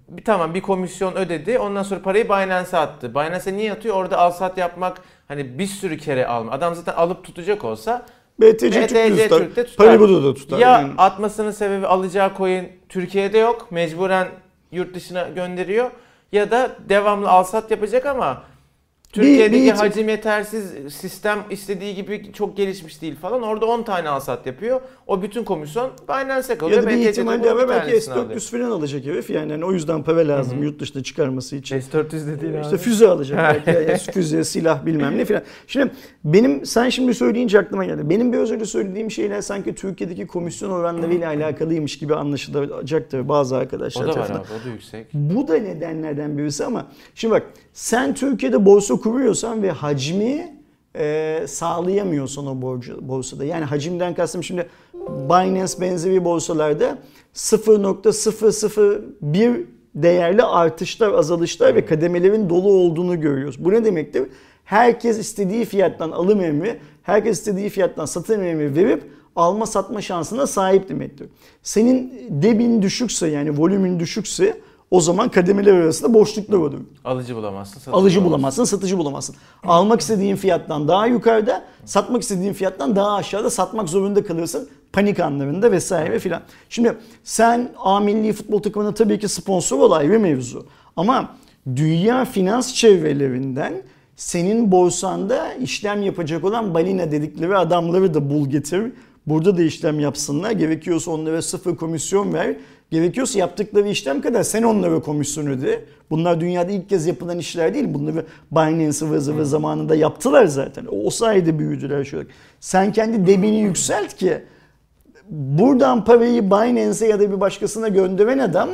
Bir 0.09 0.25
tamam 0.25 0.55
bir 0.55 0.61
komisyon 0.61 1.17
ödedi. 1.17 1.59
Ondan 1.59 1.83
sonra 1.83 2.03
parayı 2.03 2.25
Binance'a 2.25 2.81
attı. 2.81 3.15
Binance'a 3.15 3.55
niye 3.55 3.73
atıyor? 3.73 3.97
Orada 3.97 4.19
al 4.19 4.31
sat 4.31 4.59
yapmak 4.59 4.99
hani 5.29 5.59
bir 5.59 5.67
sürü 5.67 5.99
kere 5.99 6.27
alma. 6.27 6.53
Adam 6.53 6.75
zaten 6.75 6.93
alıp 6.93 7.25
tutacak 7.25 7.65
olsa 7.65 8.07
BTC, 8.41 8.83
BTC 8.83 8.89
Türk 8.89 9.19
tutar. 9.23 9.39
Türk'te 9.39 9.67
tutar. 9.67 9.87
Paribu'da 9.87 10.25
da 10.25 10.35
tutar. 10.35 10.59
ya 10.59 10.71
Yani. 10.71 10.93
atmasının 10.99 11.51
sebebi 11.51 11.87
alacağı 11.87 12.37
coin 12.37 12.69
Türkiye'de 12.89 13.39
yok. 13.39 13.67
Mecburen 13.71 14.29
yurt 14.73 14.95
dışına 14.95 15.23
gönderiyor. 15.23 15.91
Ya 16.33 16.51
da 16.51 16.77
devamlı 16.89 17.29
alsat 17.29 17.71
yapacak 17.71 18.07
ama 18.07 18.43
Türkiye'deki 19.13 19.65
bir- 19.65 19.71
hacim 19.71 20.09
yetersiz, 20.09 20.95
sistem 20.95 21.39
istediği 21.51 21.95
gibi 21.95 22.33
çok 22.33 22.57
gelişmiş 22.57 23.03
değil 23.03 23.17
falan. 23.17 23.43
Orada 23.43 23.67
10 23.67 23.83
tane 23.83 24.09
alsat 24.09 24.47
yapıyor. 24.47 24.81
O 25.07 25.23
bütün 25.23 25.45
komisyon 25.45 25.91
Binance'e 26.09 26.59
kalıyor. 26.59 26.79
Ya 26.79 26.87
da 26.87 26.91
bir 26.91 27.09
ihtimalle 27.09 27.43
bir 27.43 27.69
belki 27.69 27.87
tanesini 27.89 28.15
alıyor. 28.15 28.41
S400 28.41 28.51
falan 28.51 28.71
alacak 28.71 29.05
herif 29.05 29.31
yani. 29.31 29.53
yani 29.53 29.65
o 29.65 29.73
yüzden 29.73 30.03
para 30.03 30.29
lazım 30.29 30.63
yurt 30.63 30.81
dışına 30.81 31.03
çıkarması 31.03 31.57
için. 31.57 31.81
S400 31.81 32.27
dediğin 32.27 32.63
İşte 32.63 32.79
füze 32.79 33.09
alacak 33.09 33.39
belki. 33.67 33.91
Yani 33.91 33.99
füze, 33.99 34.45
silah 34.45 34.87
bilmem 34.87 35.19
ne 35.19 35.25
filan. 35.25 35.43
Şimdi 35.67 35.91
benim 36.25 36.67
sen 36.67 36.89
şimdi 36.89 37.15
söyleyince 37.15 37.59
aklıma 37.59 37.85
geldi. 37.85 38.11
Benim 38.11 38.33
biraz 38.33 38.51
önce 38.51 38.65
söylediğim 38.65 39.11
şeyler 39.11 39.41
sanki 39.41 39.75
Türkiye'deki 39.75 40.27
komisyon 40.27 40.71
oranlarıyla 40.71 41.29
alakalıymış 41.37 41.99
gibi 41.99 42.15
anlaşılacaktır 42.15 43.29
bazı 43.29 43.57
arkadaşlar 43.57 44.05
O 44.05 44.15
da 44.15 44.21
var 44.21 44.31
abi, 44.31 44.39
o 44.63 44.67
da 44.67 44.71
yüksek. 44.73 45.07
Bu 45.15 45.49
da 45.49 45.55
nedenlerden 45.55 46.39
birisi 46.39 46.65
ama 46.65 46.87
şimdi 47.15 47.35
bak 47.35 47.43
sen 47.73 48.15
Türkiye'de 48.15 48.65
borsa 48.67 49.00
kuruyorsan 49.01 49.63
ve 49.63 49.71
hacmi 49.71 50.61
e, 50.97 51.45
sağlayamıyorsan 51.49 52.47
o 52.47 52.63
borcu, 52.63 53.09
borsada. 53.09 53.45
Yani 53.45 53.65
hacimden 53.65 54.15
kastım 54.15 54.45
şimdi 54.45 54.69
Binance 55.09 55.81
benzeri 55.81 56.25
borsalarda 56.25 56.99
0.001 57.35 59.67
değerli 59.95 60.43
artışlar, 60.43 61.13
azalışlar 61.13 61.75
ve 61.75 61.87
kademelerin 61.87 62.51
dolu 62.51 62.73
olduğunu 62.73 63.21
görüyoruz. 63.21 63.65
Bu 63.65 63.73
ne 63.73 63.85
demektir? 63.85 64.23
Herkes 64.65 65.19
istediği 65.19 65.65
fiyattan 65.65 66.11
alım 66.11 66.41
emri, 66.41 66.81
herkes 67.03 67.39
istediği 67.39 67.69
fiyattan 67.69 68.05
satım 68.05 68.43
emri 68.43 68.75
verip 68.75 69.03
alma 69.37 69.67
satma 69.67 70.03
şansına 70.03 70.47
sahip 70.47 70.89
demektir. 70.89 71.29
Senin 71.63 72.13
debin 72.31 72.83
düşükse 72.83 73.29
yani 73.29 73.59
volümün 73.59 74.01
düşükse 74.01 74.61
o 74.91 75.01
zaman 75.01 75.29
kademeler 75.29 75.73
arasında 75.75 76.15
boşluklar 76.15 76.59
olur. 76.59 76.81
Alıcı 77.05 77.37
bulamazsın, 77.37 77.75
satıcı 77.75 77.97
Alıcı 77.97 78.17
bulamazsın. 78.17 78.25
bulamazsın, 78.25 78.65
satıcı 78.65 78.99
bulamazsın. 78.99 79.37
Almak 79.65 80.01
istediğin 80.01 80.37
fiyattan 80.37 80.89
daha 80.89 81.07
yukarıda, 81.07 81.65
satmak 81.85 82.23
istediğin 82.23 82.53
fiyattan 82.53 82.97
daha 82.97 83.15
aşağıda 83.15 83.51
satmak 83.51 83.89
zorunda 83.89 84.25
kalırsın. 84.25 84.69
Panik 84.93 85.21
anlarında 85.21 85.73
vesaire 85.73 86.19
filan. 86.19 86.43
Şimdi 86.69 86.97
sen 87.25 87.71
A 87.79 88.01
milli 88.01 88.33
futbol 88.33 88.63
takımına 88.63 88.95
tabii 88.95 89.19
ki 89.19 89.29
sponsor 89.29 89.79
ol 89.79 89.91
ayrı 89.93 90.21
mevzu. 90.21 90.67
Ama 90.97 91.37
dünya 91.77 92.25
finans 92.25 92.75
çevrelerinden 92.75 93.83
senin 94.17 94.73
borsanda 94.73 95.55
işlem 95.55 96.03
yapacak 96.03 96.45
olan 96.45 96.75
balina 96.75 97.11
dedikleri 97.13 97.57
adamları 97.57 98.15
da 98.15 98.31
bul 98.31 98.49
getir. 98.49 98.93
Burada 99.27 99.57
da 99.59 99.63
işlem 99.63 100.01
yapsınlar. 100.01 100.51
Gerekiyorsa 100.51 101.11
onlara 101.11 101.43
sıfır 101.43 101.77
komisyon 101.77 102.33
ver. 102.35 102.57
Gerekiyorsa 102.91 103.39
yaptıkları 103.39 103.89
işlem 103.89 104.21
kadar 104.21 104.43
sen 104.43 104.63
onlara 104.63 105.01
komisyon 105.01 105.47
öde. 105.47 105.85
Bunlar 106.11 106.41
dünyada 106.41 106.73
ilk 106.73 106.89
kez 106.89 107.07
yapılan 107.07 107.39
işler 107.39 107.75
değil. 107.75 107.95
Bunları 107.95 108.27
Binance 108.53 109.07
ıvır 109.07 109.19
zıvır 109.19 109.43
zamanında 109.43 109.95
yaptılar 109.95 110.47
zaten. 110.47 110.87
O 111.05 111.11
sayede 111.11 111.59
büyüdüler 111.59 112.05
şöyle. 112.05 112.29
Sen 112.61 112.93
kendi 112.93 113.27
debini 113.27 113.61
yükselt 113.61 114.17
ki 114.17 114.43
buradan 115.31 116.05
parayı 116.05 116.51
Binance'e 116.51 117.09
ya 117.09 117.21
da 117.21 117.33
bir 117.33 117.41
başkasına 117.41 117.89
gönderen 117.89 118.39
adam 118.39 118.69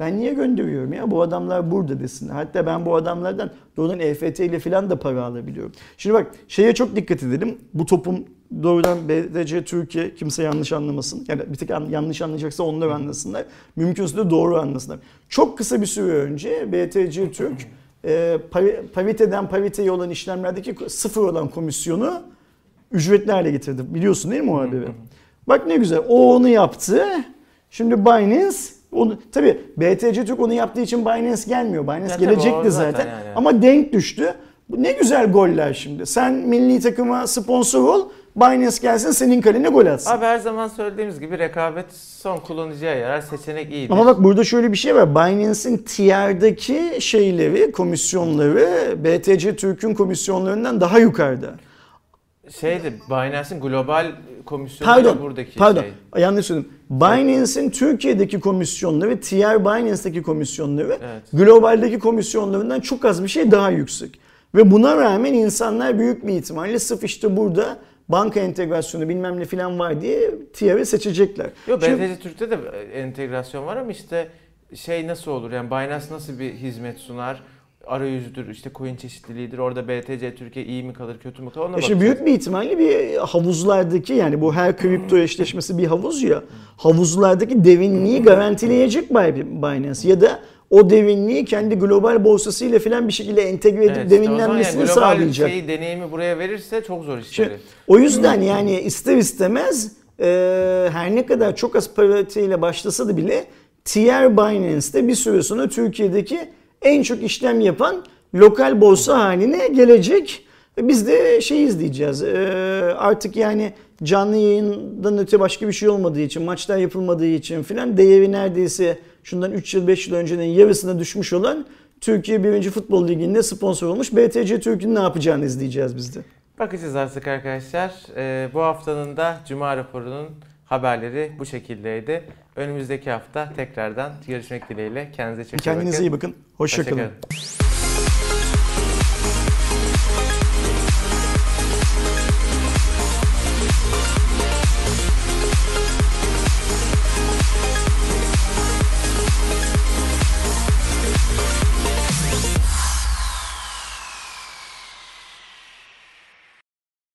ben 0.00 0.18
niye 0.20 0.34
gönderiyorum 0.34 0.92
ya 0.92 1.10
bu 1.10 1.22
adamlar 1.22 1.70
burada 1.70 2.00
desin. 2.00 2.28
Hatta 2.28 2.66
ben 2.66 2.86
bu 2.86 2.94
adamlardan 2.96 3.50
doğrudan 3.76 4.00
EFT 4.00 4.40
ile 4.40 4.58
falan 4.58 4.90
da 4.90 4.98
para 4.98 5.24
alabiliyorum. 5.24 5.72
Şimdi 5.98 6.14
bak 6.14 6.26
şeye 6.48 6.74
çok 6.74 6.96
dikkat 6.96 7.22
edelim. 7.22 7.58
Bu 7.74 7.86
topum 7.86 8.24
doğrudan 8.62 8.98
BTC 9.08 9.64
Türkiye 9.64 10.14
kimse 10.14 10.42
yanlış 10.42 10.72
anlamasın. 10.72 11.24
Yani 11.28 11.42
bir 11.48 11.54
tek 11.56 11.70
an- 11.70 11.86
yanlış 11.90 12.22
anlayacaksa 12.22 12.62
onlar 12.62 12.88
anlasınlar. 12.88 13.44
Mümkünse 13.76 14.16
de 14.16 14.30
doğru 14.30 14.56
anlasınlar. 14.58 14.98
Çok 15.28 15.58
kısa 15.58 15.80
bir 15.80 15.86
süre 15.86 16.12
önce 16.12 16.72
BTC 16.72 17.32
Türk 17.32 17.66
e, 18.04 18.38
pari- 18.50 18.88
pariteden 18.94 19.48
pariteye 19.48 19.90
olan 19.90 20.10
işlemlerdeki 20.10 20.76
sıfır 20.90 21.20
olan 21.20 21.48
komisyonu 21.48 22.22
ücretli 22.92 23.32
hale 23.32 23.50
getirdi. 23.50 23.82
Biliyorsun 23.88 24.30
değil 24.30 24.42
mi 24.42 24.50
o 24.50 24.60
haberi? 24.60 24.88
Bak 25.48 25.66
ne 25.66 25.76
güzel. 25.76 25.98
O 26.08 26.34
onu 26.34 26.48
yaptı. 26.48 27.02
Şimdi 27.70 28.04
Binance 28.04 28.56
onu 28.92 29.18
tabii 29.32 29.60
BTC 29.76 30.24
Türk 30.24 30.40
onu 30.40 30.52
yaptığı 30.52 30.80
için 30.80 31.04
Binance 31.04 31.42
gelmiyor. 31.48 31.84
Binance 31.84 32.10
Ya 32.12 32.16
gelecekti 32.16 32.70
zaten. 32.70 32.90
zaten 32.92 33.06
yani. 33.06 33.34
Ama 33.36 33.62
denk 33.62 33.92
düştü. 33.92 34.34
Ne 34.76 34.92
güzel 34.92 35.32
goller 35.32 35.74
şimdi. 35.74 36.06
Sen 36.06 36.32
milli 36.34 36.80
takıma 36.80 37.26
sponsor 37.26 37.88
ol. 37.88 38.08
Binance 38.36 38.76
gelsin 38.82 39.10
senin 39.10 39.40
kalene 39.40 39.68
gol 39.68 39.86
atsın. 39.86 40.10
Abi 40.10 40.24
her 40.24 40.38
zaman 40.38 40.68
söylediğimiz 40.68 41.20
gibi 41.20 41.38
rekabet 41.38 41.92
son 41.92 42.38
kullanıcıya 42.38 42.94
yarar. 42.94 43.20
Seçenek 43.20 43.72
iyidir. 43.72 43.92
Ama 43.92 44.06
bak 44.06 44.24
burada 44.24 44.44
şöyle 44.44 44.72
bir 44.72 44.76
şey 44.76 44.94
var. 44.94 45.10
Binance'in 45.14 45.76
TR'daki 45.76 46.96
şeyleri, 47.00 47.72
komisyonları 47.72 48.94
BTC 49.04 49.56
Türk'ün 49.56 49.94
komisyonlarından 49.94 50.80
daha 50.80 50.98
yukarıda. 50.98 51.50
Şeydi 52.60 52.94
Binance'in 53.10 53.60
global 53.60 54.06
komisyonu 54.44 54.92
Pardon, 54.92 55.18
buradaki 55.20 55.58
pardon. 55.58 55.80
şey. 55.82 56.22
Yanlış 56.22 56.46
söyledim. 56.46 56.68
Binance'in 56.90 57.70
Türkiye'deki 57.70 58.40
komisyonları, 58.40 59.20
TR 59.20 59.60
Binance'daki 59.64 60.22
komisyonları 60.22 60.98
Evet. 61.02 61.22
globaldeki 61.32 61.98
komisyonlarından 61.98 62.80
çok 62.80 63.04
az 63.04 63.22
bir 63.22 63.28
şey 63.28 63.50
daha 63.50 63.70
yüksek. 63.70 64.20
Ve 64.54 64.70
buna 64.70 64.96
rağmen 64.96 65.34
insanlar 65.34 65.98
büyük 65.98 66.26
bir 66.26 66.32
ihtimalle 66.32 66.78
sırf 66.78 67.04
işte 67.04 67.36
burada 67.36 67.78
banka 68.08 68.40
entegrasyonu 68.40 69.08
bilmem 69.08 69.40
ne 69.40 69.44
falan 69.44 69.78
var 69.78 70.00
diye 70.00 70.30
TR'ı 70.52 70.86
seçecekler. 70.86 71.50
Yok 71.66 71.82
BTC 71.82 72.18
Türk'te 72.22 72.50
de 72.50 72.56
entegrasyon 72.94 73.66
var 73.66 73.76
ama 73.76 73.90
işte 73.90 74.28
şey 74.74 75.06
nasıl 75.06 75.30
olur 75.30 75.50
yani 75.52 75.70
Binance 75.70 76.04
nasıl 76.10 76.38
bir 76.38 76.52
hizmet 76.52 76.98
sunar? 76.98 77.42
Arayüzüdür, 77.90 78.48
işte 78.48 78.70
coin 78.74 78.96
çeşitliliğidir. 78.96 79.58
Orada 79.58 79.88
BTC 79.88 80.34
Türkiye 80.34 80.64
iyi 80.64 80.82
mi 80.82 80.92
kalır, 80.92 81.16
kötü 81.22 81.42
mü 81.42 81.50
kalır 81.50 81.66
ona 81.66 81.78
E 81.78 81.82
Şimdi 81.82 82.00
büyük 82.00 82.26
bir 82.26 82.32
ihtimalle 82.32 82.78
bir 82.78 83.16
havuzlardaki 83.16 84.12
yani 84.12 84.40
bu 84.40 84.54
her 84.54 84.76
kripto 84.76 85.18
eşleşmesi 85.18 85.78
bir 85.78 85.86
havuz 85.86 86.22
ya. 86.22 86.42
Havuzlardaki 86.76 87.64
derinliği 87.64 88.22
garantileyecek 88.22 89.10
Binance 89.10 90.08
ya 90.08 90.20
da 90.20 90.40
o 90.70 90.90
derinliği 90.90 91.44
kendi 91.44 91.74
global 91.74 92.24
borsasıyla 92.24 92.78
falan 92.78 93.08
bir 93.08 93.12
şekilde 93.12 93.42
entegre 93.42 93.84
edip 93.84 93.96
Evet, 93.96 94.12
işte 94.12 94.24
zaman 94.24 94.38
derinlenmesini 94.38 94.80
yani 94.80 94.86
global 94.86 95.00
sağlayacak. 95.00 95.50
şeyi, 95.50 95.68
deneyimi 95.68 96.12
buraya 96.12 96.38
verirse 96.38 96.82
çok 96.86 97.04
zor 97.04 97.12
Şimdi, 97.12 97.28
işleri. 97.30 97.56
o 97.88 97.98
yüzden 97.98 98.40
yani 98.40 98.80
ister 98.80 99.16
istemez 99.16 99.92
e, 100.20 100.24
her 100.92 101.14
ne 101.14 101.26
kadar 101.26 101.56
çok 101.56 101.76
az 101.76 101.94
pariteyle 101.94 102.62
başlasa 102.62 103.08
da 103.08 103.16
bile 103.16 103.44
TR 103.84 104.36
Binance'de 104.36 105.08
bir 105.08 105.14
süre 105.14 105.42
sonra 105.42 105.68
Türkiye'deki 105.68 106.38
en 106.82 107.02
çok 107.02 107.22
işlem 107.22 107.60
yapan 107.60 108.04
lokal 108.34 108.80
borsa 108.80 109.18
haline 109.18 109.68
gelecek. 109.68 110.46
Biz 110.78 111.06
de 111.06 111.40
şey 111.40 111.64
izleyeceğiz. 111.64 112.22
e, 112.22 112.36
artık 112.98 113.36
yani 113.36 113.72
canlı 114.02 114.36
yayından 114.36 115.18
öte 115.18 115.40
başka 115.40 115.68
bir 115.68 115.72
şey 115.72 115.88
olmadığı 115.88 116.20
için, 116.20 116.42
maçlar 116.42 116.78
yapılmadığı 116.78 117.26
için 117.26 117.62
filan 117.62 117.96
değeri 117.96 118.32
neredeyse 118.32 118.98
şundan 119.24 119.52
3 119.52 119.74
yıl 119.74 119.86
5 119.86 120.08
yıl 120.08 120.14
öncenin 120.14 120.44
yarısına 120.44 120.98
düşmüş 120.98 121.32
olan 121.32 121.66
Türkiye 122.00 122.44
1. 122.44 122.70
Futbol 122.70 123.08
Ligi'nde 123.08 123.42
sponsor 123.42 123.86
olmuş 123.88 124.12
BTC 124.12 124.60
Türk'ün 124.60 124.94
ne 124.94 125.00
yapacağını 125.00 125.44
izleyeceğiz 125.44 125.96
biz 125.96 126.16
de. 126.16 126.20
Bakacağız 126.58 126.96
artık 126.96 127.26
arkadaşlar. 127.26 127.92
Ee, 128.16 128.48
bu 128.54 128.60
haftanın 128.60 129.16
da 129.16 129.40
Cuma 129.48 129.76
raporunun 129.76 130.26
haberleri 130.70 131.32
bu 131.38 131.46
şekildeydi. 131.46 132.24
Önümüzdeki 132.56 133.10
hafta 133.10 133.52
tekrardan 133.56 134.12
görüşmek 134.26 134.68
dileğiyle. 134.68 135.12
Kendinize 135.12 135.44
çok 135.44 135.52
iyi 135.52 135.58
bakın. 135.58 135.80
Kendinize 135.80 136.02
iyi 136.02 136.12
bakın. 136.12 136.36
Hoşçakalın. 136.56 137.10
Hoşça 137.30 138.59